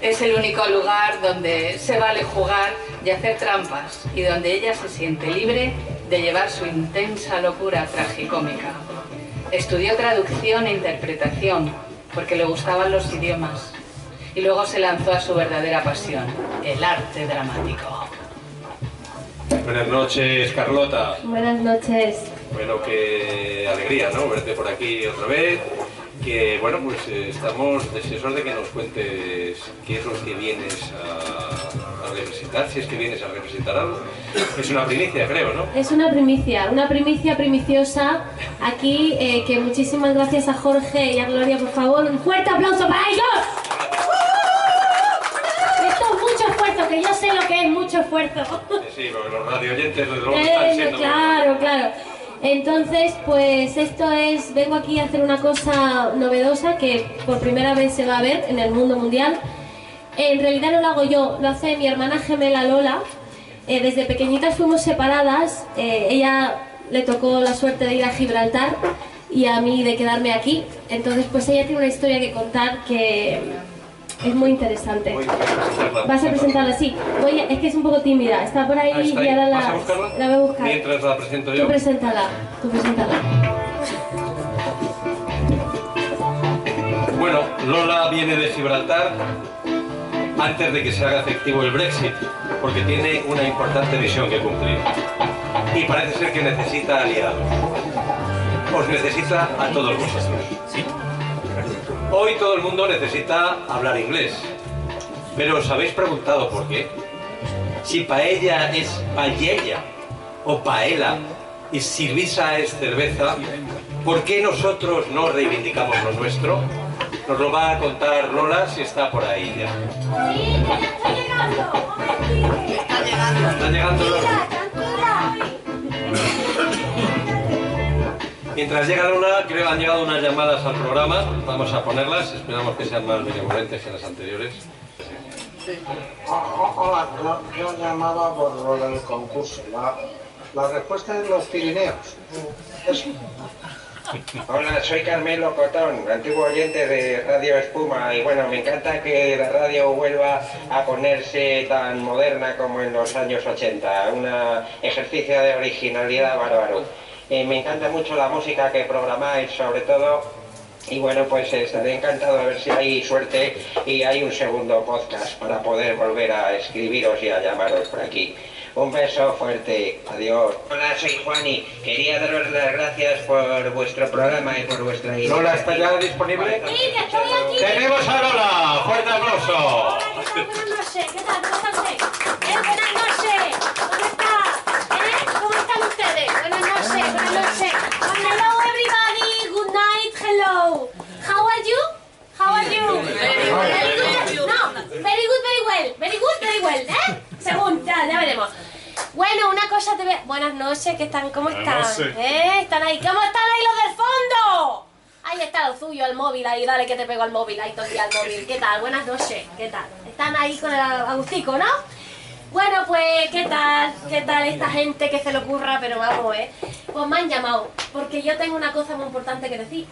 Es 0.00 0.22
el 0.22 0.36
único 0.36 0.64
lugar 0.68 1.20
donde 1.20 1.78
se 1.80 1.98
vale 1.98 2.22
jugar 2.22 2.74
y 3.04 3.10
hacer 3.10 3.38
trampas 3.38 4.04
y 4.14 4.22
donde 4.22 4.52
ella 4.52 4.72
se 4.72 4.88
siente 4.88 5.26
libre 5.26 5.72
de 6.08 6.22
llevar 6.22 6.48
su 6.48 6.64
intensa 6.64 7.40
locura 7.40 7.86
tragicómica. 7.86 8.72
Estudió 9.50 9.96
traducción 9.96 10.68
e 10.68 10.74
interpretación 10.74 11.72
porque 12.14 12.36
le 12.36 12.44
gustaban 12.44 12.92
los 12.92 13.12
idiomas 13.12 13.72
y 14.36 14.42
luego 14.42 14.64
se 14.64 14.78
lanzó 14.78 15.12
a 15.12 15.20
su 15.20 15.34
verdadera 15.34 15.82
pasión, 15.82 16.24
el 16.64 16.84
arte 16.84 17.26
dramático. 17.26 18.19
Buenas 19.50 19.88
noches, 19.88 20.52
Carlota. 20.52 21.16
Buenas 21.24 21.60
noches. 21.60 22.16
Bueno, 22.52 22.80
qué 22.82 23.68
alegría, 23.72 24.10
¿no? 24.14 24.28
Verte 24.28 24.52
por 24.52 24.68
aquí 24.68 25.06
otra 25.06 25.26
vez. 25.26 25.60
Que, 26.24 26.58
bueno, 26.60 26.78
pues 26.84 26.98
eh, 27.08 27.30
estamos 27.30 27.92
deseosos 27.94 28.34
de 28.34 28.42
que 28.42 28.52
nos 28.54 28.68
cuentes 28.68 29.58
qué 29.86 29.98
es 29.98 30.04
lo 30.04 30.12
que 30.22 30.34
vienes 30.34 30.92
a, 30.92 32.06
a 32.06 32.14
representar, 32.14 32.68
si 32.68 32.80
es 32.80 32.86
que 32.86 32.96
vienes 32.96 33.22
a 33.22 33.28
representar 33.28 33.76
algo. 33.78 33.98
Es 34.58 34.70
una 34.70 34.84
primicia, 34.84 35.26
creo, 35.26 35.54
¿no? 35.54 35.64
Es 35.74 35.90
una 35.90 36.10
primicia, 36.10 36.68
una 36.70 36.88
primicia 36.88 37.36
primiciosa 37.38 38.24
aquí, 38.60 39.16
eh, 39.18 39.44
que 39.46 39.60
muchísimas 39.60 40.14
gracias 40.14 40.46
a 40.48 40.52
Jorge 40.54 41.12
y 41.12 41.18
a 41.20 41.26
Gloria, 41.26 41.56
por 41.56 41.70
favor, 41.70 42.04
un 42.04 42.18
fuerte 42.18 42.50
aplauso 42.50 42.86
para 42.86 43.00
ellos. 43.10 43.46
Esfuerzo, 46.82 46.88
que 46.88 47.02
yo 47.02 47.14
sé 47.14 47.26
lo 47.34 47.46
que 47.48 47.62
es 47.62 47.70
mucho 47.70 48.00
esfuerzo. 48.00 48.60
Sí, 48.96 49.08
porque 49.12 49.28
los 49.30 49.46
radio 49.46 49.72
oyentes 49.72 49.96
desde 50.08 50.16
luego 50.20 50.36
están 50.38 50.64
Eh, 50.64 50.74
siendo... 50.74 50.98
claro, 50.98 51.58
claro. 51.58 51.90
Entonces, 52.42 53.12
pues 53.26 53.76
esto 53.76 54.10
es, 54.12 54.54
vengo 54.54 54.74
aquí 54.76 54.98
a 54.98 55.04
hacer 55.04 55.20
una 55.22 55.38
cosa 55.40 56.12
novedosa 56.16 56.76
que 56.78 57.04
por 57.26 57.38
primera 57.40 57.74
vez 57.74 57.92
se 57.92 58.06
va 58.06 58.18
a 58.18 58.22
ver 58.22 58.46
en 58.48 58.58
el 58.58 58.70
mundo 58.70 58.96
mundial. 58.96 59.38
en 60.16 60.40
realidad 60.40 60.72
no 60.72 60.80
lo 60.80 60.88
hago 60.88 61.04
yo, 61.04 61.38
lo 61.40 61.48
hace 61.48 61.76
mi 61.76 61.86
hermana 61.86 62.18
gemela 62.18 62.64
Lola. 62.64 62.98
Eh, 63.68 63.80
desde 63.80 64.04
pequeñitas 64.06 64.56
fuimos 64.56 64.82
separadas, 64.82 65.66
eh, 65.76 66.08
ella 66.10 66.56
le 66.90 67.02
tocó 67.02 67.40
la 67.40 67.54
suerte 67.54 67.84
de 67.84 67.94
ir 67.94 68.04
a 68.04 68.08
Gibraltar 68.08 68.74
y 69.30 69.44
a 69.46 69.60
mí 69.60 69.82
de 69.84 69.96
quedarme 69.96 70.32
aquí. 70.32 70.64
Entonces, 70.88 71.26
pues 71.30 71.48
ella 71.48 71.62
tiene 71.62 71.76
una 71.76 71.86
historia 71.86 72.18
que 72.20 72.32
contar 72.32 72.84
que 72.88 73.38
es 74.24 74.34
muy 74.34 74.50
interesante. 74.50 75.16
Vas 76.06 76.24
a 76.24 76.28
presentarla, 76.30 76.72
sí. 76.74 76.94
Voy 77.22 77.40
a- 77.40 77.44
es 77.44 77.58
que 77.58 77.68
es 77.68 77.74
un 77.74 77.82
poco 77.82 78.00
tímida, 78.02 78.44
está 78.44 78.66
por 78.66 78.78
ahí, 78.78 78.92
Ah, 78.94 79.00
está 79.00 79.24
y 79.24 79.28
ahora 79.28 79.48
¿Vas 79.50 79.64
a 79.64 79.68
la, 79.68 79.74
buscarla? 79.74 80.08
la 80.18 80.26
voy 80.26 80.34
a 80.34 80.38
buscar. 80.38 80.66
Mientras 80.66 81.02
la 81.02 81.16
presento 81.16 81.50
Tú 81.52 81.56
yo. 81.56 81.66
preséntala, 81.68 82.22
tú 82.62 82.68
preséntala. 82.70 83.14
Bueno, 87.18 87.40
Lola 87.66 88.08
viene 88.10 88.36
de 88.36 88.48
Gibraltar 88.48 89.12
antes 90.38 90.72
de 90.72 90.82
que 90.82 90.92
se 90.92 91.04
haga 91.04 91.20
efectivo 91.20 91.62
el 91.62 91.70
Brexit, 91.70 92.12
porque 92.62 92.80
tiene 92.82 93.22
una 93.28 93.42
importante 93.42 93.98
misión 93.98 94.28
que 94.30 94.38
cumplir. 94.38 94.78
Y 95.74 95.84
parece 95.84 96.18
ser 96.18 96.32
que 96.32 96.42
necesita 96.42 97.02
aliados. 97.02 97.42
Os 98.74 98.88
necesita 98.88 99.48
a 99.58 99.68
todos 99.68 99.96
vosotros. 99.96 100.24
Hoy 102.12 102.34
todo 102.40 102.54
el 102.54 102.62
mundo 102.62 102.88
necesita 102.88 103.58
hablar 103.68 103.98
inglés. 103.98 104.34
Pero 105.36 105.58
os 105.58 105.70
habéis 105.70 105.92
preguntado 105.92 106.50
por 106.50 106.66
qué. 106.66 106.88
Si 107.84 108.00
paella 108.00 108.70
es 108.74 108.88
paella 109.14 109.78
o 110.44 110.58
paella 110.58 111.18
y 111.70 111.80
cerveza 111.80 112.58
es 112.58 112.72
cerveza, 112.76 113.36
¿por 114.04 114.24
qué 114.24 114.42
nosotros 114.42 115.06
no 115.08 115.30
reivindicamos 115.30 115.96
lo 116.02 116.12
nuestro? 116.12 116.60
Nos 117.28 117.38
lo 117.38 117.52
va 117.52 117.72
a 117.72 117.78
contar 117.78 118.32
Lola 118.34 118.68
si 118.68 118.82
está 118.82 119.08
por 119.10 119.24
ahí 119.24 119.54
ya. 119.56 119.72
Está 123.52 123.70
llegando 123.70 124.04
Lola. 124.04 124.48
Mientras 128.54 128.88
llega 128.88 129.08
Lola, 129.08 129.44
creo 129.46 129.64
que 129.64 129.68
han 129.68 129.78
llegado 129.78 130.02
unas 130.02 130.22
llamadas 130.22 130.64
al 130.64 130.74
programa. 130.74 131.24
Vamos 131.46 131.72
a 131.72 131.84
ponerlas. 131.84 132.32
Esperamos 132.32 132.76
que 132.76 132.84
sean 132.84 133.06
más 133.06 133.24
benevolentes 133.24 133.82
que 133.82 133.90
las 133.90 134.04
anteriores. 134.04 134.54
Hola, 136.26 137.08
yo, 137.22 137.40
yo 137.56 137.78
llamaba 137.78 138.34
por 138.34 138.54
lo 138.56 138.76
del 138.76 139.00
concurso. 139.02 139.62
La, 139.70 139.96
la 140.54 140.68
respuesta 140.68 141.20
es 141.20 141.28
los 141.28 141.44
Pirineos. 141.44 142.16
Hola, 144.48 144.82
soy 144.82 145.02
Carmelo 145.02 145.54
Cotón, 145.54 146.10
antiguo 146.10 146.46
oyente 146.46 146.84
de 146.88 147.20
Radio 147.20 147.58
Espuma 147.58 148.12
y 148.12 148.22
bueno, 148.22 148.48
me 148.48 148.58
encanta 148.58 149.00
que 149.02 149.36
la 149.36 149.50
radio 149.50 149.92
vuelva 149.92 150.42
a 150.68 150.84
ponerse 150.84 151.66
tan 151.68 152.02
moderna 152.02 152.56
como 152.56 152.80
en 152.80 152.92
los 152.92 153.14
años 153.14 153.46
80, 153.46 154.10
un 154.12 154.26
ejercicio 154.82 155.40
de 155.40 155.54
originalidad 155.54 156.36
bárbaro. 156.36 156.84
Eh, 157.30 157.44
me 157.44 157.60
encanta 157.60 157.88
mucho 157.88 158.16
la 158.16 158.28
música 158.28 158.72
que 158.72 158.84
programáis 158.84 159.52
sobre 159.52 159.82
todo 159.82 160.22
y 160.88 160.98
bueno, 160.98 161.24
pues 161.26 161.52
estaré 161.52 161.94
encantado 161.94 162.40
a 162.40 162.44
ver 162.46 162.60
si 162.60 162.70
hay 162.70 163.02
suerte 163.04 163.56
y 163.86 164.02
hay 164.02 164.24
un 164.24 164.32
segundo 164.32 164.84
podcast 164.84 165.38
para 165.38 165.62
poder 165.62 165.94
volver 165.94 166.32
a 166.32 166.56
escribiros 166.56 167.22
y 167.22 167.28
a 167.30 167.40
llamaros 167.40 167.86
por 167.88 168.00
aquí. 168.00 168.34
Un 168.74 168.90
beso 168.90 169.32
fuerte, 169.34 170.00
adiós. 170.10 170.54
Hola, 170.70 170.96
soy 170.98 171.20
Juani. 171.24 171.66
Quería 171.84 172.18
daros 172.18 172.50
las 172.50 172.72
gracias 172.72 173.20
por 173.20 173.70
vuestro 173.74 174.10
programa 174.10 174.58
y 174.58 174.62
por 174.62 174.82
vuestra 174.82 175.16
Lola, 175.16 175.54
¿está 175.54 175.76
ya 175.76 175.96
disponible? 175.98 176.62
Sí, 176.66 176.92
que 176.92 176.98
estoy 176.98 177.20
aquí. 177.20 177.56
¡Tenemos 177.60 178.08
a 178.08 178.22
Lola! 178.22 178.82
¡Fuerte 178.86 179.10
aplauso! 179.10 179.98
Buenas 180.34 180.66
noches, 180.66 181.12
¿qué 181.12 181.20
tal? 181.20 181.40
Eh, 181.90 182.56
buenas 182.58 182.92
noches, 182.94 183.56
¿cómo 183.78 184.06
está? 184.06 184.32
¿Eh? 184.96 185.24
¿Cómo 185.32 185.54
están 185.54 185.82
ustedes? 185.88 186.40
Buenas 186.40 186.60
noches, 186.94 187.12
buenas 187.12 187.32
noches. 187.32 187.72
Hello 188.00 188.48
everybody, 188.70 189.48
good 189.54 189.72
night, 189.72 190.12
hello. 190.20 190.88
How 191.26 191.46
are 191.46 191.62
you? 191.62 191.80
How 192.38 192.54
are 192.54 192.64
you? 192.64 193.02
Very 193.02 194.36
good. 194.36 194.46
No, 194.46 194.72
very 194.90 195.24
good, 195.30 195.42
very 195.48 195.62
well. 195.66 195.94
Very 195.98 196.18
good, 196.18 196.38
very 196.40 196.60
well. 196.60 196.86
¿Eh? 196.88 197.20
Según, 197.40 197.84
ya, 197.84 198.06
ya 198.06 198.18
veremos. 198.20 198.48
Bueno, 199.14 199.50
una 199.50 199.68
cosa 199.68 199.96
te 199.96 200.04
voy 200.04 200.12
a- 200.12 200.22
Buenas 200.24 200.54
noches, 200.54 200.94
¿qué 200.96 201.04
están? 201.04 201.30
¿Cómo 201.30 201.48
están? 201.50 201.82
¿Eh? 202.18 202.60
¿Están 202.62 202.82
ahí? 202.82 202.98
¿Cómo 202.98 203.20
están 203.22 203.42
ahí 203.42 203.62
los 203.66 203.76
del 203.84 203.96
fondo? 203.96 204.86
Ahí 205.22 205.40
está 205.42 205.68
lo 205.68 205.78
suyo, 205.78 206.04
el 206.06 206.16
móvil, 206.16 206.46
ahí, 206.46 206.64
dale 206.66 206.86
que 206.86 206.96
te 206.96 207.06
pego 207.06 207.22
al 207.22 207.30
móvil, 207.30 207.60
ahí 207.60 207.72
todo 207.72 207.84
el 207.84 207.92
día 207.92 208.04
al 208.04 208.10
móvil. 208.14 208.46
¿Qué 208.46 208.58
tal? 208.58 208.80
Buenas 208.80 209.06
noches, 209.06 209.46
¿qué 209.56 209.68
tal? 209.68 209.84
Están 210.06 210.34
ahí 210.36 210.56
con 210.58 210.72
el 210.72 210.80
agustico, 210.80 211.56
¿no? 211.56 211.66
Bueno, 212.52 212.78
pues, 212.88 213.30
¿qué 213.30 213.44
tal? 213.44 213.94
¿Qué 214.08 214.22
tal 214.22 214.48
esta 214.48 214.68
gente 214.68 215.08
que 215.08 215.20
se 215.20 215.30
le 215.30 215.38
ocurra? 215.38 215.78
Pero 215.80 216.00
vamos, 216.00 216.34
¿eh? 216.34 216.50
Pues 216.92 217.06
me 217.06 217.18
han 217.18 217.28
llamado, 217.28 217.70
porque 217.92 218.22
yo 218.22 218.36
tengo 218.36 218.56
una 218.56 218.72
cosa 218.72 218.96
muy 218.96 219.06
importante 219.06 219.48
que 219.48 219.58
decir. 219.58 219.86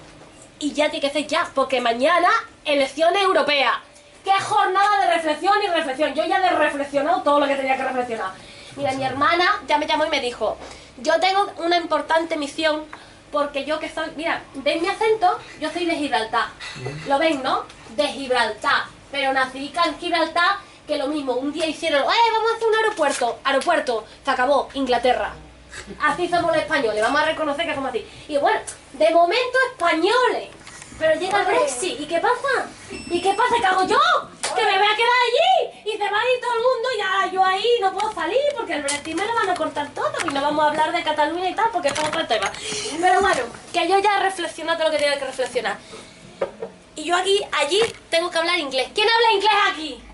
Y 0.59 0.73
ya 0.73 0.91
tiene 0.91 1.13
que 1.13 1.25
ya, 1.27 1.49
porque 1.55 1.81
mañana, 1.81 2.29
elecciones 2.65 3.23
europeas. 3.23 3.75
¡Qué 4.25 4.33
jornada 4.41 5.07
de 5.07 5.15
reflexión 5.15 5.55
y 5.63 5.69
reflexión! 5.69 6.15
Yo 6.15 6.27
ya 6.27 6.39
he 6.39 6.51
reflexionado 6.51 7.23
todo 7.23 7.39
lo 7.39 7.47
que 7.47 7.55
tenía 7.55 7.77
que 7.77 7.85
reflexionar. 7.85 8.33
Mira, 8.75 8.93
mi 8.93 9.05
hermana 9.05 9.63
ya 9.69 9.79
me 9.79 9.87
llamó 9.87 10.07
y 10.07 10.11
me 10.11 10.21
dijo, 10.21 10.59
yo 10.99 11.21
tengo 11.21 11.53
una 11.59 11.77
importante 11.77 12.37
misión 12.37 12.87
porque 13.31 13.65
yo 13.67 13.79
que 13.79 13.89
soy, 13.89 14.11
mira, 14.17 14.43
¿veis 14.55 14.83
mi 14.83 14.89
acento? 14.89 15.39
Yo 15.61 15.71
soy 15.71 15.87
de 15.87 15.95
Gibraltar. 15.95 16.49
¿Lo 17.07 17.21
ven, 17.21 17.41
no? 17.41 17.63
De 17.91 18.09
Gibraltar. 18.09 18.87
Pero 19.13 19.33
nací 19.33 19.73
en 19.87 19.99
Gibraltar, 19.99 20.57
que 20.89 20.97
lo 20.97 21.07
mismo, 21.07 21.35
un 21.35 21.53
día 21.53 21.67
hicieron, 21.67 22.01
¡eh, 22.01 22.33
vamos 22.33 22.51
a 22.51 22.57
hacer 22.57 22.69
un 22.69 22.75
aeropuerto! 22.75 23.39
Aeropuerto, 23.45 24.05
se 24.25 24.31
acabó, 24.31 24.71
Inglaterra. 24.73 25.35
Así 26.03 26.27
somos 26.29 26.51
los 26.51 26.57
españoles, 26.57 27.03
vamos 27.03 27.21
a 27.21 27.27
reconocer 27.27 27.67
que 27.67 27.75
somos 27.75 27.91
así. 27.91 28.05
Y 28.27 28.39
bueno, 28.39 28.59
de 28.95 29.11
momento 29.11 29.59
españoles. 29.71 30.49
Pero 30.99 31.21
llega 31.21 31.41
el 31.41 31.47
Brexit, 31.47 32.01
¿y 32.01 32.07
qué 32.07 32.19
pasa? 32.19 32.69
¿Y 32.91 33.21
qué 33.21 33.33
pasa? 33.35 33.55
¿Qué 33.61 33.67
hago 33.67 33.87
yo? 33.87 34.01
Que 34.57 34.65
me 34.65 34.79
voy 34.79 34.89
a 34.89 34.97
quedar 34.97 35.19
allí 35.29 35.81
y 35.85 35.93
se 35.93 36.11
va 36.11 36.19
a 36.19 36.33
ir 36.35 36.41
todo 36.41 36.55
el 36.55 36.61
mundo 36.61 36.89
y 36.97 37.01
ahora 37.01 37.31
yo 37.31 37.45
ahí 37.45 37.69
no 37.81 37.93
puedo 37.93 38.13
salir 38.13 38.41
porque 38.57 38.73
el 38.75 38.83
Brexit 38.83 39.15
me 39.15 39.25
lo 39.25 39.35
van 39.35 39.51
a 39.51 39.55
cortar 39.55 39.89
todo 39.91 40.13
y 40.25 40.35
no 40.35 40.43
vamos 40.43 40.65
a 40.65 40.69
hablar 40.71 40.91
de 40.91 41.05
Cataluña 41.05 41.51
y 41.51 41.55
tal 41.55 41.71
porque 41.71 41.89
es 41.89 41.99
otro 41.99 42.27
tema. 42.27 42.51
Pero 43.01 43.21
bueno, 43.21 43.43
que 43.73 43.89
yo 43.89 43.99
ya 44.01 44.19
he 44.19 44.65
todo 44.65 44.85
lo 44.85 44.91
que 44.91 44.97
tenía 44.97 45.19
que 45.19 45.27
reflexionar. 45.27 45.79
Y 46.97 47.05
yo 47.05 47.15
aquí, 47.15 47.41
allí, 47.53 47.81
tengo 48.11 48.29
que 48.31 48.39
hablar 48.39 48.59
inglés. 48.59 48.89
¿Quién 48.93 49.07
habla 49.09 49.33
inglés 49.33 49.53
aquí? 49.71 50.08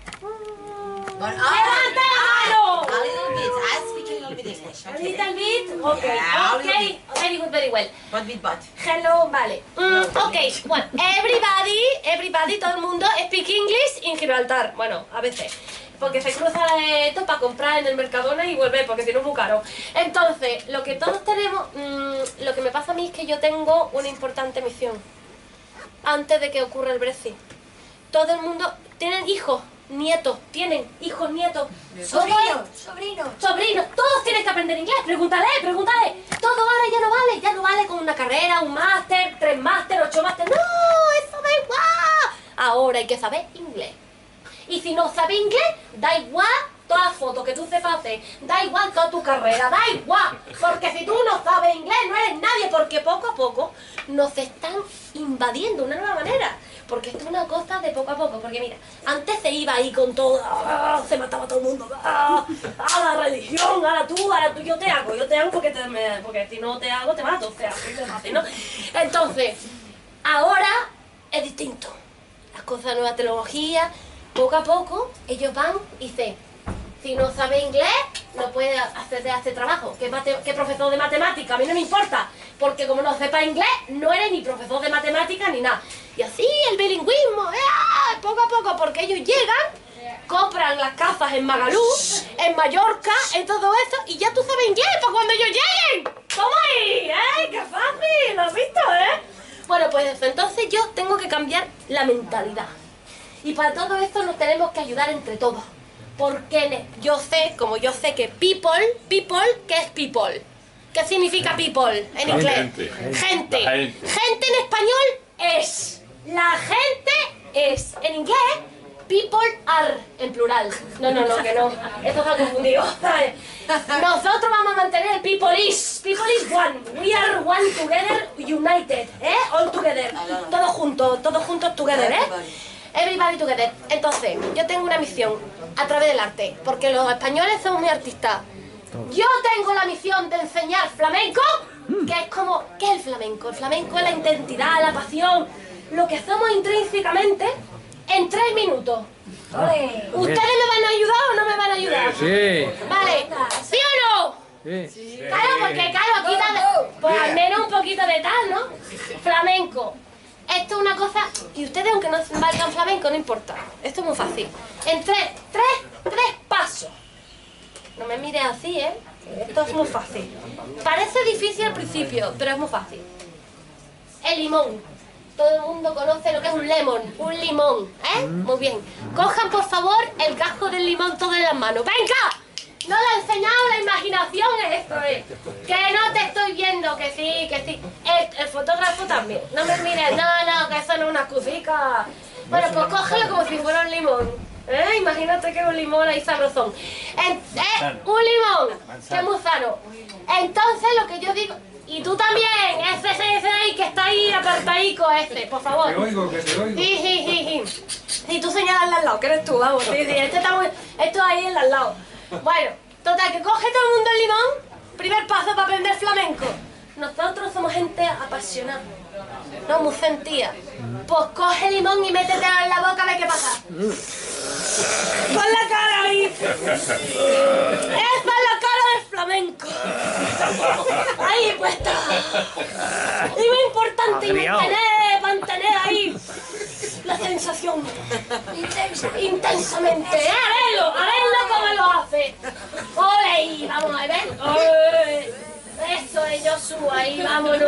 ¡Levanta 1.19 2.01
la 2.05 2.21
mano! 2.49 2.81
A 2.81 2.99
little 3.05 3.29
bit. 3.35 3.51
I 3.63 3.77
speak 3.89 4.07
a 4.09 4.29
little 4.29 4.35
bit 4.35 4.45
English. 4.47 4.85
A 4.85 4.89
Okay. 4.91 5.11
little 5.11 5.33
bit? 5.33 5.85
Okay. 5.85 6.15
Yeah, 6.15 6.55
Okay. 6.55 6.99
Very 7.15 7.37
good, 7.37 7.51
very 7.51 7.69
well. 7.71 7.87
But 8.11 8.25
with 8.27 8.41
but. 8.41 8.59
Hello, 8.83 9.29
vale. 9.31 9.63
Mm, 9.77 10.03
ok, 10.03 10.37
bueno, 10.67 10.85
everybody, 11.17 11.79
everybody, 12.03 12.57
todo 12.59 12.75
el 12.75 12.81
mundo 12.81 13.05
speak 13.27 13.49
English 13.49 14.03
in 14.03 14.17
Gibraltar. 14.17 14.73
Bueno, 14.75 15.05
a 15.13 15.21
veces. 15.21 15.53
Porque 15.99 16.21
se 16.21 16.33
cruza 16.33 16.59
esto 17.07 17.25
para 17.25 17.39
comprar 17.39 17.79
en 17.79 17.87
el 17.87 17.95
Mercadona 17.95 18.45
y 18.45 18.55
volver, 18.55 18.85
porque 18.85 19.03
si 19.05 19.13
no 19.13 19.19
es 19.19 19.25
muy 19.25 19.33
caro. 19.33 19.61
Entonces, 19.93 20.67
lo 20.67 20.83
que 20.83 20.95
todos 20.95 21.23
tenemos, 21.23 21.67
mm, 21.73 22.43
lo 22.43 22.53
que 22.53 22.61
me 22.61 22.69
pasa 22.71 22.91
a 22.91 22.95
mí 22.95 23.07
es 23.07 23.13
que 23.13 23.25
yo 23.25 23.39
tengo 23.39 23.89
una 23.93 24.09
importante 24.09 24.61
misión. 24.61 25.01
Antes 26.03 26.41
de 26.41 26.51
que 26.51 26.61
ocurra 26.63 26.91
el 26.91 26.99
Brexit. 26.99 27.33
Todo 28.11 28.33
el 28.33 28.41
mundo, 28.41 28.71
tienen 28.97 29.27
hijos, 29.29 29.61
nietos, 29.89 30.37
tienen 30.51 30.87
hijos, 31.01 31.29
nietos. 31.31 31.67
Sobrinos, 32.03 32.67
sobrinos. 32.75 33.27
Sobrinos, 33.39 33.85
todos 33.95 34.23
tienen 34.23 34.43
que 34.43 34.49
aprender 34.49 34.77
inglés. 34.77 34.95
Pregúntale, 35.05 35.45
pregúntale. 35.61 36.23
Todo 36.41 36.61
ahora 36.61 36.83
ya 36.91 36.99
no 36.99 37.09
vale. 37.09 37.41
Ya 37.41 37.53
no 37.53 37.61
vale 37.61 37.87
con 37.87 37.99
una 37.99 38.15
carrera, 38.15 38.61
un 38.61 38.73
máster, 38.73 39.37
tres 39.39 39.57
máster, 39.59 40.01
ocho 40.01 40.21
máster. 40.23 40.49
No, 40.49 40.55
eso 40.55 41.41
da 41.41 41.63
igual. 41.63 42.37
Ahora 42.57 42.99
hay 42.99 43.07
que 43.07 43.17
saber 43.17 43.45
inglés. 43.53 43.93
Y 44.67 44.81
si 44.81 44.95
no 44.95 45.13
sabes 45.13 45.37
inglés, 45.37 45.75
da 45.97 46.17
igual 46.17 46.47
todas 46.87 47.05
las 47.05 47.15
fotos 47.15 47.43
que 47.43 47.53
tú 47.53 47.65
sepas 47.67 47.99
hacer. 47.99 48.21
Da 48.41 48.63
igual 48.63 48.91
toda 48.91 49.09
tu 49.09 49.21
carrera, 49.21 49.69
da 49.69 49.89
igual. 49.93 50.39
Porque 50.59 50.91
si 50.91 51.05
tú 51.05 51.13
no 51.25 51.43
sabes 51.43 51.75
inglés, 51.75 51.97
no 52.07 52.15
eres 52.15 52.41
nadie. 52.41 52.67
Porque 52.71 52.99
poco 53.01 53.27
a 53.27 53.35
poco 53.35 53.73
nos 54.07 54.37
están 54.37 54.75
invadiendo 55.13 55.83
una 55.83 55.95
nueva 55.95 56.15
manera. 56.15 56.57
Porque 56.87 57.09
esto 57.09 57.23
es 57.23 57.29
una 57.29 57.45
cosa 57.45 57.79
de 57.79 57.89
poco 57.91 58.11
a 58.11 58.15
poco. 58.15 58.39
Porque 58.39 58.59
mira, 58.59 58.75
antes 59.05 59.39
se 59.39 59.51
iba 59.51 59.73
ahí 59.73 59.91
con 59.91 60.13
todo, 60.13 60.39
¡ah! 60.43 61.01
se 61.07 61.17
mataba 61.17 61.47
todo 61.47 61.59
el 61.59 61.65
mundo, 61.65 61.89
¡ah! 62.03 62.45
¡Ah, 62.77 63.13
la 63.15 63.23
religión, 63.23 63.85
ahora 63.85 64.05
tú, 64.07 64.15
ahora 64.31 64.53
tú, 64.53 64.61
yo 64.61 64.77
te 64.77 64.89
hago, 64.89 65.15
yo 65.15 65.27
te 65.27 65.35
hago 65.35 65.51
porque, 65.51 65.71
te, 65.71 65.79
porque 66.23 66.47
si 66.49 66.59
no 66.59 66.77
te 66.77 66.91
hago 66.91 67.13
te 67.13 67.23
mato, 67.23 67.47
o 67.47 67.51
sea, 67.51 67.73
¿no? 68.31 68.41
Entonces, 68.93 69.57
ahora 70.23 70.69
es 71.31 71.43
distinto. 71.43 71.87
Las 72.53 72.63
cosas 72.63 72.85
de 72.85 72.95
nueva 72.95 73.15
tecnología, 73.15 73.91
poco 74.33 74.55
a 74.55 74.63
poco, 74.63 75.11
ellos 75.27 75.53
van 75.53 75.75
y 75.99 76.07
dicen, 76.07 76.35
si 77.05 77.13
no 77.13 77.31
sabe 77.31 77.59
inglés, 77.59 77.85
no 78.33 78.51
puede 78.51 78.75
hacer 78.79 79.21
de 79.21 79.29
este 79.29 79.51
trabajo. 79.51 79.95
¿Qué, 79.99 80.09
mate- 80.09 80.33
profesor 80.55 80.89
de 80.89 80.97
matemática? 80.97 81.53
A 81.53 81.57
mí 81.59 81.67
no 81.67 81.75
me 81.75 81.81
importa, 81.81 82.27
porque 82.59 82.87
como 82.87 83.03
no 83.03 83.15
sepa 83.15 83.43
inglés, 83.43 83.67
no 83.89 84.11
eres 84.11 84.31
ni 84.31 84.41
profesor 84.41 84.81
de 84.81 84.89
matemática 84.89 85.49
ni 85.49 85.61
nada. 85.61 85.83
Y 86.17 86.23
así 86.23 86.47
el 86.71 86.77
bilingüismo, 86.77 87.43
¡ah! 87.43 88.17
poco 88.23 88.41
a 88.41 88.49
poco, 88.49 88.75
porque 88.77 89.01
ellos 89.01 89.19
llegan 89.19 89.85
compran 90.27 90.79
las 90.79 90.95
casas 90.95 91.33
en 91.33 91.45
Magalú, 91.45 91.83
en 92.39 92.55
Mallorca, 92.55 93.11
en 93.35 93.45
todo 93.45 93.71
eso, 93.75 93.97
y 94.07 94.17
ya 94.17 94.33
tú 94.33 94.41
sabes 94.41 94.69
inglés 94.69 94.87
para 94.99 95.13
cuando 95.13 95.33
ellos 95.33 95.49
lleguen. 95.49 96.11
¿Cómo 96.35 96.49
ahí? 96.79 97.11
¡Qué 97.51 97.61
fácil! 97.61 98.35
¿Lo 98.35 98.41
has 98.41 98.53
visto, 98.55 98.79
eh? 98.79 99.21
Bueno, 99.67 99.85
pues 99.91 100.19
entonces 100.23 100.69
yo 100.69 100.83
tengo 100.95 101.17
que 101.17 101.27
cambiar 101.27 101.67
la 101.89 102.03
mentalidad. 102.05 102.65
Y 103.43 103.53
para 103.53 103.75
todo 103.75 103.95
esto 103.97 104.23
nos 104.23 104.39
tenemos 104.39 104.71
que 104.71 104.79
ayudar 104.79 105.11
entre 105.11 105.37
todos. 105.37 105.61
Porque 106.17 106.85
yo 107.01 107.19
sé, 107.19 107.55
como 107.57 107.77
yo 107.77 107.91
sé 107.91 108.15
que 108.15 108.29
people, 108.29 108.71
people, 109.09 109.37
¿qué 109.67 109.75
es 109.75 109.89
people? 109.91 110.41
¿Qué 110.93 111.03
significa 111.03 111.55
people 111.57 112.07
en 112.15 112.29
inglés? 112.29 112.55
gente. 112.55 112.89
Gente. 113.13 113.63
En 113.65 114.63
español 114.63 115.07
es. 115.37 116.01
La 116.27 116.51
gente 116.51 117.11
es. 117.53 117.95
En 118.01 118.15
inglés, 118.15 118.37
people 119.09 119.39
are 119.65 119.95
en 120.19 120.31
plural. 120.31 120.69
No, 121.01 121.11
no, 121.11 121.27
no, 121.27 121.35
que 121.43 121.53
no. 121.53 121.71
Esto 122.03 122.21
está 122.21 122.37
confundido. 122.37 122.83
Nosotros 124.01 124.49
vamos 124.49 124.73
a 124.73 124.75
mantener 124.77 125.15
el 125.15 125.21
people 125.21 125.53
is. 125.59 125.99
People 126.01 126.25
is 126.39 126.49
one. 126.51 126.79
We 127.01 127.13
are 127.13 127.39
one 127.39 127.71
together, 127.77 128.29
united. 128.37 129.09
¿Eh? 129.21 129.35
All 129.51 129.71
together. 129.71 130.13
Todos 130.49 130.69
juntos, 130.71 131.21
todos 131.21 131.43
juntos 131.43 131.75
together, 131.75 132.11
¿eh? 132.11 132.19
Everybody 132.95 133.37
together. 133.37 133.71
Entonces, 133.89 134.37
yo 134.55 134.65
tengo 134.65 134.83
una 134.83 134.97
misión 134.97 135.33
a 135.77 135.87
través 135.87 136.09
del 136.09 136.19
arte, 136.19 136.55
porque 136.63 136.91
los 136.91 137.09
españoles 137.11 137.61
somos 137.61 137.81
muy 137.81 137.89
artistas. 137.89 138.41
Yo 139.11 139.25
tengo 139.53 139.73
la 139.73 139.85
misión 139.85 140.29
de 140.29 140.37
enseñar 140.37 140.87
flamenco, 140.89 141.41
que 142.07 142.13
es 142.13 142.27
como, 142.29 142.63
¿qué 142.79 142.85
es 142.85 142.91
el 142.93 142.99
flamenco? 143.01 143.49
El 143.49 143.55
flamenco 143.55 143.97
es 143.97 144.03
la 144.03 144.11
identidad, 144.11 144.81
la 144.81 144.93
pasión, 144.93 145.47
lo 145.91 146.07
que 146.07 146.19
somos 146.21 146.49
intrínsecamente 146.51 147.45
en 148.07 148.29
tres 148.29 148.53
minutos. 148.55 148.99
¿Ustedes 149.51 150.39
me 150.39 150.67
van 150.69 150.83
a 150.83 150.89
ayudar 150.89 151.23
o 151.31 151.35
no 151.35 151.45
me 151.45 151.57
van 151.57 151.71
a 151.71 151.73
ayudar? 151.73 152.13
Sí. 152.13 152.65
Vale, 152.89 153.27
¿sí 153.61 153.77
o 153.77 154.23
no? 154.23 154.35
Sí. 154.63 155.19
Claro, 155.27 155.53
porque 155.59 155.91
claro, 155.91 156.27
quita 156.27 156.45
pues 157.01 157.21
al 157.21 157.33
menos 157.35 157.59
un 157.59 157.69
poquito 157.69 158.07
de 158.07 158.19
tal, 158.21 158.49
¿no? 158.49 158.61
Flamenco. 159.21 159.95
Esto 160.49 160.75
es 160.75 160.81
una 160.81 160.95
cosa, 160.95 161.21
y 161.55 161.65
ustedes 161.65 161.91
aunque 161.91 162.09
no 162.09 162.17
valgan 162.39 162.71
flamenco, 162.71 163.09
no 163.09 163.15
importa. 163.15 163.55
Esto 163.83 164.01
es 164.01 164.07
muy 164.07 164.15
fácil. 164.15 164.47
En 164.85 165.03
tres, 165.03 165.29
tres, 165.51 165.63
tres 166.03 166.35
pasos. 166.47 166.89
No 167.97 168.05
me 168.05 168.17
mires 168.17 168.43
así, 168.45 168.79
¿eh? 168.79 168.93
Esto 169.47 169.61
es 169.61 169.73
muy 169.73 169.87
fácil. 169.87 170.29
Parece 170.83 171.23
difícil 171.23 171.65
al 171.65 171.73
principio, 171.73 172.33
pero 172.37 172.51
es 172.51 172.57
muy 172.57 172.67
fácil. 172.67 173.01
El 174.23 174.39
limón. 174.39 174.81
Todo 175.35 175.55
el 175.55 175.61
mundo 175.61 175.93
conoce 175.93 176.31
lo 176.31 176.41
que 176.41 176.47
es 176.47 176.53
un 176.53 176.65
lemon, 176.65 177.01
un 177.17 177.37
limón, 177.37 177.91
¿eh? 178.15 178.25
Muy 178.25 178.57
bien. 178.57 178.79
Cojan, 179.15 179.49
por 179.49 179.67
favor, 179.67 179.97
el 180.25 180.35
gajo 180.35 180.69
del 180.69 180.85
limón 180.85 181.17
todo 181.17 181.33
en 181.33 181.43
las 181.43 181.55
manos. 181.55 181.83
¡Venga! 181.83 182.44
No 182.87 182.95
lo 182.95 183.01
he 183.15 183.21
enseñado, 183.21 183.55
la 183.69 183.77
imaginación 183.79 184.47
es 184.69 184.79
esto, 184.81 184.95
¿eh? 185.03 185.23
Que 185.65 185.93
no 185.93 186.13
te 186.13 186.19
estoy 186.25 186.51
viendo, 186.53 186.95
que 186.97 187.09
sí, 187.11 187.47
que 187.49 187.63
sí. 187.65 187.79
El, 188.05 188.37
el 188.41 188.47
fotógrafo 188.47 189.05
también. 189.05 189.41
No 189.55 189.65
me 189.65 189.77
mires, 189.79 190.11
no, 190.11 190.17
no, 190.45 190.69
que 190.69 190.77
eso 190.77 190.97
no 190.97 191.05
es 191.05 191.09
una 191.09 191.27
cusica. 191.27 192.05
Bueno, 192.47 192.67
pues 192.73 192.85
cógelo 192.87 193.29
como 193.29 193.45
si 193.47 193.57
fuera 193.57 193.81
un 193.81 193.91
limón. 193.91 194.31
¿Eh? 194.67 194.97
Imagínate 194.97 195.53
que 195.53 195.59
es 195.59 195.65
un 195.67 195.75
limón 195.77 196.07
ahí 196.07 196.21
sabrosón. 196.21 196.73
En- 197.17 197.37
¿eh? 197.37 198.01
Un 198.05 198.21
limón, 198.23 198.79
que 199.09 199.15
es 199.15 199.23
muy 199.23 199.37
sano. 199.39 199.77
Entonces 200.39 200.89
lo 200.99 201.07
que 201.07 201.19
yo 201.19 201.33
digo... 201.33 201.55
Y 201.87 202.01
tú 202.01 202.17
también, 202.17 202.49
ese, 202.95 203.11
ese, 203.11 203.35
ese 203.37 203.47
ahí 203.47 203.75
que 203.75 203.83
está 203.83 204.05
ahí 204.05 204.31
apartadico 204.31 205.09
ese, 205.11 205.45
por 205.45 205.61
favor. 205.61 205.89
Te 205.89 205.95
oigo, 205.95 206.31
que 206.31 206.39
te 206.39 206.59
oigo. 206.59 206.79
Sí, 206.81 206.99
sí, 206.99 207.25
sí, 207.27 207.63
sí. 208.07 208.25
Y 208.27 208.41
tú 208.41 208.49
señalas 208.49 208.91
al 208.97 209.05
lado, 209.05 209.19
que 209.19 209.27
eres 209.27 209.45
tú, 209.45 209.59
vamos. 209.59 209.83
Sí, 209.83 209.91
sí, 210.03 210.11
este 210.17 210.37
está 210.37 210.53
muy... 210.55 210.65
Esto 210.97 211.23
ahí 211.23 211.45
en 211.45 211.55
al 211.55 211.69
lado. 211.69 211.95
Bueno, 212.29 212.71
total, 213.03 213.31
que 213.31 213.41
coge 213.41 213.71
todo 213.71 213.83
el 213.83 213.95
mundo 213.95 214.09
el 214.11 214.21
limón. 214.21 214.97
Primer 214.97 215.27
paso 215.27 215.47
para 215.47 215.63
aprender 215.63 215.95
flamenco. 215.97 216.45
Nosotros 216.97 217.51
somos 217.53 217.73
gente 217.73 218.05
apasionada. 218.05 218.81
No, 219.67 219.79
muy 219.81 219.93
sentida. 219.93 220.53
Pues 221.07 221.25
coge 221.33 221.67
el 221.67 221.75
limón 221.75 222.03
y 222.03 222.11
métetelo 222.11 222.59
en 222.63 222.69
la 222.69 222.79
boca 222.79 223.03
a 223.03 223.05
ver 223.05 223.17
qué 223.17 223.25
pasa. 223.25 223.61
Pon 223.67 225.45
la 225.51 225.69
cara 225.69 226.01
ahí. 226.03 226.25
Es 226.25 226.39
la 228.25 228.59
cara 228.65 228.83
del 228.93 229.05
flamenco. 229.09 229.67
Ahí 231.19 231.55
puesta. 231.57 231.91
Y 233.31 233.47
muy 233.49 233.61
importante, 233.67 234.27
y 234.27 234.33
mantener, 234.33 235.21
mantener 235.21 235.77
ahí 235.85 236.17
la 237.05 237.17
sensación. 237.17 237.83
Intensamente. 239.19 240.17
¿eh? 240.17 240.29
A 240.29 240.47
verlo, 240.55 240.85
a 240.87 241.05
verlo 241.05 241.39
cómo 241.49 241.67
lo 241.75 241.85
hace. 242.01 242.35
Ole, 242.95 243.67
vamos 243.67 244.01
a 244.01 244.07
ver. 244.07 244.25
Ole. 244.41 245.33
Eso 245.99 246.25
es 246.25 246.41
Joshua, 246.41 246.97
ahí 246.97 247.21
vámonos. 247.21 247.61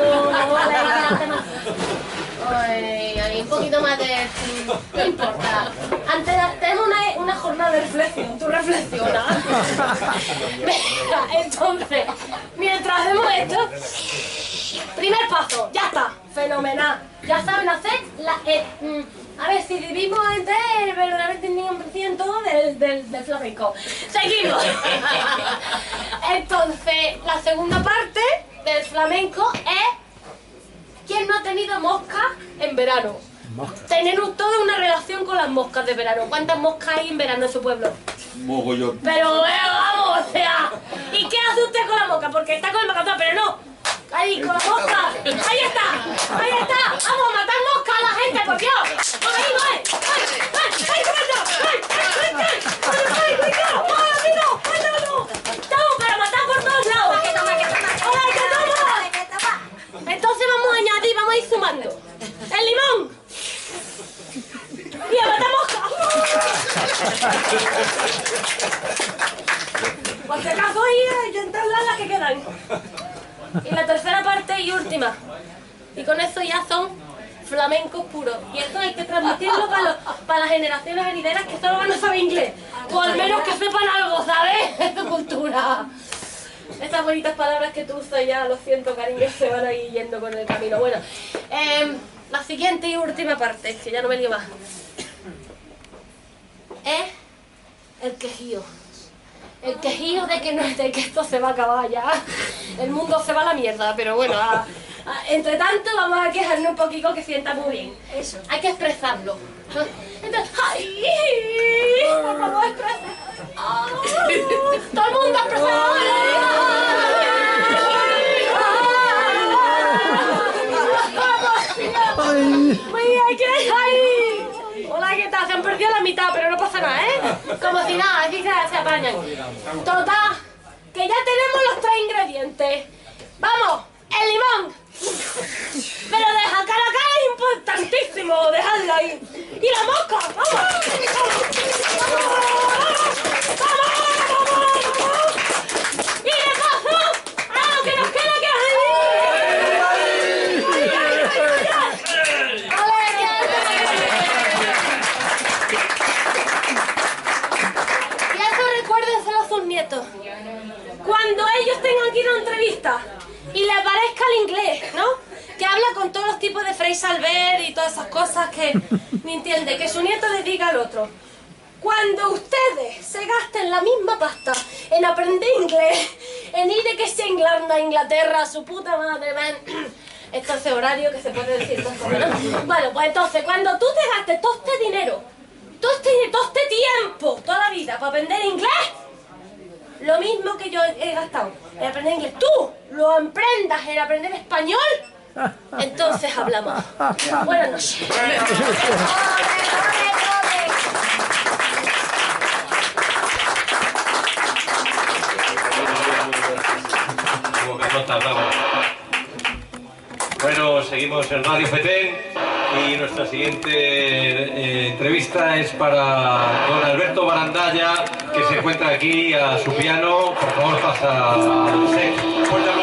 Un 3.39 3.47
poquito 3.47 3.81
más 3.81 3.97
de... 3.97 4.27
No 4.93 5.05
importa. 5.05 5.71
Antes 6.13 6.59
tenemos 6.59 6.88
una, 6.88 7.23
una 7.23 7.35
jornada 7.35 7.71
de 7.71 7.81
reflexión. 7.81 8.39
Tú 8.39 8.47
reflexionas. 8.47 9.25
Entonces, 11.35 12.05
mientras 12.57 12.99
hacemos 13.01 13.25
esto... 13.38 13.69
Primer 14.95 15.27
paso, 15.29 15.69
ya 15.71 15.85
está. 15.88 16.13
Fenomenal. 16.33 17.01
Ya 17.27 17.43
saben 17.43 17.69
hacer 17.69 18.01
la... 18.19 18.35
eh, 18.45 18.65
mm, 18.81 19.26
a 19.39 19.49
ver, 19.49 19.61
si 19.63 19.75
vivimos 19.79 20.19
entre 20.35 20.55
el 20.83 20.95
verdaderamente 20.95 21.49
ni 21.49 21.61
un 21.61 21.77
por 21.77 21.91
ciento 21.91 22.41
del, 22.41 22.79
del, 22.79 23.11
del 23.11 23.23
flamenco. 23.23 23.73
Seguimos. 24.09 24.63
Entonces, 26.31 27.23
la 27.25 27.41
segunda 27.41 27.81
parte 27.83 28.21
del 28.65 28.83
flamenco 28.83 29.51
es 29.53 30.07
¿Quién 31.07 31.25
no 31.25 31.38
ha 31.38 31.41
tenido 31.41 31.79
moscas 31.79 32.33
en 32.59 32.75
verano? 32.75 33.15
Tenemos 33.88 34.38
toda 34.38 34.62
una 34.62 34.78
relación 34.78 35.26
con 35.26 35.36
las 35.36 35.49
moscas 35.49 35.86
de 35.86 35.93
verano. 35.93 36.24
¿Cuántas 36.30 36.58
moscas 36.60 36.97
hay 36.97 37.10
en 37.10 37.18
verano 37.18 37.45
en 37.45 37.51
su 37.51 37.62
pueblo? 37.62 37.91
Mogollón. 38.36 38.99
Pero 39.03 39.45
eh, 39.45 39.51
vamos, 39.66 40.28
o 40.28 40.32
sea. 40.32 40.72
¿Y 41.12 41.28
qué 41.28 41.38
hace 41.51 41.64
usted 41.64 41.88
con 41.88 41.95
la 41.95 42.08
mosca? 42.08 42.30
Porque 42.30 42.55
está 42.55 42.72
con 42.72 42.82
el 42.82 42.88
macatón, 42.88 43.16
pero 43.18 43.34
no. 43.34 43.58
Ahí, 44.12 44.39
con 44.41 44.49
la 44.49 44.53
mosca. 44.53 45.10
Ahí 45.24 45.32
está. 45.32 45.93
Ahí 46.38 46.51
está. 46.62 46.89
Vamos 46.89 47.30
a 47.30 47.34
matar 47.34 47.55
moscas 47.74 47.95
a 47.97 48.01
la 48.03 48.10
gente, 48.22 48.39
por 48.45 48.58
Dios. 48.58 49.18
Por 49.22 49.34
ahí, 49.34 49.51
voy. 49.58 49.78
Estamos 55.62 55.95
para 55.97 56.18
matar 56.18 56.45
por 56.45 56.64
todos 56.64 56.86
lados. 56.86 57.18
Entonces 60.08 60.47
vamos 60.53 60.74
a 60.74 60.78
añadir, 60.78 61.16
vamos 61.16 61.34
a 61.34 61.38
ir 61.38 61.49
sumando. 61.49 61.89
El 62.20 62.66
limón. 62.66 63.16
Y 65.12 65.18
a 65.18 65.28
matar 65.28 65.51
moscas. 65.60 65.82
Por 70.28 70.41
si 70.41 70.47
acaso 70.49 70.84
ahí 70.84 70.95
eh, 70.95 71.28
intentar 71.28 71.64
las 71.66 71.97
que 71.97 72.08
quedan. 72.08 72.41
Y 73.64 73.74
la 73.74 73.86
tercera 73.86 74.24
parte 74.24 74.60
y 74.62 74.72
última. 74.72 75.16
Y 75.95 76.03
con 76.03 76.20
eso 76.20 76.41
ya 76.41 76.64
son 76.68 76.89
flamencos 77.47 78.05
puros. 78.05 78.36
Y 78.53 78.58
esto 78.60 78.78
hay 78.78 78.93
que 78.93 79.05
transmitirlo 79.05 79.70
para, 79.70 79.97
para 80.28 80.41
las 80.41 80.49
generaciones 80.49 81.05
venideras 81.05 81.43
que 81.43 81.58
solo 81.58 81.78
van 81.78 81.91
a 81.91 81.97
saber 81.97 82.20
inglés. 82.20 82.53
O 82.91 83.01
al 83.01 83.16
menos 83.16 83.41
que 83.41 83.53
sepan 83.53 83.88
algo, 84.01 84.26
¿sabes? 84.26 84.78
De 84.80 84.89
tu 85.01 85.08
cultura. 85.08 85.86
Estas 86.82 87.03
bonitas 87.03 87.34
palabras 87.36 87.72
que 87.72 87.86
tú 87.86 87.95
usas 87.95 88.26
ya, 88.28 88.45
lo 88.45 88.58
siento, 88.58 88.95
cariño, 88.95 89.28
se 89.30 89.49
van 89.49 89.66
a 89.66 89.74
ir 89.74 89.91
yendo 89.91 90.20
con 90.20 90.34
el 90.34 90.45
camino. 90.45 90.80
Bueno, 90.80 90.97
em, 91.49 91.95
la 92.30 92.43
siguiente 92.43 92.88
y 92.88 92.97
última 92.97 93.38
parte, 93.38 93.78
que 93.78 93.91
ya 93.91 94.01
no 94.01 94.10
me 94.10 94.18
lío 94.18 94.30
más. 94.30 94.43
Es 96.88 97.11
el 98.01 98.15
quejío. 98.15 98.63
El 99.61 99.75
quejío 99.79 100.25
de 100.27 100.39
que, 100.41 100.53
no, 100.53 100.63
de 100.63 100.91
que 100.91 100.99
esto 101.01 101.23
se 101.23 101.39
va 101.39 101.49
a 101.49 101.51
acabar 101.51 101.89
ya. 101.89 102.03
El 102.79 102.91
mundo 102.91 103.21
se 103.25 103.33
va 103.33 103.41
a 103.41 103.45
la 103.45 103.53
mierda, 103.53 103.93
pero 103.95 104.15
bueno, 104.15 104.35
a- 104.38 104.65
a- 105.05 105.27
entre 105.29 105.57
tanto 105.57 105.89
vamos 105.95 106.19
a 106.25 106.31
quejarnos 106.31 106.69
un 106.69 106.75
poquito 106.75 107.13
que 107.13 107.23
sienta 107.23 107.53
muy 107.55 107.71
bien. 107.71 107.97
Eso. 108.15 108.38
Hay 108.49 108.61
que 108.61 108.69
expresarlo. 108.69 109.38
Entonces, 110.23 110.53
¡ay! 110.63 111.05
Por 112.23 112.39
favor, 112.39 112.65
expresa. 112.65 112.99
¡Ah! 113.57 113.88
Todo 114.93 115.05
el 115.07 115.13
mundo 115.13 115.39
expresa. 115.39 116.88
Muy 122.91 123.03
bien, 123.03 123.38
¿qué 123.38 123.71
Se 125.45 125.53
han 125.53 125.61
perdido 125.61 125.91
la 125.91 126.01
mitad, 126.01 126.29
pero 126.33 126.49
no 126.49 126.57
pasa 126.57 126.81
nada, 126.81 126.99
¿eh? 127.07 127.21
Como 127.61 127.85
si 127.85 127.93
nada, 127.93 128.23
así 128.23 128.41
se, 128.41 128.49
apañan. 128.49 129.15
Total, 129.85 130.38
que 130.93 131.07
ya 131.07 131.15
tenemos 131.25 131.61
los 131.69 131.81
tres 131.81 131.93
ingredientes. 132.03 132.85
Vamos, 133.39 133.83
el 134.09 134.29
limón. 134.29 134.73
Pero 136.09 136.33
deja 136.33 136.65
cara 136.65 136.83
es 137.17 137.25
importantísimo, 137.31 138.51
dejadlo 138.51 138.93
ahí. 138.93 139.21
Y 139.61 139.69
la 139.71 139.83
mosca, 139.83 140.17
vamos. 140.35 140.53
vamos. 141.13 141.57
Cuando 161.05 161.45
ellos 161.61 161.82
tengan 161.82 162.11
que 162.11 162.19
ir 162.19 162.28
a 162.28 162.32
una 162.32 162.39
entrevista 162.39 162.99
y 163.53 163.63
le 163.63 163.71
aparezca 163.71 164.23
el 164.32 164.43
inglés, 164.43 164.84
¿no? 164.95 165.05
Que 165.57 165.65
habla 165.65 165.88
con 165.95 166.11
todos 166.11 166.28
los 166.28 166.39
tipos 166.39 166.65
de 166.65 166.73
Frey 166.73 166.95
Salver 166.95 167.61
y 167.61 167.73
todas 167.73 167.93
esas 167.93 168.07
cosas 168.07 168.49
que 168.49 168.73
ni 169.23 169.36
entiende, 169.36 169.78
que 169.78 169.88
su 169.88 170.01
nieto 170.01 170.28
le 170.30 170.43
diga 170.43 170.69
al 170.69 170.78
otro. 170.78 171.07
Cuando 171.82 172.32
ustedes 172.32 173.05
se 173.05 173.23
gasten 173.25 173.69
la 173.69 173.82
misma 173.82 174.17
pasta 174.17 174.53
en 174.89 175.05
aprender 175.05 175.49
inglés, 175.61 176.09
en 176.53 176.71
ir 176.71 176.84
de 176.84 176.97
que 176.97 177.07
sea 177.07 177.28
Inglaterra, 177.28 177.80
Inglaterra, 177.80 178.45
su 178.45 178.63
puta 178.65 178.97
madre, 178.97 179.34
ven. 179.34 179.55
Esto 180.32 180.53
hace 180.53 180.73
horario 180.73 181.11
que 181.11 181.21
se 181.21 181.30
puede 181.30 181.57
decir. 181.59 181.86
Bueno, 182.65 182.89
pues 182.91 183.07
entonces, 183.07 183.43
cuando 183.43 183.78
tú 183.78 183.86
te 183.93 184.17
gastes 184.17 184.41
todo 184.41 184.55
este 184.55 184.86
dinero, 184.86 185.21
todo 185.80 185.91
este, 185.91 186.09
todo 186.32 186.43
este 186.47 186.61
tiempo, 186.67 187.39
toda 187.45 187.59
la 187.59 187.69
vida, 187.69 187.97
para 187.97 188.09
aprender 188.09 188.43
inglés, 188.43 188.69
lo 190.01 190.19
mismo 190.19 190.57
que 190.57 190.69
yo 190.69 190.81
he 190.83 191.13
gastado 191.13 191.51
en 191.79 191.85
aprender 191.85 192.13
inglés, 192.13 192.33
tú 192.39 192.71
lo 192.91 193.17
emprendas 193.17 193.85
en 193.87 193.99
aprender 193.99 194.31
español, 194.33 194.79
entonces 195.79 196.37
hablamos. 196.37 196.83
Buenas 197.45 197.71
noches. 197.71 198.07
Bueno, 210.41 210.83
seguimos 210.83 211.31
en 211.31 211.43
Radio 211.43 211.67
Petén 211.69 212.15
y 212.88 212.95
nuestra 212.97 213.25
siguiente 213.25 213.69
eh, 213.71 214.89
entrevista 214.89 215.57
es 215.57 215.71
para 215.71 216.67
don 216.69 216.85
Alberto 216.85 217.25
Barandalla, 217.25 218.05
que 218.33 218.43
se 218.43 218.59
encuentra 218.59 218.89
aquí 218.89 219.33
a 219.33 219.57
su 219.57 219.73
piano. 219.73 220.35
Por 220.39 220.51
favor, 220.51 220.79
pasa 220.81 221.33
al 221.33 221.89
set. 221.89 222.76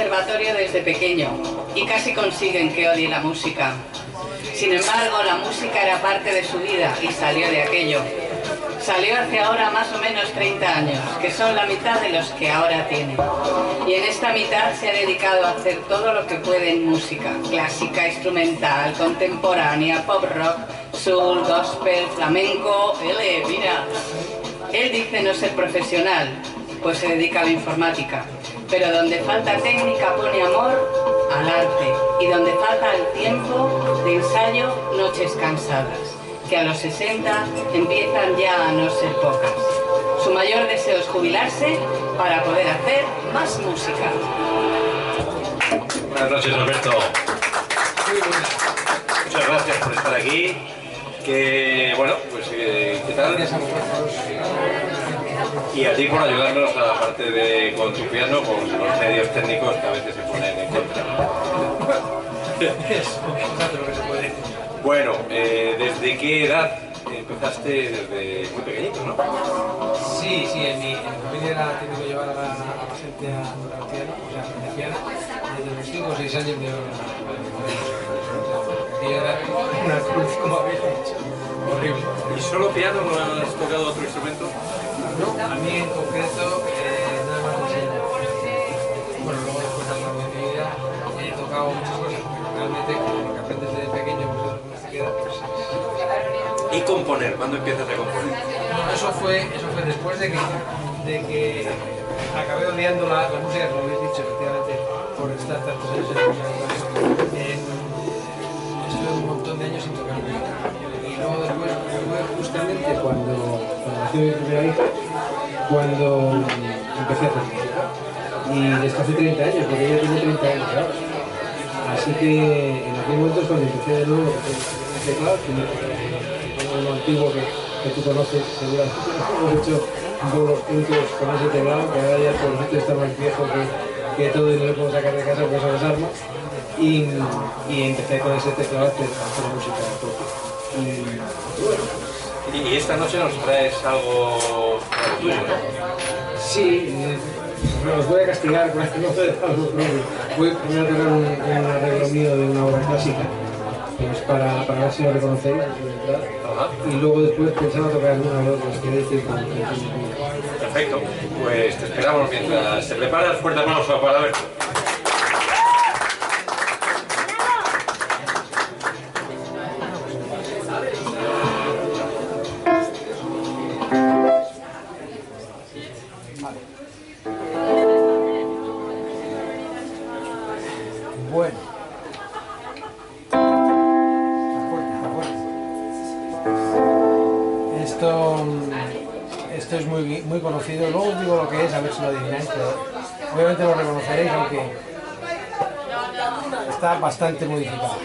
Conservatorio 0.00 0.54
desde 0.54 0.80
pequeño 0.80 1.28
y 1.74 1.84
casi 1.84 2.14
consiguen 2.14 2.72
que 2.72 2.88
odie 2.88 3.06
la 3.06 3.20
música. 3.20 3.74
Sin 4.54 4.72
embargo, 4.72 5.22
la 5.26 5.36
música 5.36 5.82
era 5.82 6.00
parte 6.00 6.32
de 6.32 6.42
su 6.42 6.58
vida 6.58 6.96
y 7.02 7.08
salió 7.08 7.50
de 7.50 7.62
aquello. 7.62 8.00
Salió 8.80 9.14
hace 9.20 9.40
ahora 9.40 9.70
más 9.70 9.92
o 9.92 9.98
menos 9.98 10.32
30 10.32 10.74
años, 10.74 10.98
que 11.20 11.30
son 11.30 11.54
la 11.54 11.66
mitad 11.66 12.00
de 12.00 12.12
los 12.12 12.30
que 12.30 12.50
ahora 12.50 12.88
tiene. 12.88 13.14
Y 13.86 13.92
en 13.92 14.04
esta 14.04 14.32
mitad 14.32 14.74
se 14.74 14.88
ha 14.88 14.92
dedicado 14.94 15.44
a 15.44 15.50
hacer 15.50 15.76
todo 15.86 16.14
lo 16.14 16.26
que 16.26 16.36
puede 16.36 16.70
en 16.70 16.86
música, 16.86 17.34
clásica, 17.50 18.08
instrumental, 18.08 18.94
contemporánea, 18.94 20.02
pop 20.06 20.24
rock, 20.34 20.56
soul, 20.94 21.40
gospel, 21.40 22.06
flamenco, 22.14 22.98
ele, 23.02 23.44
mira. 23.46 23.84
Él 24.72 24.92
dice 24.92 25.22
no 25.22 25.34
ser 25.34 25.50
profesional, 25.50 26.30
pues 26.82 26.98
se 26.98 27.08
dedica 27.08 27.40
a 27.40 27.44
la 27.44 27.50
informática. 27.50 28.24
Pero 28.70 28.92
donde 28.92 29.20
falta 29.20 29.56
técnica 29.58 30.14
pone 30.16 30.42
amor 30.42 31.28
al 31.36 31.48
arte. 31.48 31.94
Y 32.20 32.26
donde 32.26 32.52
falta 32.52 32.94
el 32.94 33.06
tiempo 33.20 34.02
de 34.04 34.16
ensayo, 34.16 34.74
noches 34.96 35.32
cansadas. 35.40 36.16
Que 36.48 36.58
a 36.58 36.64
los 36.64 36.78
60 36.78 37.46
empiezan 37.74 38.36
ya 38.36 38.68
a 38.68 38.72
no 38.72 38.90
ser 38.90 39.12
pocas. 39.16 39.52
Su 40.24 40.32
mayor 40.32 40.66
deseo 40.68 40.98
es 40.98 41.06
jubilarse 41.06 41.78
para 42.18 42.42
poder 42.44 42.68
hacer 42.68 43.04
más 43.32 43.58
música. 43.60 44.10
Buenas 46.10 46.30
noches, 46.30 46.54
Alberto. 46.54 46.90
Muchas 49.24 49.48
gracias 49.48 49.76
por 49.78 49.92
estar 49.92 50.14
aquí. 50.14 50.56
Que, 51.24 51.94
bueno, 51.96 52.14
pues, 52.32 52.48
eh, 52.52 53.00
¿qué 53.06 53.12
tal? 53.12 53.36
Y 55.74 55.84
a 55.84 55.94
ti 55.94 56.06
por 56.06 56.20
ayudarnos 56.20 56.76
a 56.76 56.80
la 56.80 57.00
parte 57.00 57.30
de 57.30 57.74
con 57.74 57.92
tu 57.94 58.02
piano, 58.08 58.42
con 58.42 58.60
los 58.60 59.00
medios 59.00 59.32
técnicos 59.32 59.74
que 59.76 59.86
a 59.86 59.90
veces 59.92 60.14
se 60.14 60.22
ponen 60.22 60.58
en 60.58 60.68
contra. 60.68 61.04
Bueno, 64.82 65.12
eh, 65.30 65.76
¿desde 65.78 66.18
qué 66.18 66.46
edad 66.46 66.76
empezaste? 67.16 67.90
Desde 67.90 68.50
muy 68.52 68.62
pequeñito, 68.62 69.04
¿no? 69.06 69.14
Sí, 70.18 70.48
sí, 70.52 70.66
en 70.66 70.78
mi, 70.80 70.92
en 70.92 71.04
mi 71.04 71.18
familia 71.24 71.50
era 71.52 71.80
típico 71.80 72.02
llevar 72.06 72.28
a 72.28 72.34
la, 72.34 72.42
a 72.42 72.56
la 72.56 72.96
gente 72.96 73.28
a 73.32 73.54
tocar 73.54 73.86
piano, 73.90 74.12
o 74.26 74.32
sea, 74.32 74.42
aprender 74.42 74.74
piano, 74.74 74.96
desde 75.56 75.70
los 75.76 75.86
5 75.86 76.08
o 76.08 76.16
6 76.16 76.34
años 76.34 76.60
de 76.60 76.66
Y 79.02 79.12
era 79.12 79.40
una 79.84 79.98
cruz, 80.00 80.36
como 80.42 80.56
habéis 80.58 80.80
dicho, 80.80 81.16
horrible. 81.70 82.02
¿Y 82.36 82.40
solo 82.40 82.70
piano 82.70 83.00
no 83.02 83.42
has 83.42 83.54
tocado 83.54 83.88
otro 83.88 84.02
instrumento? 84.02 84.50
No, 85.20 85.28
a 85.44 85.54
mí 85.56 85.70
en 85.76 85.88
concreto 85.90 86.44
eh, 86.68 87.20
nada 87.28 87.40
más 87.44 87.54
enseñar. 87.60 88.00
Bueno, 89.24 89.38
luego 89.44 89.60
después 89.60 89.86
a 89.88 89.94
lo 89.94 90.00
largo 90.00 90.20
de 90.20 90.28
mi 90.34 90.40
vida 90.50 90.66
he 91.20 91.32
tocado 91.32 91.66
muchas 91.70 91.96
cosas, 92.00 92.20
pero 92.24 92.48
realmente 92.56 92.92
lo 92.96 93.34
que 93.34 93.40
aprendes 93.40 93.70
desde 93.76 93.88
pequeño, 93.92 94.24
pues 94.32 94.40
más 94.70 94.80
te 94.82 94.88
queda, 94.90 95.10
pues 95.20 95.34
es- 95.36 96.76
¿Y 96.76 96.80
componer? 96.82 97.34
¿Cuándo 97.36 97.56
empiezas 97.58 97.88
a 97.88 97.94
componer? 97.96 98.32
No, 98.32 98.92
eso 98.94 99.12
fue, 99.20 99.40
eso 99.42 99.66
fue 99.74 99.82
después 99.82 100.18
de 100.20 100.30
que, 100.32 100.38
de 101.06 101.14
que 101.26 101.68
acabé 102.36 102.66
odiando 102.68 103.06
la, 103.08 103.28
la 103.28 103.38
música, 103.40 103.68
como 103.68 103.82
habéis 103.84 104.00
dicho, 104.00 104.22
efectivamente, 104.22 104.72
por 105.18 105.30
estar 105.32 105.58
tantos 105.66 105.90
años 105.90 106.06
en 106.10 106.16
la 106.16 106.26
música. 106.30 106.48
En- 107.36 107.64
estuve 108.88 109.10
un 109.18 109.26
montón 109.26 109.58
de 109.58 109.64
años 109.66 109.82
sin 109.82 109.92
tocar 109.94 110.16
música. 110.16 110.52
Y 111.10 111.16
luego 111.16 111.36
después 111.42 111.70
fue 112.08 112.36
justamente 112.38 112.86
cuando, 113.02 113.34
cuando 113.82 114.00
nació 114.00 114.20
mi 114.20 114.30
primera 114.30 114.62
hija, 114.66 114.84
cuando 115.70 116.42
empecé 116.98 117.24
a 117.24 117.28
hacer 117.28 117.42
música. 117.46 117.82
Y 118.52 118.82
desde 118.82 118.98
hace 118.98 119.12
30 119.12 119.44
años, 119.44 119.66
porque 119.70 119.86
ella 119.86 120.00
tiene 120.00 120.20
30 120.20 120.46
años 120.46 120.68
ahora. 120.68 120.86
Así 121.94 122.12
que 122.12 122.88
en 122.88 122.96
aquel 122.96 123.16
momento 123.16 123.40
es 123.40 123.46
cuando 123.46 123.66
empecé 123.66 123.92
de 123.92 124.06
nuevo 124.06 124.34
el 124.34 125.06
teclado, 125.06 125.38
que 125.46 126.82
lo 126.82 126.92
antiguo 126.92 127.32
que, 127.32 127.40
que 127.40 127.90
tú 127.94 128.02
conoces, 128.02 128.42
seguramente 128.58 128.94
hemos 129.38 129.52
hecho 129.62 129.86
bolos 130.34 130.58
juntos 130.66 131.04
con 131.18 131.28
ese 131.34 131.48
teclado, 131.50 131.92
que 131.92 132.00
ahora 132.00 132.18
ya 132.18 132.32
por 132.32 132.56
suerte 132.56 132.78
está 132.78 132.94
más 132.94 133.18
viejo 133.18 133.42
que, 133.46 134.22
que 134.22 134.28
todo 134.30 134.52
y 134.52 134.56
no 134.58 134.64
le 134.66 134.72
puedo 134.72 134.90
sacar 134.90 135.14
de 135.14 135.22
casa 135.22 135.44
por 135.44 135.54
eso 135.54 135.72
las 135.72 135.82
armas. 135.82 136.10
Y, 136.78 137.06
y 137.68 137.82
empecé 137.82 138.18
con 138.18 138.32
ese 138.32 138.50
teclado 138.52 138.86
a 138.86 138.88
hacer, 138.88 139.06
música 139.54 139.76
Y 142.52 142.76
esta 142.76 142.96
noche 142.96 143.18
nos 143.18 143.32
traes 143.44 143.74
algo, 143.84 144.80
tuyo, 145.20 145.34
¿no? 145.34 146.38
Sí, 146.38 146.94
eh, 146.96 147.18
bueno, 147.84 148.00
os 148.00 148.08
voy 148.08 148.22
a 148.22 148.26
castigar 148.26 148.72
con 148.72 148.80
no 148.80 149.08
hacer 149.08 149.38
algo. 149.46 149.70
Voy 150.36 150.56
voy 150.68 150.78
a 150.78 150.88
tocar 150.88 151.06
un, 151.06 151.24
un 151.24 151.66
arreglo 151.70 152.08
mío 152.08 152.36
de 152.36 152.44
una 152.46 152.66
obra 152.66 152.80
clásica, 152.86 153.22
pues 153.98 154.18
para, 154.22 154.66
para 154.66 154.80
ver 154.80 154.92
si 154.92 155.02
lo 155.02 155.12
reconocéis. 155.12 155.62
Y 156.90 156.94
luego 156.96 157.22
después 157.22 157.52
pensaba 157.52 157.88
tocar 157.90 158.18
una 158.20 158.42
de 158.42 158.50
otras, 158.50 158.78
quiero 158.82 158.96
decir, 158.96 159.24
con, 159.24 159.36
Perfecto. 160.58 161.00
Pues 161.42 161.76
te 161.78 161.84
esperamos 161.86 162.30
mientras 162.30 162.88
te 162.88 162.94
preparas. 162.96 163.36
Fuerte 163.38 163.60
aplauso 163.60 164.00
para 164.00 164.18
Alberto. 164.18 164.38
Pero 192.00 192.86
obviamente 193.34 193.62
lo 193.64 193.74
reconoceréis, 193.74 194.30
aunque 194.32 194.76
está 196.70 196.98
bastante 196.98 197.46
modificado. 197.46 197.96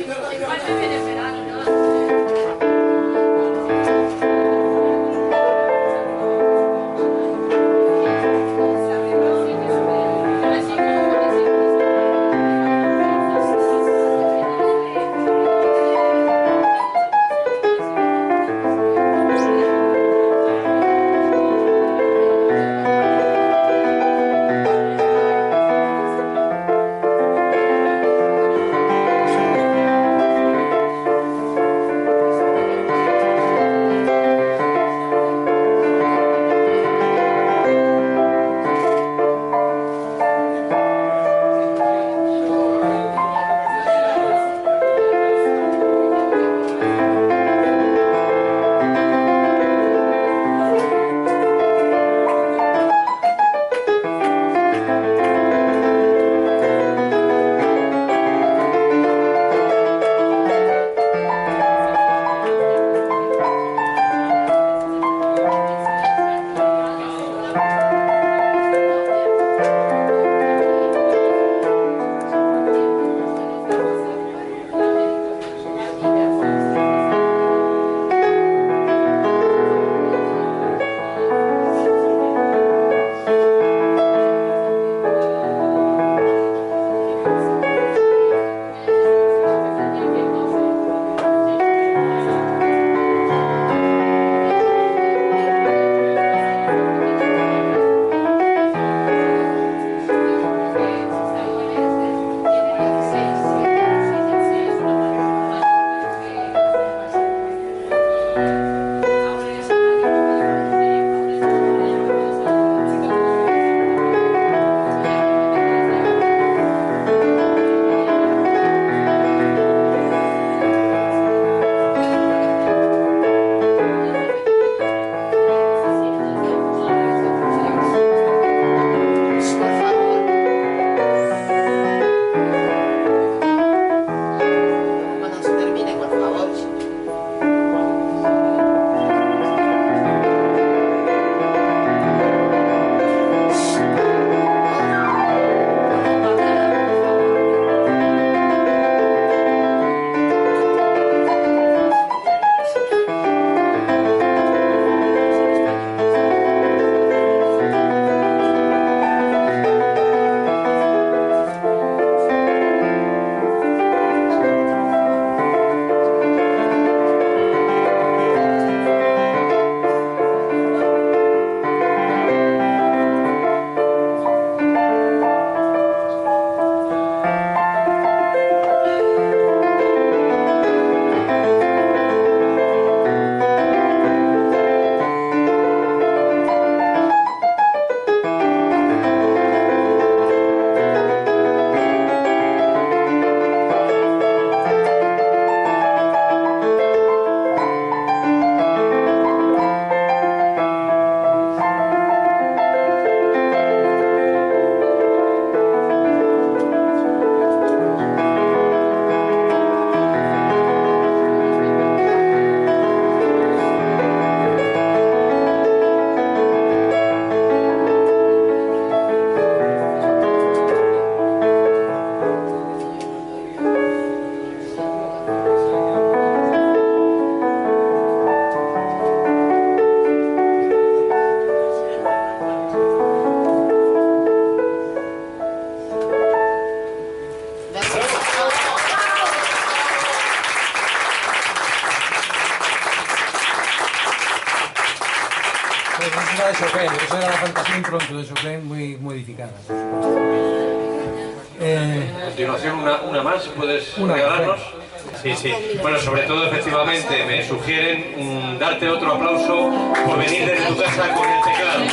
Casa 260.77 261.13
con 261.13 261.29
el 261.29 261.41
teclado. 261.43 261.83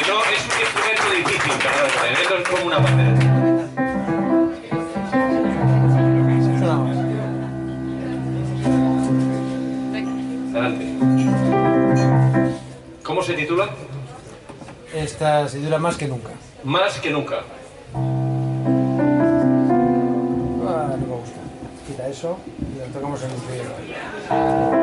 Y 0.00 0.08
no, 0.08 0.24
es 0.24 0.42
un 0.44 0.60
instrumento 0.60 1.06
difícil, 1.16 1.52
perdón, 1.62 1.90
esto 2.20 2.34
es 2.36 2.48
como 2.48 2.64
una 2.66 2.78
bandera. 2.78 3.14
¿Cómo 13.02 13.22
se 13.22 13.34
titula? 13.34 13.68
esta 15.04 15.48
se 15.48 15.60
dura 15.60 15.78
más 15.78 15.96
que 15.96 16.08
nunca. 16.08 16.30
Más 16.62 16.98
que 16.98 17.10
nunca. 17.10 17.40
Ah, 20.66 20.96
no 20.98 21.06
me 21.06 21.16
gusta. 21.16 21.40
Quita 21.86 22.08
eso 22.08 22.38
y 22.58 22.78
lo 22.78 22.84
tocamos 22.86 23.22
en 23.22 23.30
un 23.30 23.40
trío. 23.42 24.73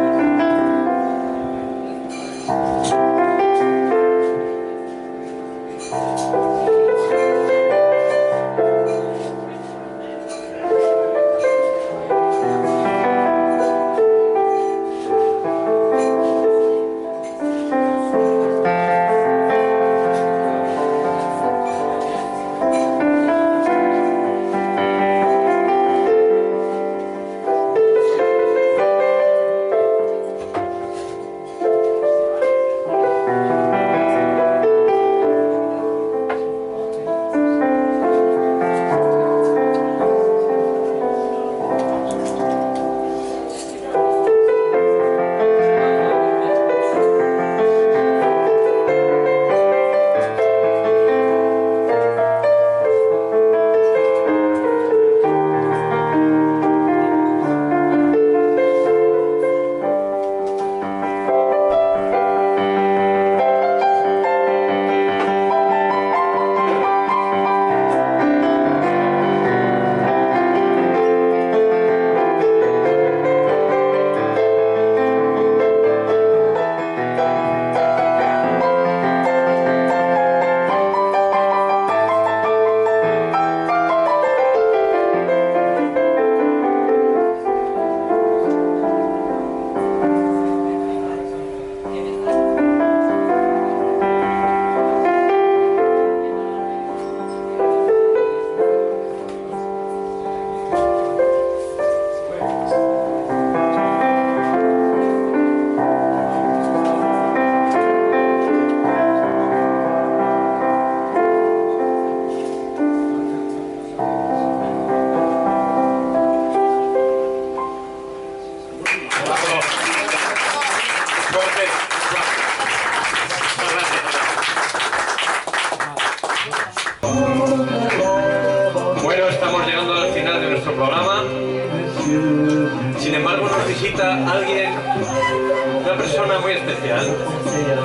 Muy 136.41 136.53
especial, 136.53 137.05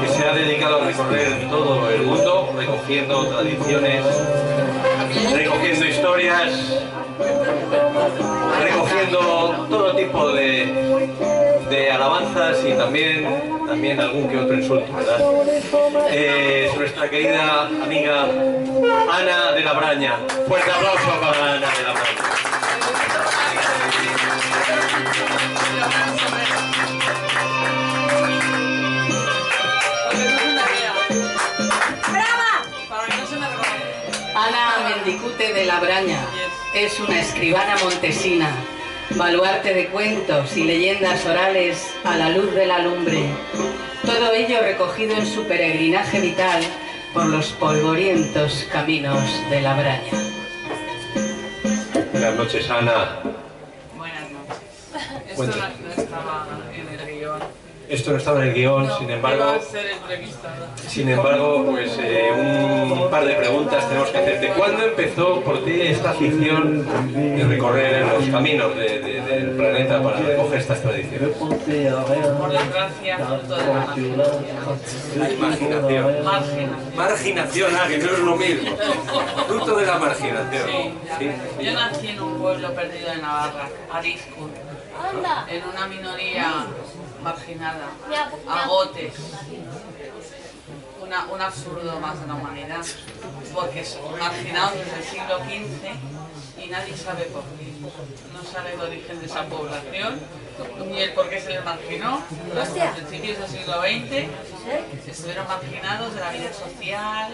que 0.01 0.09
se 0.09 0.25
ha 0.27 0.35
dedicado 0.35 0.83
a 0.83 0.87
recorrer 0.87 1.49
todo 1.51 1.91
el 1.91 2.03
mundo, 2.03 2.53
recogiendo 2.57 3.27
tradiciones, 3.27 4.05
recogiendo 5.33 5.87
historias, 5.87 6.81
recogiendo 8.63 9.67
todo 9.69 9.95
tipo 9.95 10.29
de, 10.33 11.11
de 11.69 11.91
alabanzas 11.91 12.59
y 12.65 12.73
también, 12.73 13.27
también 13.67 14.01
algún 14.01 14.29
que 14.29 14.39
otro 14.39 14.55
insulto, 14.55 14.93
¿verdad? 14.95 15.21
Eh, 16.11 16.69
es 16.71 16.77
nuestra 16.79 17.09
querida 17.11 17.63
amiga 17.63 18.27
Ana 19.11 19.53
de 19.53 19.65
la 19.65 19.73
Braña. 19.75 20.15
Fuerte 20.49 20.71
aplauso 20.71 21.21
para 21.21 21.55
Ana 21.55 21.69
de 21.77 21.83
la 21.83 21.93
Braña. 21.93 22.36
De 35.39 35.67
la 35.67 35.81
Braña 35.81 36.27
es 36.75 36.99
una 36.99 37.21
escribana 37.21 37.77
montesina, 37.85 38.51
baluarte 39.17 39.75
de 39.75 39.89
cuentos 39.89 40.57
y 40.57 40.65
leyendas 40.65 41.27
orales 41.27 41.95
a 42.05 42.17
la 42.17 42.31
luz 42.31 42.55
de 42.55 42.65
la 42.65 42.79
lumbre. 42.79 43.27
Todo 44.03 44.33
ello 44.33 44.61
recogido 44.63 45.15
en 45.15 45.27
su 45.27 45.45
peregrinaje 45.45 46.21
vital 46.21 46.63
por 47.13 47.27
los 47.27 47.49
polvorientos 47.53 48.67
caminos 48.73 49.21
de 49.51 49.61
la 49.61 49.75
Braña. 49.75 50.11
Buenas 52.13 52.35
noches, 52.35 52.71
Ana. 52.71 53.21
Buenas 53.95 54.31
noches. 54.31 54.63
Esto 55.29 55.47
no, 55.47 55.53
no 55.53 56.03
estaba. 56.03 56.47
Esto 57.89 58.11
no 58.11 58.17
estaba 58.19 58.43
en 58.43 58.49
el 58.49 58.55
guion, 58.55 58.91
sin 58.99 59.11
embargo, 59.11 59.45
a 59.45 59.61
ser 59.61 59.87
entrevistada. 59.93 60.67
sin 60.89 61.09
embargo, 61.09 61.65
pues 61.71 61.97
eh, 62.03 62.33
un 62.33 63.09
par 63.11 63.25
de 63.25 63.35
preguntas 63.35 63.89
tenemos 63.89 64.09
que 64.11 64.19
hacerte. 64.19 64.49
¿Cuándo 64.57 64.85
empezó 64.87 65.41
por 65.43 65.65
ti 65.65 65.81
esta 65.83 66.11
afición 66.11 66.85
de 67.15 67.45
recorrer 67.45 68.05
los 68.07 68.29
caminos 68.29 68.75
de- 68.77 68.99
de- 69.01 69.21
del 69.21 69.51
planeta 69.53 70.03
para 70.03 70.19
recoger 70.19 70.59
estas 70.61 70.81
tradiciones? 70.83 71.29
Por 71.37 71.51
desgracia, 71.59 73.19
fruto 73.19 73.55
de 73.57 73.67
la 73.67 73.75
Marginación. 73.75 75.41
marginación. 75.41 76.25
Marginación, 76.97 77.71
ah, 77.77 77.87
que 77.89 77.99
no 77.99 78.05
es 78.11 78.19
lo 78.19 78.37
mismo. 78.37 78.77
Fruto 79.47 79.77
de 79.77 79.87
la 79.87 79.99
marginación. 79.99 80.67
Sí. 81.19 81.31
Yo 81.63 81.73
nací 81.73 82.09
en 82.09 82.21
un 82.21 82.39
pueblo 82.41 82.73
perdido 82.75 83.11
de 83.11 83.17
Navarra, 83.19 83.69
Arisco, 83.93 84.49
en 85.49 85.63
una 85.65 85.87
minoría 85.87 86.67
marginada, 87.27 87.89
agotes. 88.49 89.15
Una, 91.03 91.27
un 91.27 91.41
absurdo 91.41 92.01
más 92.01 92.21
de 92.21 92.27
la 92.27 92.35
humanidad, 92.35 92.85
porque 93.53 93.85
son 93.85 94.19
marginados 94.19 94.75
desde 94.75 94.97
el 94.97 95.05
siglo 95.05 95.39
XV 95.39 96.65
y 96.65 96.69
nadie 96.69 96.97
sabe 96.97 97.25
por 97.25 97.43
qué. 97.43 97.67
no 98.33 98.43
sabe 98.45 98.75
el 98.75 98.81
origen 98.81 99.21
de 99.21 99.27
esa 99.27 99.45
población, 99.45 100.21
ni 100.89 101.01
el 101.01 101.13
por 101.15 101.29
qué 101.29 101.41
se 101.41 101.51
les 101.51 101.65
marginó. 101.65 102.23
Los 102.55 102.69
principios 102.69 103.39
del 103.39 103.49
siglo 103.49 103.81
XX 103.83 105.09
estuvieron 105.09 105.47
marginados 105.49 106.15
de 106.15 106.21
la 106.21 106.31
vida 106.31 106.53
social, 106.53 107.33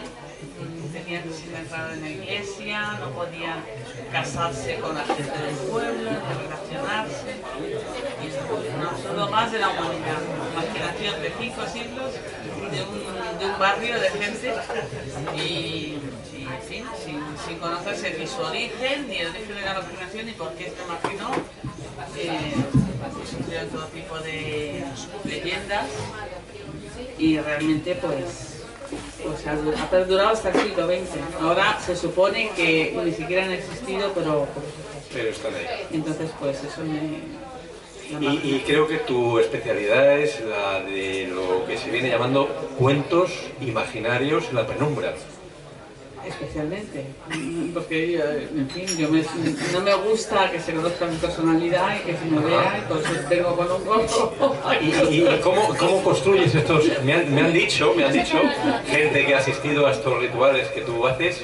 tenían 0.92 1.22
que 1.22 1.32
ser 1.32 1.92
en 1.92 2.00
la 2.00 2.10
iglesia, 2.10 2.98
no 3.00 3.10
podían 3.10 3.64
casarse 4.10 4.76
con 4.76 4.94
la 4.94 5.04
gente 5.04 5.22
del 5.22 5.56
pueblo, 5.70 6.10
relacionarse. 6.42 7.36
Y 8.22 8.76
un 8.76 8.86
absurdo 8.86 9.30
más 9.30 9.52
de 9.52 9.58
la 9.58 9.68
humanidad. 9.70 10.18
Marginación 10.54 11.22
de 11.22 11.32
cinco 11.38 11.62
siglos 11.66 12.12
de 12.70 13.46
un, 13.46 13.58
barrio 13.58 14.00
de 14.00 14.10
gente 14.10 14.54
y, 15.36 15.98
sin, 17.46 17.58
conocerse 17.58 18.16
ni 18.18 18.26
su 18.26 18.40
origen, 18.40 19.08
ni 19.08 19.18
el 19.18 19.28
origen 19.28 19.54
de 19.54 19.60
la 19.62 19.74
marginación, 19.74 20.26
ni 20.26 20.32
por 20.32 20.52
qué 20.54 20.72
se 20.76 20.84
marginó. 20.86 21.30
Eh, 22.16 22.54
pues 23.02 23.70
todo 23.70 23.86
tipo 23.86 24.18
de 24.18 24.84
leyendas 25.24 25.86
y 27.18 27.38
realmente 27.38 27.94
pues, 27.96 28.51
ha, 29.46 29.54
du- 29.56 29.72
ha 29.76 29.90
perdurado 29.90 30.30
hasta 30.30 30.50
el 30.50 30.60
siglo 30.60 30.86
XX. 30.86 31.40
Ahora 31.40 31.78
se 31.84 31.96
supone 31.96 32.50
que 32.56 32.96
ni 33.04 33.12
siquiera 33.12 33.44
han 33.44 33.52
existido, 33.52 34.12
pero 34.14 34.46
Pero 35.12 35.28
están 35.30 35.54
ahí. 35.54 35.66
entonces 35.92 36.30
pues 36.40 36.62
eso 36.64 36.80
me... 36.84 37.42
Y, 38.20 38.26
y 38.56 38.62
creo 38.66 38.86
que 38.86 38.98
tu 38.98 39.38
especialidad 39.38 40.18
es 40.18 40.38
la 40.40 40.80
de 40.80 41.28
lo 41.34 41.64
que 41.66 41.78
se 41.78 41.88
viene 41.90 42.10
llamando 42.10 42.46
cuentos 42.78 43.30
imaginarios 43.62 44.44
en 44.50 44.56
la 44.56 44.66
penumbra. 44.66 45.14
Especialmente, 46.26 47.04
porque 47.74 48.14
en 48.56 48.70
fin, 48.70 48.86
yo 48.96 49.08
me- 49.08 49.24
no 49.72 49.80
me 49.80 49.94
gusta 50.08 50.50
que 50.50 50.60
se 50.60 50.72
conozca 50.72 51.06
mi 51.06 51.16
personalidad 51.16 51.96
y 51.96 52.00
que 52.06 52.16
se 52.16 52.24
me 52.26 52.40
vea 52.44 52.84
eso 52.88 53.28
tengo 53.28 53.56
con 53.56 53.70
un 53.72 53.84
gorro. 53.84 54.32
¿Y, 54.80 54.86
y- 55.16 55.40
cómo, 55.42 55.74
cómo 55.78 56.02
construyes 56.02 56.54
estos? 56.54 56.84
Me 57.04 57.14
han, 57.14 57.34
me 57.34 57.40
han 57.42 57.52
dicho, 57.52 57.92
me 57.96 58.04
han 58.04 58.12
dicho, 58.12 58.36
gente 58.86 59.26
que 59.26 59.34
ha 59.34 59.38
asistido 59.38 59.86
a 59.86 59.92
estos 59.92 60.18
rituales 60.20 60.68
que 60.68 60.82
tú 60.82 61.06
haces, 61.06 61.42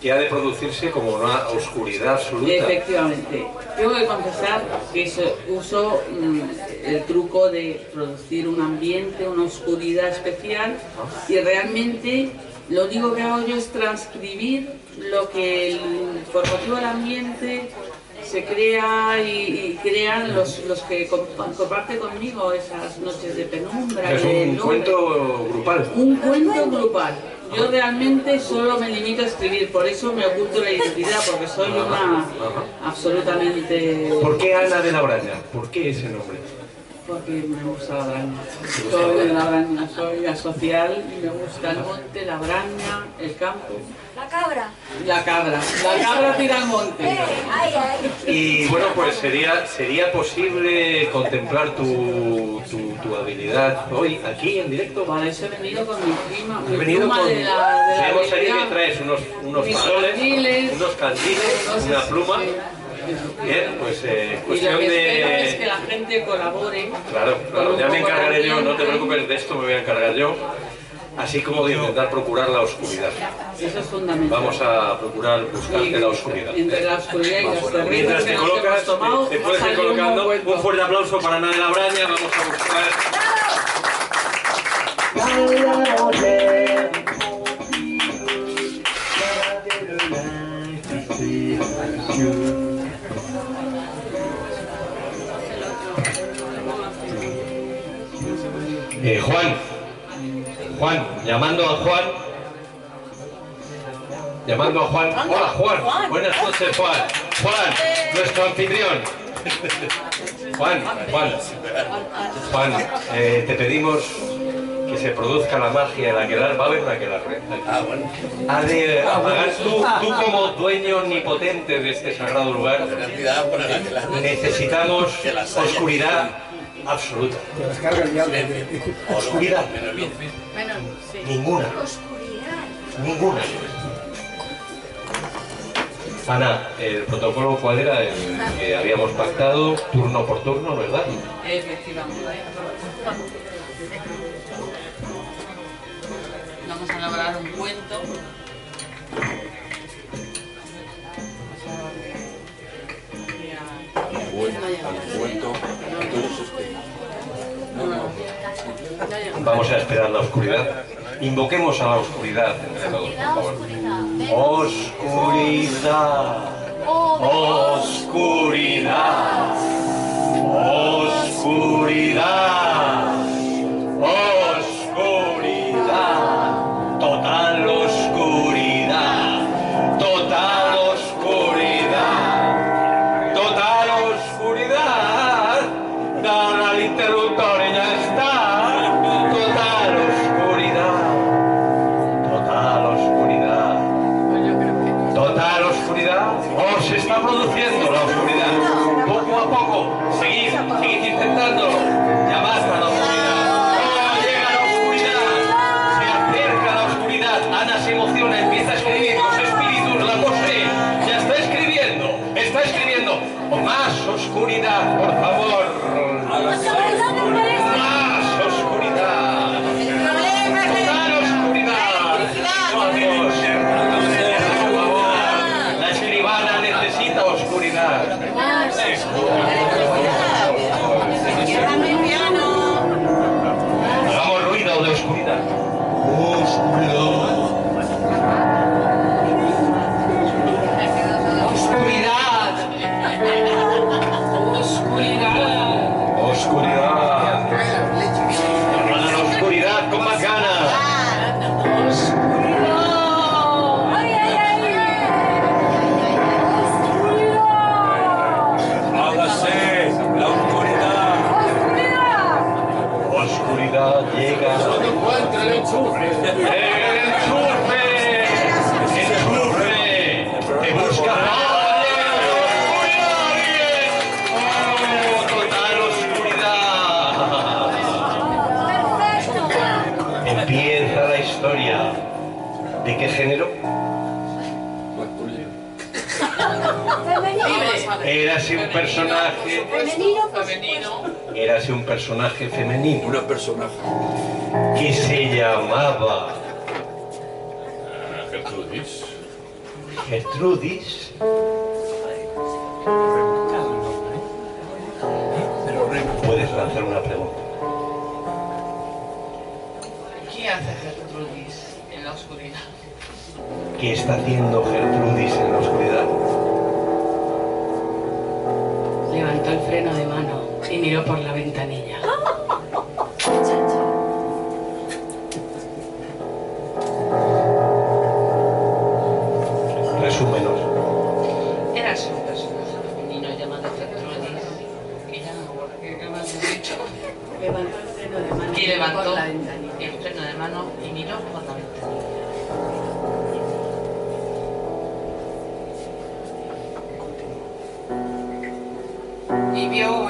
que 0.00 0.12
ha 0.12 0.16
de 0.16 0.26
producirse 0.26 0.90
como 0.92 1.16
una 1.16 1.48
oscuridad 1.48 2.14
absoluta. 2.14 2.52
Efectivamente. 2.52 3.46
Tengo 3.76 3.94
que 3.96 4.06
confesar 4.06 4.62
que 4.92 5.08
so- 5.10 5.36
uso 5.48 6.00
mm, 6.20 6.40
el 6.86 7.02
truco 7.02 7.50
de 7.50 7.84
producir 7.92 8.46
un 8.46 8.60
ambiente, 8.60 9.28
una 9.28 9.42
oscuridad 9.44 10.08
especial 10.10 10.76
y 11.28 11.38
realmente 11.40 12.30
lo 12.68 12.84
único 12.84 13.14
que 13.14 13.22
hago 13.22 13.46
yo 13.46 13.56
es 13.56 13.68
transcribir 13.68 14.70
lo 14.98 15.28
que 15.30 15.72
el, 15.72 15.80
por 16.32 16.46
motivo 16.48 16.76
del 16.76 16.84
ambiente 16.84 17.70
se 18.24 18.44
crea 18.44 19.18
y, 19.22 19.76
y 19.78 19.78
crean 19.82 20.34
los, 20.34 20.62
los 20.66 20.82
que 20.82 21.08
comp- 21.08 21.54
comparten 21.56 21.98
conmigo 21.98 22.52
esas 22.52 22.98
noches 22.98 23.36
de 23.36 23.44
penumbra. 23.44 24.12
Es 24.12 24.22
de 24.22 24.28
un 24.28 24.56
lumbre. 24.56 24.60
cuento 24.60 25.46
grupal. 25.50 25.92
Un 25.94 26.16
cuento 26.16 26.70
grupal. 26.70 27.14
Yo 27.56 27.70
realmente 27.70 28.38
solo 28.38 28.78
me 28.78 28.90
limito 28.90 29.22
a 29.22 29.26
escribir, 29.26 29.72
por 29.72 29.86
eso 29.86 30.12
me 30.12 30.26
oculto 30.26 30.60
la 30.60 30.70
identidad, 30.70 31.18
porque 31.30 31.46
soy 31.46 31.70
una 31.70 32.26
absolutamente... 32.84 34.10
¿Por 34.20 34.36
qué 34.36 34.54
Ana 34.54 34.82
de 34.82 34.92
la 34.92 35.00
Braña? 35.00 35.32
¿Por 35.52 35.70
qué 35.70 35.90
ese 35.90 36.10
nombre? 36.10 36.38
Porque 37.08 37.30
me 37.30 37.62
gusta 37.62 37.94
la 37.94 38.04
braña. 38.04 38.34
Soy 38.90 39.16
de 39.28 39.32
la 39.32 39.44
braña, 39.44 39.88
soy 39.88 40.26
asocial 40.26 41.02
y 41.10 41.24
me 41.24 41.30
gusta 41.30 41.70
el 41.70 41.78
monte, 41.78 42.26
la 42.26 42.36
braña, 42.36 43.06
el 43.18 43.34
campo. 43.36 43.74
La 44.14 44.28
cabra. 44.28 44.70
La 45.06 45.24
cabra. 45.24 45.58
La 45.84 46.02
cabra 46.02 46.36
tira 46.36 46.58
al 46.58 46.66
monte. 46.66 47.04
Ay, 47.08 47.72
ay. 47.74 48.12
Y 48.26 48.66
bueno, 48.66 48.86
pues 48.94 49.14
sería, 49.16 49.66
sería 49.66 50.12
posible 50.12 51.08
contemplar 51.10 51.70
tu, 51.76 52.60
tu, 52.70 52.90
tu 53.02 53.16
habilidad 53.16 53.90
hoy 53.90 54.20
aquí 54.26 54.58
en 54.58 54.70
directo. 54.70 55.04
Para 55.04 55.26
eso 55.28 55.46
he 55.46 55.48
venido 55.48 55.86
con 55.86 55.96
mi 56.04 56.12
prima, 56.28 56.60
mi 56.60 56.74
He 56.74 56.76
venido 56.76 57.00
pluma 57.00 57.18
con... 57.20 57.28
de 57.28 57.34
la, 57.36 57.86
de 57.88 57.96
la 57.96 58.08
Vemos 58.08 58.22
ahí 58.24 58.32
habilidad. 58.32 58.58
que 58.58 58.74
traes 58.74 59.00
unos, 59.00 59.20
unos 59.44 59.66
faroles, 59.70 60.10
candiles. 60.10 60.72
unos 60.74 60.90
candiles, 60.96 61.68
una 61.86 62.02
pluma. 62.02 62.38
sí. 62.42 62.50
Bien, 63.44 63.76
pues 63.80 64.02
eh, 64.04 64.34
Y 64.34 64.40
lo 64.40 64.46
cuestión 64.46 64.78
que 64.78 64.86
espero 64.86 65.36
es 65.38 65.54
que 65.54 65.60
de... 65.60 65.66
la 65.66 65.76
gente 65.76 66.24
colabore. 66.24 66.90
Claro, 67.10 67.38
claro, 67.50 67.78
ya 67.78 67.88
me 67.88 67.98
encargaré 68.00 68.42
de 68.42 68.48
yo, 68.48 68.60
no 68.60 68.76
te 68.76 68.84
preocupes, 68.84 69.28
de 69.28 69.34
esto 69.34 69.54
me 69.54 69.64
voy 69.64 69.72
a 69.72 69.80
encargar 69.80 70.14
yo. 70.14 70.36
Así 71.16 71.42
como 71.42 71.66
de 71.66 71.74
intentar 71.74 72.10
procurar 72.10 72.48
la 72.48 72.60
oscuridad. 72.60 73.10
Eso 73.60 73.80
es 73.80 73.86
fundamental. 73.86 74.38
Vamos 74.38 74.60
a 74.62 75.00
procurar 75.00 75.44
buscarte 75.50 75.98
la 75.98 76.08
oscuridad. 76.08 76.56
Entre 76.56 76.80
la 76.84 76.94
oscuridad 76.94 77.40
y 77.40 77.44
los 77.44 77.60
Bueno, 77.60 77.84
mientras 77.90 78.24
te 78.24 78.34
colocas, 78.34 78.84
tomado, 78.84 79.26
te, 79.26 79.36
te 79.36 79.44
puedes 79.44 79.66
ir 79.66 79.74
colocando. 79.74 80.28
Un 80.28 80.60
fuerte 80.62 80.82
aplauso 80.82 81.18
para 81.18 81.36
Ana 81.38 81.50
de 81.50 81.56
la 81.56 81.68
Braña. 81.70 82.04
Vamos 82.04 82.20
a 82.22 82.44
buscar. 82.44 83.18
Eh, 99.00 99.20
Juan, 99.20 99.54
Juan, 100.78 101.06
llamando 101.24 101.64
a 101.64 101.76
Juan. 101.76 102.04
Llamando 104.44 104.80
a 104.80 104.86
Juan. 104.86 105.10
Hola 105.28 105.48
Juan, 105.48 106.10
buenas 106.10 106.42
noches 106.42 106.76
Juan. 106.76 107.00
Juan, 107.42 107.74
nuestro 108.14 108.44
anfitrión. 108.44 108.98
Juan, 110.56 110.82
Juan, 111.12 111.32
Juan, 112.50 112.72
eh, 113.14 113.44
te 113.46 113.54
pedimos 113.54 113.98
que 114.88 114.96
se 114.96 115.10
produzca 115.10 115.58
la 115.58 115.70
magia 115.70 116.08
del 116.08 116.18
aquelarre. 116.18 116.56
Va 116.56 116.64
a 116.64 116.66
haber 116.66 116.82
un 116.82 116.88
aquelarre. 116.88 117.40
Ah, 117.68 117.80
bueno. 117.86 118.10
Ha 118.48 118.62
de 118.62 119.02
apagar 119.02 119.50
tú, 119.62 119.84
tú 120.00 120.14
como 120.24 120.48
dueño 120.48 120.98
omnipotente 120.98 121.78
de 121.78 121.90
este 121.90 122.16
sagrado 122.16 122.52
lugar. 122.52 122.84
Necesitamos 124.20 125.12
oscuridad 125.56 126.47
absoluta. 126.88 127.36
Oscuridad. 129.16 129.66
Bueno, 130.54 130.74
sí. 131.12 131.18
Ninguna. 131.26 131.66
Oscuridad. 131.82 132.64
Ninguna. 133.04 133.40
Ana, 136.26 136.68
el 136.78 137.04
protocolo 137.04 137.56
cuál 137.56 137.78
era 137.78 138.02
el 138.02 138.38
que 138.58 138.76
habíamos 138.76 139.10
pactado, 139.12 139.76
turno 139.92 140.26
por 140.26 140.42
turno, 140.42 140.76
¿verdad? 140.76 141.04
Efectivamente. 141.46 142.22
Vamos 146.68 146.90
a 146.90 146.98
elaborar 146.98 147.36
un 147.38 147.48
cuento. 147.52 148.02
cuento. 155.18 155.52
Vamos 159.40 159.70
a 159.70 159.78
esperar 159.78 160.10
la 160.10 160.20
oscuridad. 160.20 160.84
Invoquemos 161.20 161.80
a 161.80 161.86
la 161.86 161.96
oscuridad 161.96 162.54
entre 162.64 162.88
todos, 162.90 163.10
por 163.10 163.24
favor. 163.24 163.54
Oscuridad. 163.54 163.96
Oscuridad. 166.86 167.78
Oscuridad. 167.80 169.54
Oscuridad. 171.30 172.48
Érase 288.38 288.56
un 288.56 288.68
personaje. 288.68 289.66
Femenino. 289.68 291.02
Érase 291.34 291.72
un 291.72 291.84
personaje 291.84 292.48
femenino. 292.48 293.08
Una 293.08 293.26
personaje. 293.26 293.74
Que 294.78 294.92
se 294.92 295.34
llamaba 295.34 296.36
Gertrudis. 298.30 299.04
Gertrudis. 300.08 301.10
Puedes 306.24 306.52
lanzar 306.52 306.84
una 306.84 307.02
pregunta. 307.02 307.40
¿Qué 310.32 310.48
hace 310.48 310.74
Gertrudis 310.84 311.76
en 311.92 312.04
la 312.04 312.12
oscuridad? 312.12 312.58
¿Qué 313.80 313.92
está 313.94 314.14
haciendo 314.14 314.64
Gertrudis 314.64 315.34
en 315.34 315.52
la 315.52 315.58
oscuridad? 315.58 315.97
El 319.52 319.60
freno 319.60 319.94
de 319.94 320.06
mano 320.06 320.42
y 320.70 320.76
miró 320.78 321.04
por 321.04 321.18
la 321.18 321.32
ventanilla. 321.32 321.97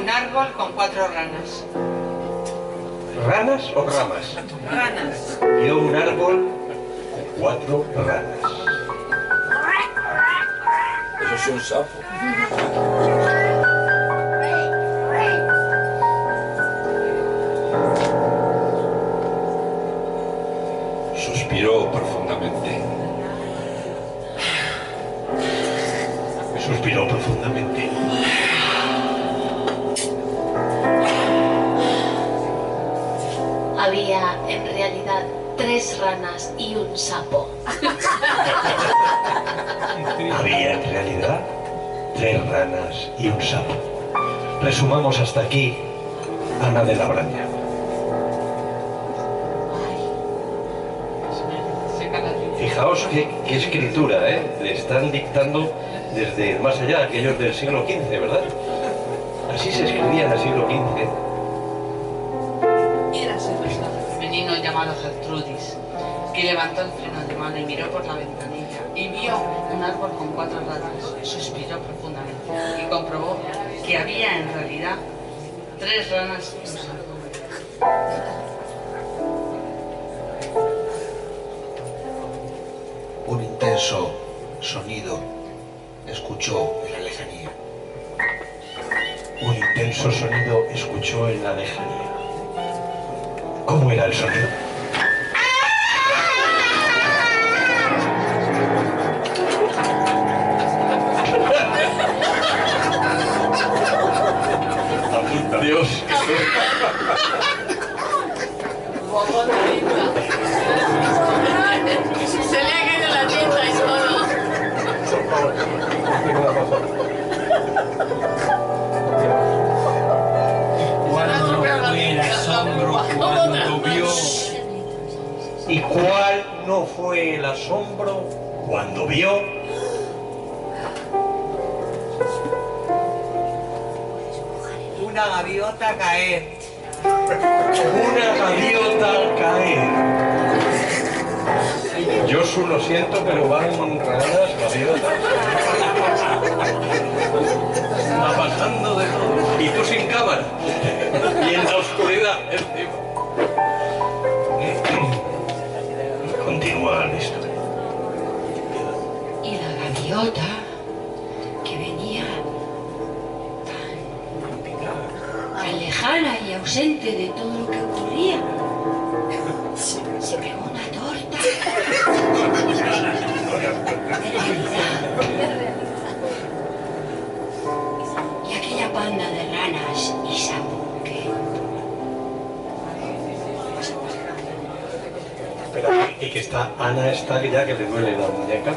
Un 0.09 0.15
árbol 0.15 0.53
con 0.55 0.73
cuatro 0.73 1.07
ranas. 1.09 1.65
¿Ranas 3.27 3.63
o 3.77 3.85
ramas? 3.85 4.39
Ranas. 4.71 5.39
Vio 5.61 5.79
un 5.81 5.95
árbol 5.95 6.49
con 7.13 7.25
cuatro 7.39 7.85
ranas. 7.95 8.39
Eso 11.21 11.35
es 11.35 11.49
un 11.49 11.61
sapo. 11.61 12.68
Tres 35.59 35.99
ranas 36.01 36.55
y 36.57 36.77
un 36.77 36.97
sapo. 36.97 37.51
Había 40.39 40.73
en 40.73 40.85
realidad 40.85 41.41
tres 42.17 42.49
ranas 42.49 43.11
y 43.19 43.29
un 43.29 43.43
sapo. 43.43 43.75
Resumamos 44.63 45.19
hasta 45.19 45.41
aquí 45.41 45.77
Ana 46.63 46.85
de 46.85 46.97
la 46.97 47.07
Braña. 47.09 47.47
Fijaos 52.59 53.07
qué, 53.11 53.29
qué 53.47 53.57
escritura, 53.57 54.31
¿eh? 54.31 54.59
Le 54.63 54.75
están 54.75 55.11
dictando 55.11 55.73
desde 56.15 56.59
más 56.61 56.81
allá, 56.81 57.05
aquellos 57.05 57.39
del 57.39 57.55
siglo 57.55 57.85
XV, 57.85 58.11
¿verdad? 58.11 58.43
Así 59.53 59.71
se 59.73 59.85
escribía 59.85 60.27
en 60.27 60.33
el 60.33 60.39
siglo 60.39 60.67
XV. 60.67 61.28
Llamado 64.79 65.03
Gertrudis, 65.03 65.77
que 66.33 66.45
levantó 66.45 66.83
el 66.83 66.91
freno 66.91 67.21
de 67.27 67.35
mano 67.35 67.59
y 67.59 67.65
miró 67.65 67.91
por 67.91 68.07
la 68.07 68.15
ventanilla 68.15 68.79
y 68.95 69.09
vio 69.09 69.37
un 69.73 69.83
árbol 69.83 70.13
con 70.17 70.29
cuatro 70.29 70.61
ranas. 70.61 71.29
Suspiró 71.29 71.81
profundamente 71.81 72.85
y 72.85 72.89
comprobó 72.89 73.39
que 73.85 73.97
había 73.97 74.39
en 74.39 74.55
realidad 74.55 74.97
tres 75.81 76.11
ranas 76.11 76.55
un 76.61 76.67
sapo. 76.67 76.95
Un 83.27 83.43
intenso 83.43 84.13
sonido 84.61 85.19
escuchó 86.07 86.73
en 86.87 86.93
la 86.93 86.99
lejanía. 87.01 87.51
Un 89.43 89.55
intenso 89.57 90.13
sonido 90.13 90.65
escuchó 90.71 91.29
en 91.29 91.43
la 91.43 91.55
lejanía. 91.55 92.09
¿Cómo 93.67 93.91
era 93.91 94.07
el 94.07 94.15
sonido? 94.15 94.68
Se 112.49 112.59
le 112.63 112.73
ha 112.73 112.81
caído 112.87 113.09
la 113.09 113.25
tinta 113.27 113.61
y 113.65 113.73
todo. 113.79 114.09
¿Cuál 121.09 121.31
no 121.43 121.57
fue 121.57 122.11
el 122.11 122.21
asombro 122.21 123.05
cuando 123.17 123.81
vio? 123.81 124.07
¿Y 125.69 125.81
cuál 125.81 126.45
no 126.67 126.87
fue 126.87 127.35
el 127.35 127.45
asombro 127.45 128.25
cuando 128.67 129.07
vio? 129.07 129.43
Una 135.03 135.27
gaviota 135.27 135.97
caer. 135.97 136.58
Una 137.29 138.35
gaviota 138.39 139.11
al 139.11 139.35
caer. 139.37 139.85
Yo 142.27 142.43
su 142.43 142.67
lo 142.67 142.81
siento, 142.81 143.23
pero 143.23 143.47
van 143.51 143.99
raras 144.01 144.51
gaviotas. 144.59 145.13
Va 148.19 148.35
pasando 148.35 148.95
de 148.95 149.07
todo. 149.09 149.61
Y 149.61 149.69
tú 149.69 149.85
sin 149.85 150.07
cámara. 150.07 150.43
Y 151.51 151.55
en 151.55 151.65
la 151.65 151.77
oscuridad. 151.77 152.39
Continúa 156.47 157.07
la 157.09 157.15
historia. 157.15 157.53
Y 159.45 159.59
la 159.59 159.71
gaviota 159.85 160.48
ausente 166.69 167.11
de 167.13 167.29
todo 167.29 167.61
lo 167.61 167.71
que 167.71 167.81
ocurría, 167.81 168.41
se 169.75 170.37
pegó 170.37 170.65
una 170.71 170.85
torta. 170.93 171.39
De 171.43 171.51
realidad. 174.29 175.01
Y 178.47 178.53
aquella 178.53 178.93
panda 178.93 179.31
de 179.31 179.45
ranas 179.51 180.15
y 180.31 180.39
sapos 180.39 181.03
que 181.05 181.31
Espera, 185.65 186.11
y 186.21 186.31
que 186.31 186.39
está, 186.41 186.71
Ana 186.79 187.11
está 187.13 187.43
ya 187.47 187.65
que 187.65 187.75
le 187.77 187.87
duele 187.87 188.13
la 188.13 188.29
muñeca. 188.29 188.75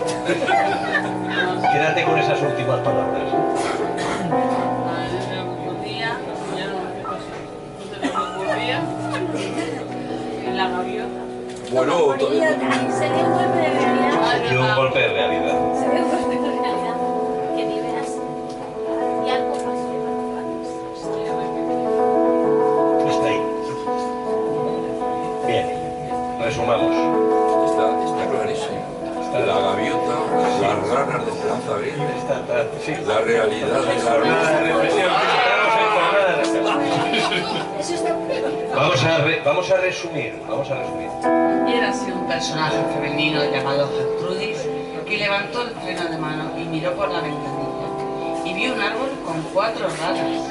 Quédate 1.74 2.04
con 2.06 2.18
esas 2.18 2.42
últimas 2.42 2.80
palabras. 2.80 3.81
Bueno, 12.38 12.56
todavía 12.56 12.92
Se 12.92 13.06
dio 13.10 13.24
un 13.26 13.34
golpe 13.34 13.58
de 13.60 13.70
realidad. 13.70 14.50
Dio 14.50 14.62
un 14.62 14.76
golpe 14.76 15.00
de 15.00 15.08
realidad. 15.10 15.56
Se 15.80 15.86
dio 15.90 16.02
un 16.04 16.10
golpe 16.12 16.36
de 16.36 16.42
realidad. 16.62 16.96
Que. 17.56 17.64
Y 19.26 19.30
algo 19.30 19.54
pasó. 19.54 19.90
Hasta 23.08 23.26
ahí. 23.28 23.40
Bien, 25.48 25.66
resumamos. 26.40 26.94
Está, 27.70 27.86
está 28.06 28.24
clarísimo. 28.32 28.80
La 29.32 29.40
gaviota, 29.60 30.16
las 30.62 30.78
ranas 30.90 31.22
de 31.26 31.32
Plaza 31.32 31.72
Aguirre, 31.76 32.16
la 33.08 33.18
realidad 33.22 33.68
de 33.68 33.94
la 34.04 34.12
Eso 37.80 37.94
está 37.96 38.12
Vamos 38.76 39.04
a, 39.04 39.18
re- 39.20 39.42
vamos 39.44 39.72
a 39.72 39.78
resumir, 39.78 40.42
vamos 40.48 40.70
a 40.70 40.76
resumir. 40.76 41.10
Personaje 42.32 42.78
femenino 42.94 43.44
llamado 43.52 43.90
Gertrudis 43.90 44.66
que 45.06 45.18
levantó 45.18 45.64
el 45.64 45.72
freno 45.72 46.06
de 46.06 46.18
mano 46.18 46.58
y 46.58 46.64
miró 46.64 46.96
por 46.96 47.12
la 47.12 47.20
ventanilla 47.20 48.46
y 48.46 48.54
vio 48.54 48.74
un 48.74 48.80
árbol 48.80 49.10
con 49.26 49.42
cuatro 49.54 49.90
ranas. 50.00 50.48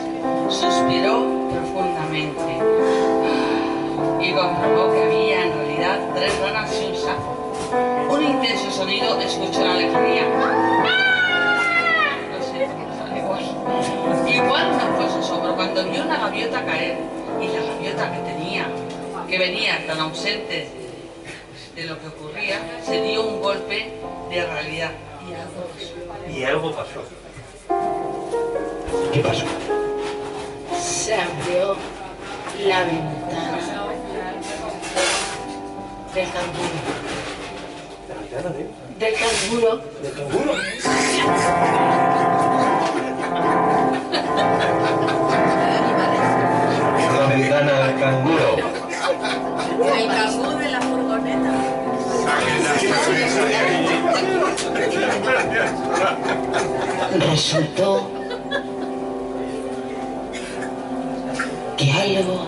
Suspiró 0.50 1.24
profundamente 1.50 2.58
y 4.20 4.32
comprobó 4.32 4.92
que 4.92 5.04
había 5.04 5.46
en 5.46 5.52
realidad 5.54 5.98
tres 6.14 6.38
ranas 6.40 6.70
y 6.82 6.84
un 6.84 6.96
sapo. 6.96 7.56
Un 8.10 8.24
intenso 8.24 8.70
sonido 8.70 9.18
escuchó 9.18 9.62
en 9.62 9.68
la 9.68 9.74
lejanía. 9.76 10.24
Siento, 12.42 12.76
me 12.76 12.94
sale 12.94 13.20
igual. 14.36 14.70
No 14.70 14.96
fue 14.96 15.08
su 15.08 15.18
asombro 15.20 15.56
cuando 15.56 15.82
vio 15.84 16.02
una 16.02 16.18
gaviota 16.18 16.62
caer 16.62 16.98
y 17.40 17.48
la 17.48 17.62
gaviota 17.72 18.12
que 18.12 18.18
tenía, 18.30 18.66
que 19.26 19.38
venía 19.38 19.86
tan 19.86 19.98
ausente 19.98 20.79
lo 21.90 21.98
que 21.98 22.06
ocurría, 22.06 22.60
se 22.84 23.02
dio 23.02 23.26
un 23.26 23.40
golpe 23.40 23.92
de 24.30 24.46
realidad 24.46 24.92
y 25.28 25.34
algo 25.34 25.64
pasó. 25.66 26.30
Y 26.30 26.44
algo 26.44 26.72
pasó. 26.72 27.02
¿Qué 29.12 29.20
pasó? 29.20 29.44
Se 30.80 31.14
abrió 31.14 31.76
la 32.64 32.84
ventana 32.84 33.58
del 36.14 36.28
canguro. 36.30 36.78
Del 38.98 39.14
canguro. 39.14 39.82
¿Del 40.00 40.12
canguro? 40.12 40.52
Resultó 57.18 58.08
que 61.76 61.92
algo 61.92 62.39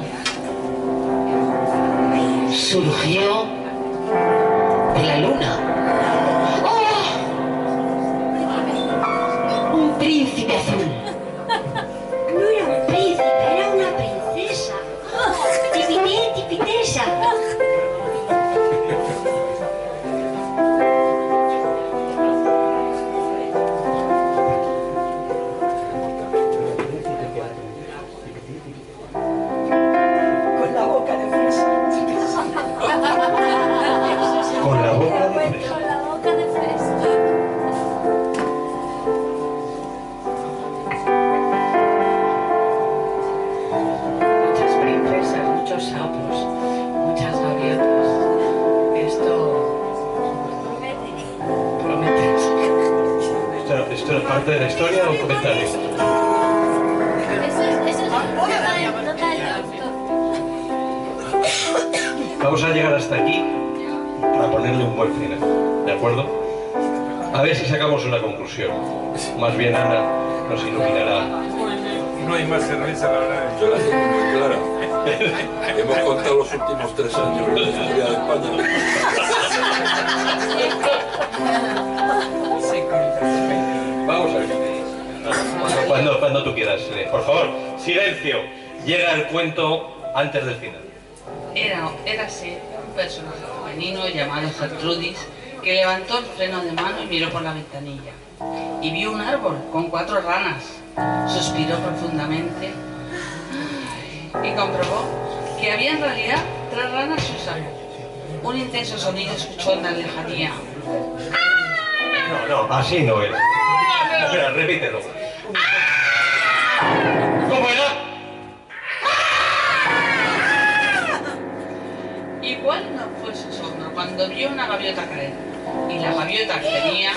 de 54.47 54.59
la 54.60 54.66
historia 54.69 55.02
o 55.09 55.16
comentario? 55.20 55.62
Eso 55.62 55.78
es, 55.78 55.86
eso 57.86 58.02
es 58.02 58.10
nota 58.35 58.73
del- 58.74 59.05
nota 59.05 59.27
del 59.31 59.40
doctor. 59.62 59.93
Vamos 62.43 62.62
a 62.64 62.69
llegar 62.70 62.94
hasta 62.94 63.14
aquí 63.16 63.44
para 64.20 64.51
ponerle 64.51 64.85
un 64.85 64.97
buen 64.97 65.12
final, 65.14 65.39
¿de 65.86 65.93
acuerdo? 65.93 66.27
A 67.35 67.43
ver 67.43 67.55
si 67.56 67.64
sacamos 67.66 68.05
una 68.05 68.20
conclusión. 68.20 68.73
Más 69.39 69.56
bien 69.56 69.74
Ana 69.77 70.02
nos 70.51 70.60
iluminará. 70.64 71.24
No 72.27 72.35
hay 72.35 72.44
más 72.47 72.62
cerveza, 72.66 73.10
la 73.12 73.19
verdad. 73.19 73.60
Yo 73.60 73.69
la 73.69 73.77
tengo 73.78 73.93
muy 74.06 74.36
clara. 74.36 74.56
Hemos 75.78 75.98
contado 75.98 76.36
los 76.39 76.52
últimos 76.52 76.94
tres 76.94 77.14
años 77.14 77.47
de 77.55 77.60
la 77.60 77.69
historia 77.69 78.05
de 78.05 78.12
España. 78.12 78.51
Cuando, 85.93 86.19
cuando, 86.19 86.43
tú 86.43 86.55
quieras. 86.55 86.81
eh, 86.94 87.06
Por 87.10 87.23
favor, 87.23 87.51
silencio. 87.78 88.39
Llega 88.86 89.12
el 89.12 89.27
cuento 89.27 89.94
antes 90.14 90.43
del 90.47 90.55
final. 90.56 90.81
Era, 91.55 91.90
érase 92.06 92.59
un 92.89 92.94
personaje 92.94 93.36
femenino 93.62 94.09
llamado 94.09 94.48
Gertrudis 94.59 95.19
que 95.62 95.74
levantó 95.74 96.19
el 96.19 96.24
freno 96.24 96.64
de 96.64 96.73
mano 96.73 97.02
y 97.02 97.06
miró 97.06 97.28
por 97.28 97.43
la 97.43 97.52
ventanilla. 97.52 98.12
Y 98.81 98.90
vio 98.90 99.12
un 99.12 99.20
árbol 99.20 99.59
con 99.70 99.90
cuatro 99.90 100.23
ranas. 100.23 100.64
Suspiró 101.28 101.77
profundamente 101.77 102.73
y 104.43 104.51
comprobó 104.55 105.05
que 105.60 105.73
había 105.73 105.93
en 105.93 106.01
realidad 106.01 106.43
tres 106.70 106.90
ranas 106.90 107.23
y 107.23 108.47
un 108.47 108.56
intenso 108.56 108.97
sonido 108.97 109.35
escuchó 109.35 109.74
en 109.74 109.82
la 109.82 109.90
lejanía. 109.90 110.52
No, 112.48 112.66
no, 112.66 112.74
así 112.74 113.01
no 113.02 113.20
era. 113.20 113.39
Espera, 114.24 114.51
repítelo. 114.52 115.22
Una 124.48 124.66
gaviota 124.66 125.06
caer. 125.06 125.32
Y 125.90 125.98
la 125.98 126.12
gaviota 126.12 126.60
que 126.60 126.70
venía, 126.70 127.12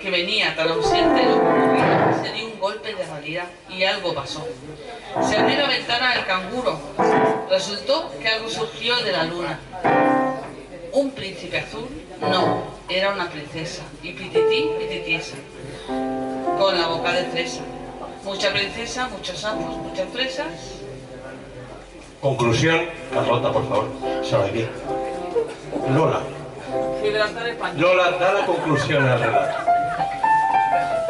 que 0.00 0.10
venía 0.10 0.54
tan 0.56 0.68
ausente 0.68 1.24
lo 1.24 1.36
ocurría, 1.36 2.20
se 2.22 2.32
dio 2.32 2.46
un 2.46 2.58
golpe 2.58 2.94
de 2.94 3.04
realidad 3.04 3.46
y 3.68 3.84
algo 3.84 4.14
pasó. 4.14 4.46
Se 5.22 5.36
abrió 5.36 5.60
la 5.60 5.68
ventana 5.68 6.14
del 6.14 6.26
canguro. 6.26 6.78
Resultó 7.48 8.10
que 8.20 8.28
algo 8.28 8.48
surgió 8.48 8.96
de 9.02 9.12
la 9.12 9.24
luna. 9.24 9.58
Un 10.92 11.12
príncipe 11.12 11.58
azul, 11.58 11.88
no, 12.20 12.64
era 12.88 13.12
una 13.12 13.30
princesa. 13.30 13.82
Y 14.02 14.12
pitití, 14.12 14.70
pititiesa. 14.78 15.36
Con 15.86 16.78
la 16.78 16.88
boca 16.88 17.12
de 17.12 17.24
fresa. 17.24 17.62
Mucha 18.24 18.52
princesa, 18.52 19.08
muchos 19.08 19.38
sapos, 19.38 19.76
muchas 19.78 20.08
fresas. 20.10 20.46
Conclusión, 22.20 22.86
Carlota, 23.12 23.50
por 23.52 23.68
favor. 23.68 23.88
Sobre 24.22 24.48
aquí. 24.48 24.66
Lola. 25.94 26.20
Lola, 27.76 28.10
da 28.18 28.32
la 28.32 28.46
conclusión 28.46 29.08
al 29.08 29.20
relato. 29.20 29.58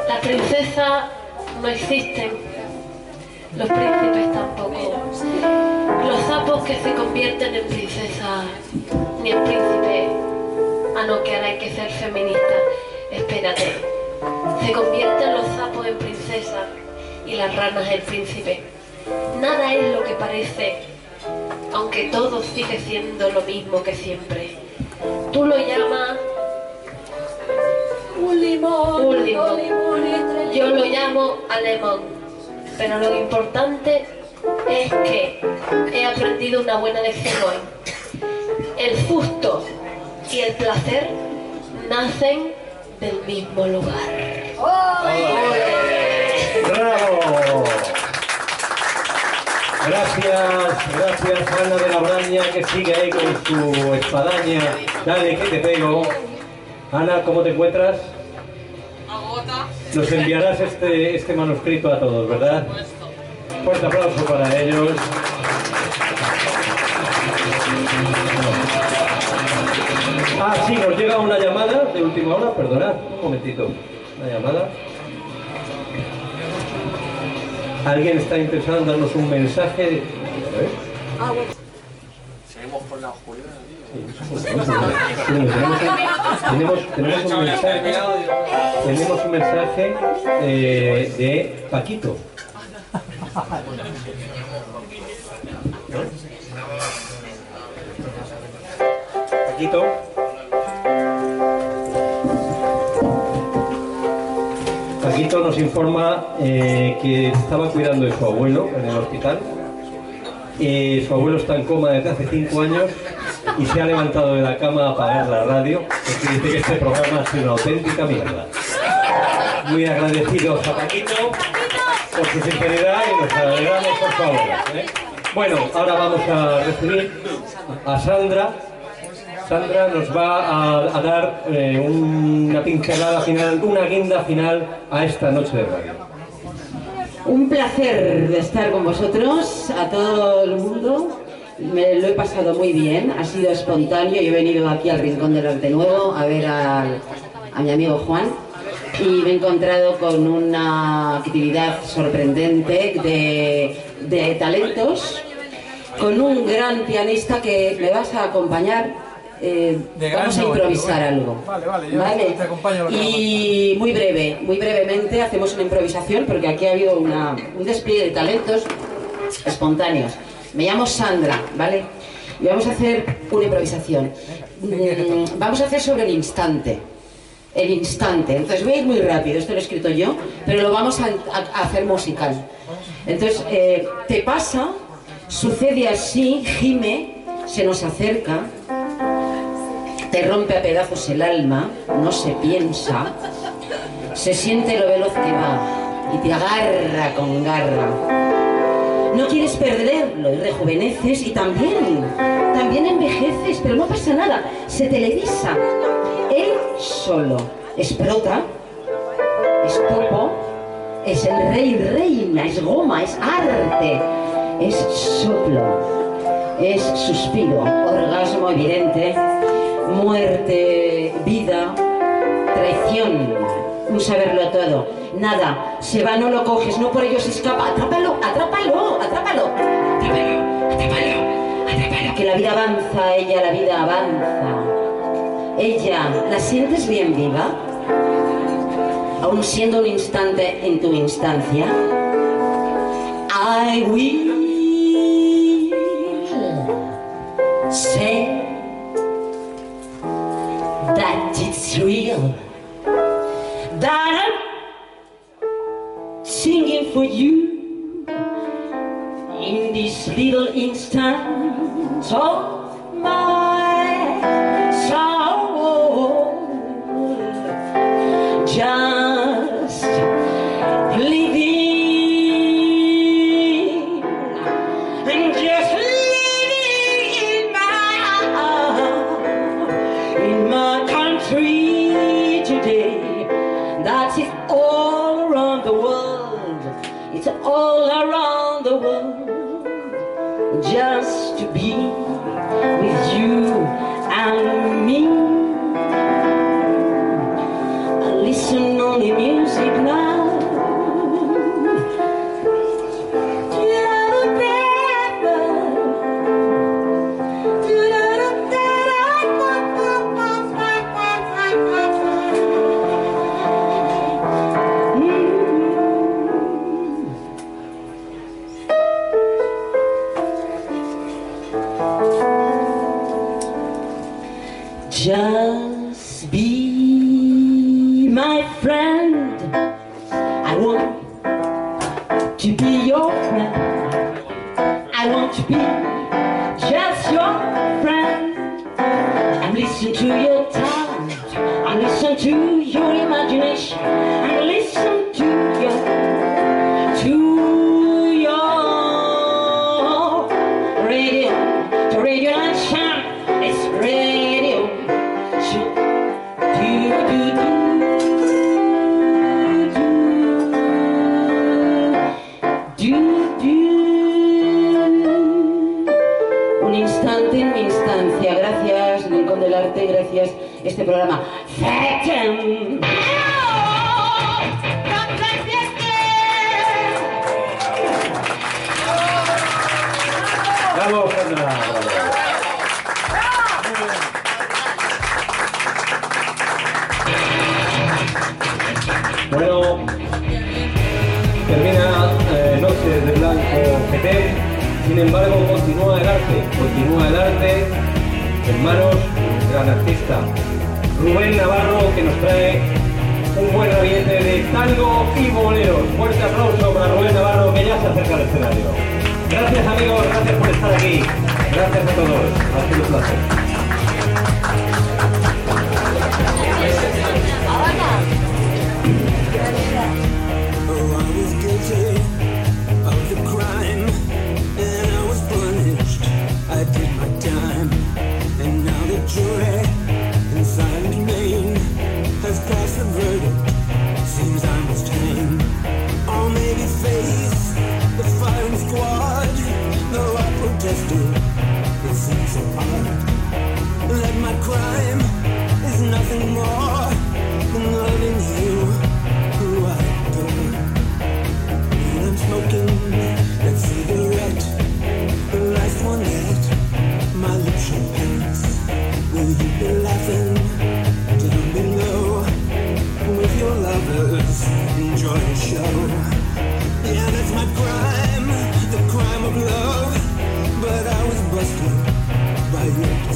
Las 0.09 0.19
princesas 0.21 1.05
no 1.61 1.69
existen, 1.69 2.31
los 3.57 3.69
príncipes 3.69 4.33
tampoco. 4.33 5.03
Los 6.07 6.21
sapos 6.27 6.65
que 6.65 6.81
se 6.81 6.95
convierten 6.95 7.55
en 7.55 7.67
princesas 7.67 8.45
ni 9.23 9.33
en 9.33 9.45
príncipe. 9.45 10.09
Ah, 10.97 11.05
no, 11.07 11.23
que 11.23 11.37
ahora 11.37 11.49
hay 11.49 11.59
que 11.59 11.75
ser 11.75 11.91
feminista. 11.91 12.55
Espérate. 13.11 13.77
Se 14.65 14.73
convierten 14.73 15.33
los 15.33 15.47
sapos 15.57 15.87
en 15.87 15.99
princesas 15.99 16.67
y 17.27 17.35
las 17.35 17.55
ranas 17.57 17.91
en 17.91 18.01
príncipe. 18.03 18.63
Nada 19.41 19.75
es 19.75 19.95
lo 19.95 20.05
que 20.05 20.15
parece, 20.15 20.90
aunque 21.73 22.05
todo 22.11 22.43
sigue 22.43 22.79
siendo 22.81 23.31
lo 23.31 23.43
mismo 23.43 23.83
que 23.83 23.95
siempre. 23.95 24.57
Tú 25.33 25.45
lo 25.45 25.57
llamas 25.57 26.19
Un 28.21 28.41
limón. 28.41 29.07
un 29.07 29.27
limón. 29.27 29.61
Yo 30.53 30.67
lo 30.67 30.85
llamo 30.85 31.39
alemán, 31.49 32.01
pero 32.77 32.99
lo 32.99 33.15
importante 33.21 34.05
es 34.69 34.91
que 34.91 35.41
he 35.93 36.05
aprendido 36.05 36.61
una 36.61 36.77
buena 36.79 37.01
lección 37.01 37.35
hoy. 37.45 38.21
El 38.79 38.97
susto 39.07 39.65
y 40.31 40.41
el 40.41 40.55
placer 40.55 41.09
nacen 41.89 42.53
del 43.01 43.23
mismo 43.27 43.67
lugar. 43.67 43.95
¡Bravo! 46.69 47.65
Gracias, 49.87 50.93
gracias 50.95 51.61
Ana 51.61 51.77
de 51.77 51.89
la 51.89 51.99
Braña 51.99 52.43
que 52.53 52.63
sigue 52.65 52.95
ahí 52.95 53.11
con 53.11 53.45
su 53.45 53.95
espadaña. 53.95 54.61
Dale, 55.07 55.37
que 55.37 55.49
te 55.49 55.59
pego. 55.59 56.03
Ana, 56.93 57.23
¿cómo 57.23 57.43
te 57.43 57.51
encuentras? 57.51 57.97
Agota. 59.09 59.67
Nos 59.95 60.13
enviarás 60.13 60.61
este, 60.61 61.17
este 61.17 61.35
manuscrito 61.35 61.93
a 61.93 61.99
todos, 61.99 62.29
¿verdad? 62.29 62.67
Fuerte 63.65 63.87
aplauso 63.87 64.25
para 64.27 64.61
ellos. 64.61 64.91
Ah, 70.41 70.55
sí, 70.67 70.75
nos 70.77 70.99
llega 70.99 71.19
una 71.19 71.39
llamada 71.39 71.85
de 71.93 72.03
última 72.03 72.35
hora, 72.37 72.55
perdonad, 72.55 72.95
un 73.17 73.23
momentito. 73.23 73.71
Una 74.21 74.33
llamada. 74.33 74.69
¿Alguien 77.85 78.19
está 78.19 78.37
interesado 78.39 78.79
en 78.79 78.87
darnos 78.87 79.15
un 79.15 79.31
mensaje? 79.31 80.03
A 81.19 81.33
ver. 81.33 81.47
Seguimos 82.53 82.83
por 82.85 83.01
la 83.01 83.11
oscuridad. 83.11 83.47
Tenemos, 86.51 86.79
tenemos 86.95 87.33
un 87.33 87.45
mensaje, 87.45 87.95
tenemos 88.85 89.25
un 89.25 89.31
mensaje 89.31 89.95
eh, 90.43 91.15
de 91.19 91.67
Paquito. 91.71 92.17
Paquito. 99.47 100.10
Paquito 105.03 105.41
nos 105.41 105.57
informa 105.59 106.27
eh, 106.41 106.97
que 107.01 107.29
estaba 107.29 107.71
cuidando 107.71 108.05
de 108.05 108.13
su 108.13 108.25
abuelo 108.25 108.69
en 108.77 108.85
el 108.85 108.97
hospital. 108.99 109.41
Su 110.59 111.15
abuelo 111.15 111.39
está 111.39 111.57
en 111.57 111.65
coma 111.65 111.89
desde 111.91 112.11
hace 112.11 112.27
cinco 112.29 112.61
años 112.61 112.91
y 113.59 113.65
se 113.65 113.81
ha 113.81 113.87
levantado 113.87 114.35
de 114.35 114.43
la 114.43 114.59
cama 114.59 114.89
a 114.89 114.91
apagar 114.91 115.27
la 115.29 115.45
radio 115.45 115.81
porque 115.89 116.35
dice 116.35 116.51
que 116.51 116.59
este 116.59 116.77
programa 116.77 117.23
es 117.23 117.35
una 117.35 117.53
auténtica 117.53 118.05
mierda. 118.05 118.47
Muy 119.69 119.87
agradecidos 119.87 120.69
a 120.69 120.77
Paquito 120.77 121.31
por 122.15 122.27
su 122.27 122.41
sinceridad 122.41 123.03
y 123.07 123.23
nos 123.23 123.33
alegramos 123.33 123.99
por 123.99 124.13
favor. 124.13 124.37
¿eh? 124.75 124.87
Bueno, 125.35 125.57
ahora 125.75 125.95
vamos 125.95 126.21
a 126.29 126.65
recibir 126.65 127.23
a 127.87 127.99
Sandra. 127.99 128.70
Sandra 129.51 129.89
nos 129.89 130.17
va 130.17 130.47
a, 130.47 130.97
a 130.97 131.03
dar 131.03 131.43
eh, 131.51 131.81
una 131.81 132.63
pincelada 132.63 133.21
final, 133.23 133.61
una 133.65 133.81
guinda 133.87 134.23
final 134.23 134.65
a 134.93 135.05
esta 135.05 135.33
noche 135.33 135.57
de 135.57 135.65
radio. 135.65 135.93
Un 137.27 137.49
placer 137.49 138.29
de 138.29 138.39
estar 138.39 138.71
con 138.71 138.85
vosotros, 138.85 139.69
a 139.77 139.91
todo 139.91 140.45
el 140.45 140.55
mundo. 140.55 141.19
Me 141.59 141.97
lo 141.97 142.07
he 142.07 142.13
pasado 142.13 142.55
muy 142.55 142.73
bien, 142.73 143.13
ha 143.19 143.25
sido 143.25 143.51
espontáneo. 143.51 144.23
Yo 144.23 144.29
he 144.29 144.31
venido 144.31 144.69
aquí 144.69 144.89
al 144.89 145.01
Rincón 145.01 145.35
del 145.35 145.49
Arte 145.49 145.69
Nuevo 145.69 146.15
a 146.15 146.27
ver 146.27 146.47
a 146.47 146.85
mi 147.59 147.73
amigo 147.73 147.99
Juan 148.07 148.31
y 149.01 149.09
me 149.25 149.31
he 149.31 149.35
encontrado 149.35 149.99
con 149.99 150.29
una 150.29 151.17
actividad 151.17 151.83
sorprendente 151.83 153.01
de, 153.03 153.77
de 154.03 154.35
talentos, 154.37 155.21
con 155.99 156.21
un 156.21 156.47
gran 156.47 156.83
pianista 156.83 157.43
que 157.43 157.77
me 157.81 157.91
vas 157.91 158.15
a 158.15 158.27
acompañar. 158.27 159.10
Eh, 159.43 159.79
vamos 160.15 160.39
a 160.39 160.43
improvisar 160.45 161.03
algo. 161.03 161.43
Vale, 161.47 161.67
vale, 161.67 161.91
yo 161.91 161.99
¿Vale? 161.99 162.25
te 162.37 162.43
acompaño 162.43 162.87
a 162.89 162.91
Y 162.93 163.75
muy 163.79 163.93
breve, 163.93 164.39
muy 164.43 164.59
brevemente 164.59 165.23
hacemos 165.23 165.55
una 165.55 165.63
improvisación 165.63 166.27
porque 166.27 166.49
aquí 166.49 166.67
ha 166.67 166.73
habido 166.73 166.99
una- 166.99 167.37
un 167.59 167.65
despliegue 167.65 168.05
de 168.07 168.11
talentos 168.11 168.65
espontáneos. 169.45 170.13
Me 170.55 170.65
llamo 170.65 170.87
Sandra, 170.87 171.41
¿vale? 171.57 171.85
Y 172.41 172.47
vamos 172.47 172.67
a 172.67 172.71
hacer 172.73 173.05
una 173.31 173.45
improvisación. 173.45 174.13
Mm, 174.63 175.39
Vamos 175.39 175.61
a 175.61 175.67
hacer 175.67 175.81
sobre 175.81 176.05
el 176.05 176.11
instante. 176.11 176.79
El 177.55 177.71
instante. 177.71 178.37
Entonces 178.37 178.65
voy 178.65 178.75
a 178.75 178.77
ir 178.77 178.87
muy 178.87 179.01
rápido, 179.01 179.39
esto 179.39 179.53
lo 179.53 179.59
he 179.59 179.63
escrito 179.63 179.89
yo, 179.89 180.15
pero 180.47 180.63
lo 180.63 180.73
vamos 180.73 181.01
a, 181.01 181.07
a- 181.07 181.59
a 181.61 181.63
hacer 181.65 181.85
musical. 181.85 182.47
Entonces, 183.07 183.45
eh, 183.51 183.87
te 184.09 184.23
pasa, 184.23 184.71
sucede 185.29 185.89
así, 185.89 186.45
gime, 186.45 187.25
se 187.47 187.65
nos 187.65 187.83
acerca, 187.83 188.43
te 190.11 190.23
rompe 190.23 190.57
a 190.57 190.63
pedazos 190.63 191.09
el 191.11 191.23
alma, 191.23 191.71
no 192.03 192.11
se 192.11 192.33
piensa, 192.43 193.13
se 194.15 194.35
siente 194.35 194.79
lo 194.79 194.87
veloz 194.87 195.13
que 195.13 195.33
va 195.33 195.61
y 196.13 196.19
te 196.19 196.33
agarra 196.33 197.15
con 197.15 197.45
garra. 197.45 197.89
No 199.15 199.27
quieres 199.29 199.57
perderlo 199.57 200.33
y 200.33 200.37
rejuveneces 200.37 201.27
y 201.27 201.31
también, 201.31 202.05
también 202.55 202.87
envejeces, 202.87 203.61
pero 203.63 203.77
no 203.77 203.87
pasa 203.87 204.15
nada, 204.15 204.43
se 204.67 204.89
televisa. 204.89 205.57
Él 206.35 206.53
solo 206.79 207.37
es 207.77 207.93
prota, 207.93 208.43
es 209.65 209.81
topo, 209.89 210.31
es 211.07 211.25
el 211.25 211.55
rey 211.55 211.77
reina, 211.77 212.47
es 212.47 212.63
goma, 212.63 213.03
es 213.03 213.17
arte, 213.21 214.01
es 214.61 214.75
soplo, 214.77 216.57
es 216.61 216.83
suspiro, 216.83 217.63
orgasmo 217.63 218.51
evidente, 218.51 219.15
muerte, 219.91 221.15
vida, 221.25 221.75
traición, 222.55 223.35
un 223.89 224.01
saberlo 224.01 224.49
todo. 224.49 224.87
Nada, 225.19 225.77
se 225.81 226.05
va, 226.05 226.17
no 226.17 226.31
lo 226.31 226.45
coges, 226.45 226.79
no 226.79 226.91
por 226.91 227.05
ello 227.05 227.19
se 227.21 227.31
escapa. 227.31 227.69
Atrápalo, 227.71 228.17
atrápalo, 228.23 229.01
atrápalo, 229.01 229.47
atrápalo, 229.47 230.27
atrápalo, 230.71 231.21
atrápalo. 231.69 232.15
Que 232.17 232.25
la 232.25 232.35
vida 232.35 232.53
avanza, 232.53 233.17
ella 233.17 233.43
la 233.43 233.51
vida 233.51 233.83
avanza. 233.83 234.51
Ella, 235.59 236.09
¿la 236.31 236.39
sientes 236.39 236.89
bien 236.89 237.15
viva? 237.17 237.51
Aún 239.23 239.43
siendo 239.43 239.81
un 239.81 239.87
instante 239.87 240.61
en 240.67 240.81
tu 240.81 240.93
instancia. 240.93 241.67
I 243.33 243.83
will 243.83 244.41
say 247.71 248.10
it's 251.71 251.79
real. 251.79 252.35
That 253.79 254.33
I'm 255.39 256.25
singing 256.25 256.93
for 256.93 257.05
you 257.05 258.05
in 259.39 259.73
this 259.73 260.09
little 260.09 260.49
instant 260.49 262.11
of 262.13 262.95
my 262.95 263.30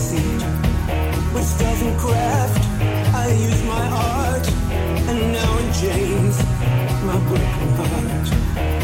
seed 0.05 0.65
doesn't 1.59 1.97
craft. 1.99 2.65
I 3.15 3.27
use 3.49 3.63
my 3.65 3.87
art, 3.89 4.47
and 5.09 5.33
now 5.33 5.59
in 5.59 5.69
chains, 5.81 6.37
my 7.09 7.19
broken 7.29 7.69
heart. 7.79 8.84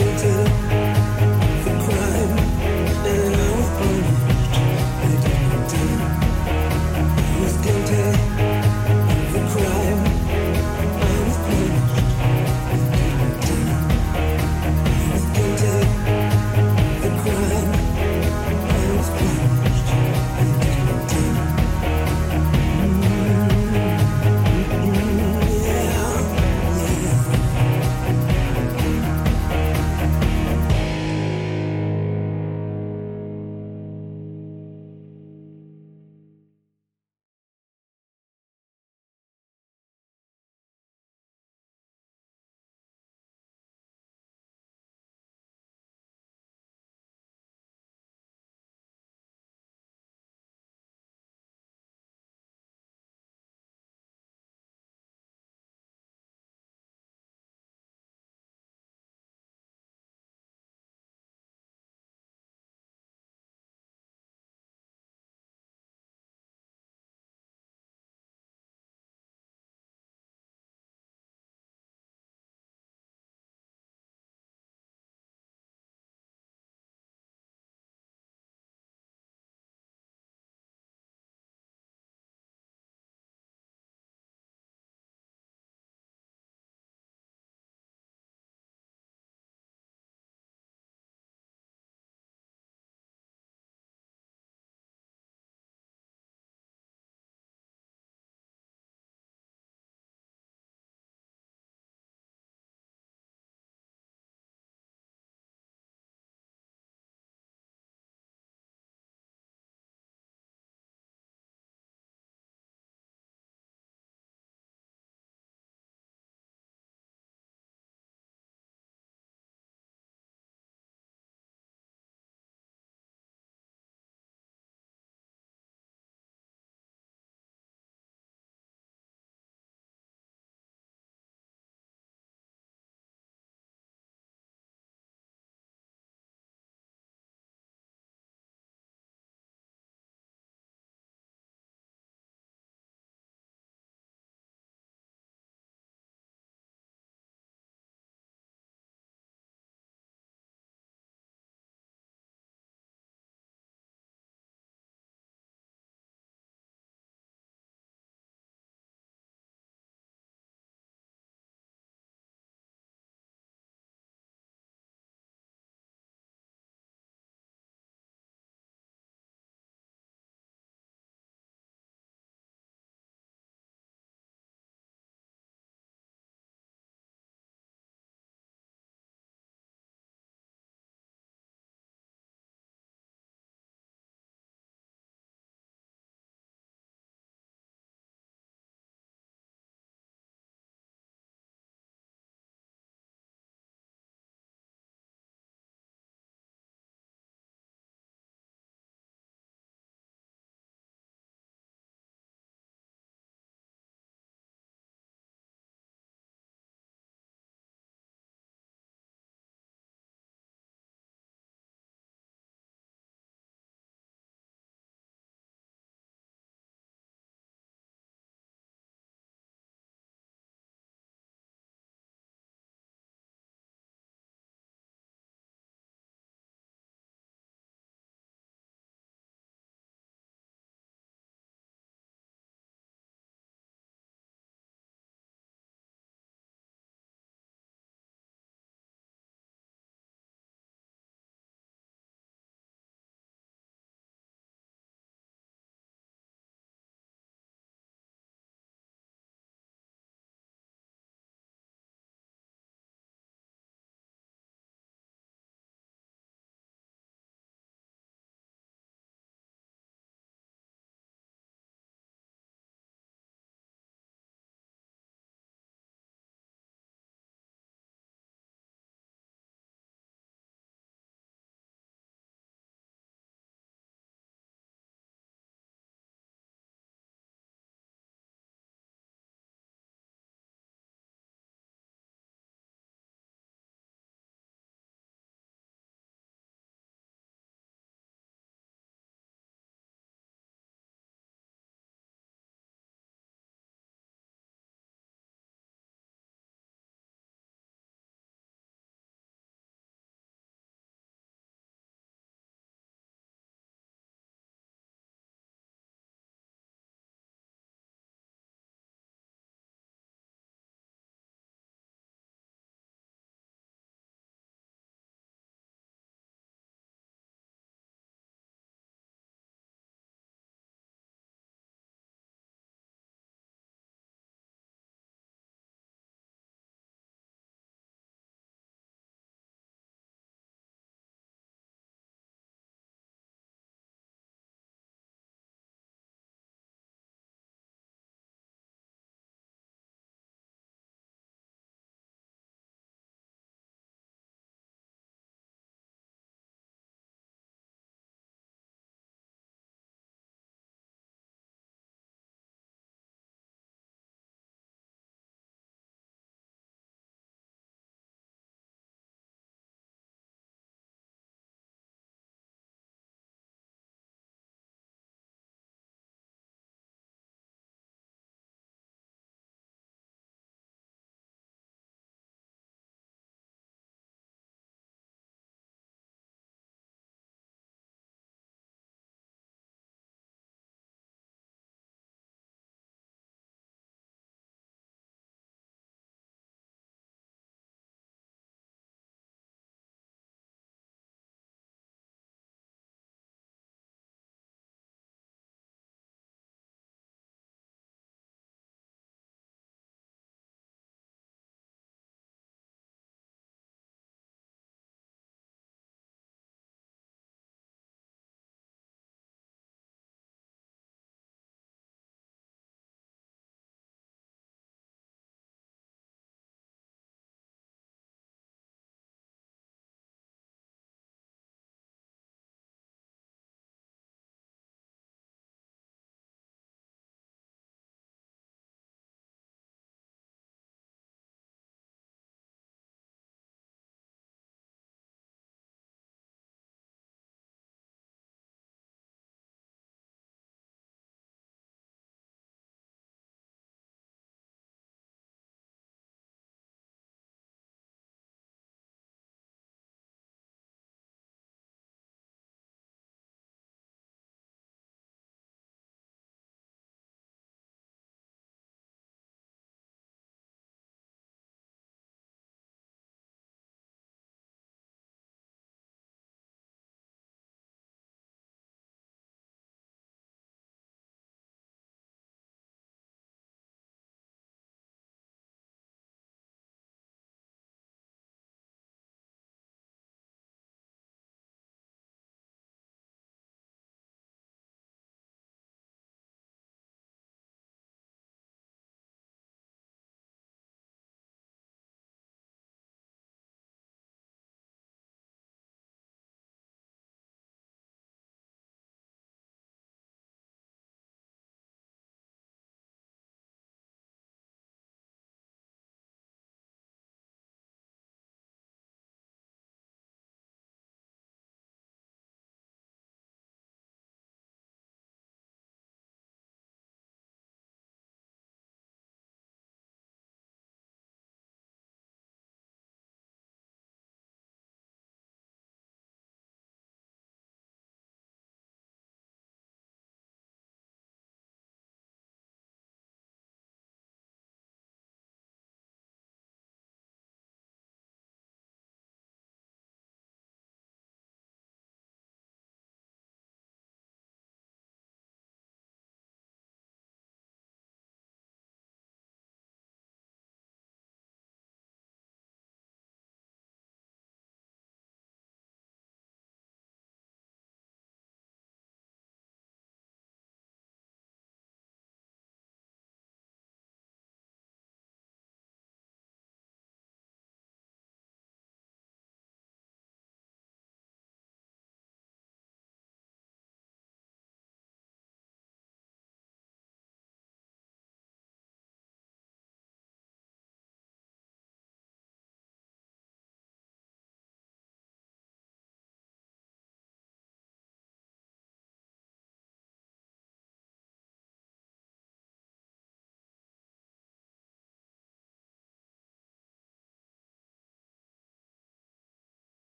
can 0.00 0.16
do. 0.16 0.89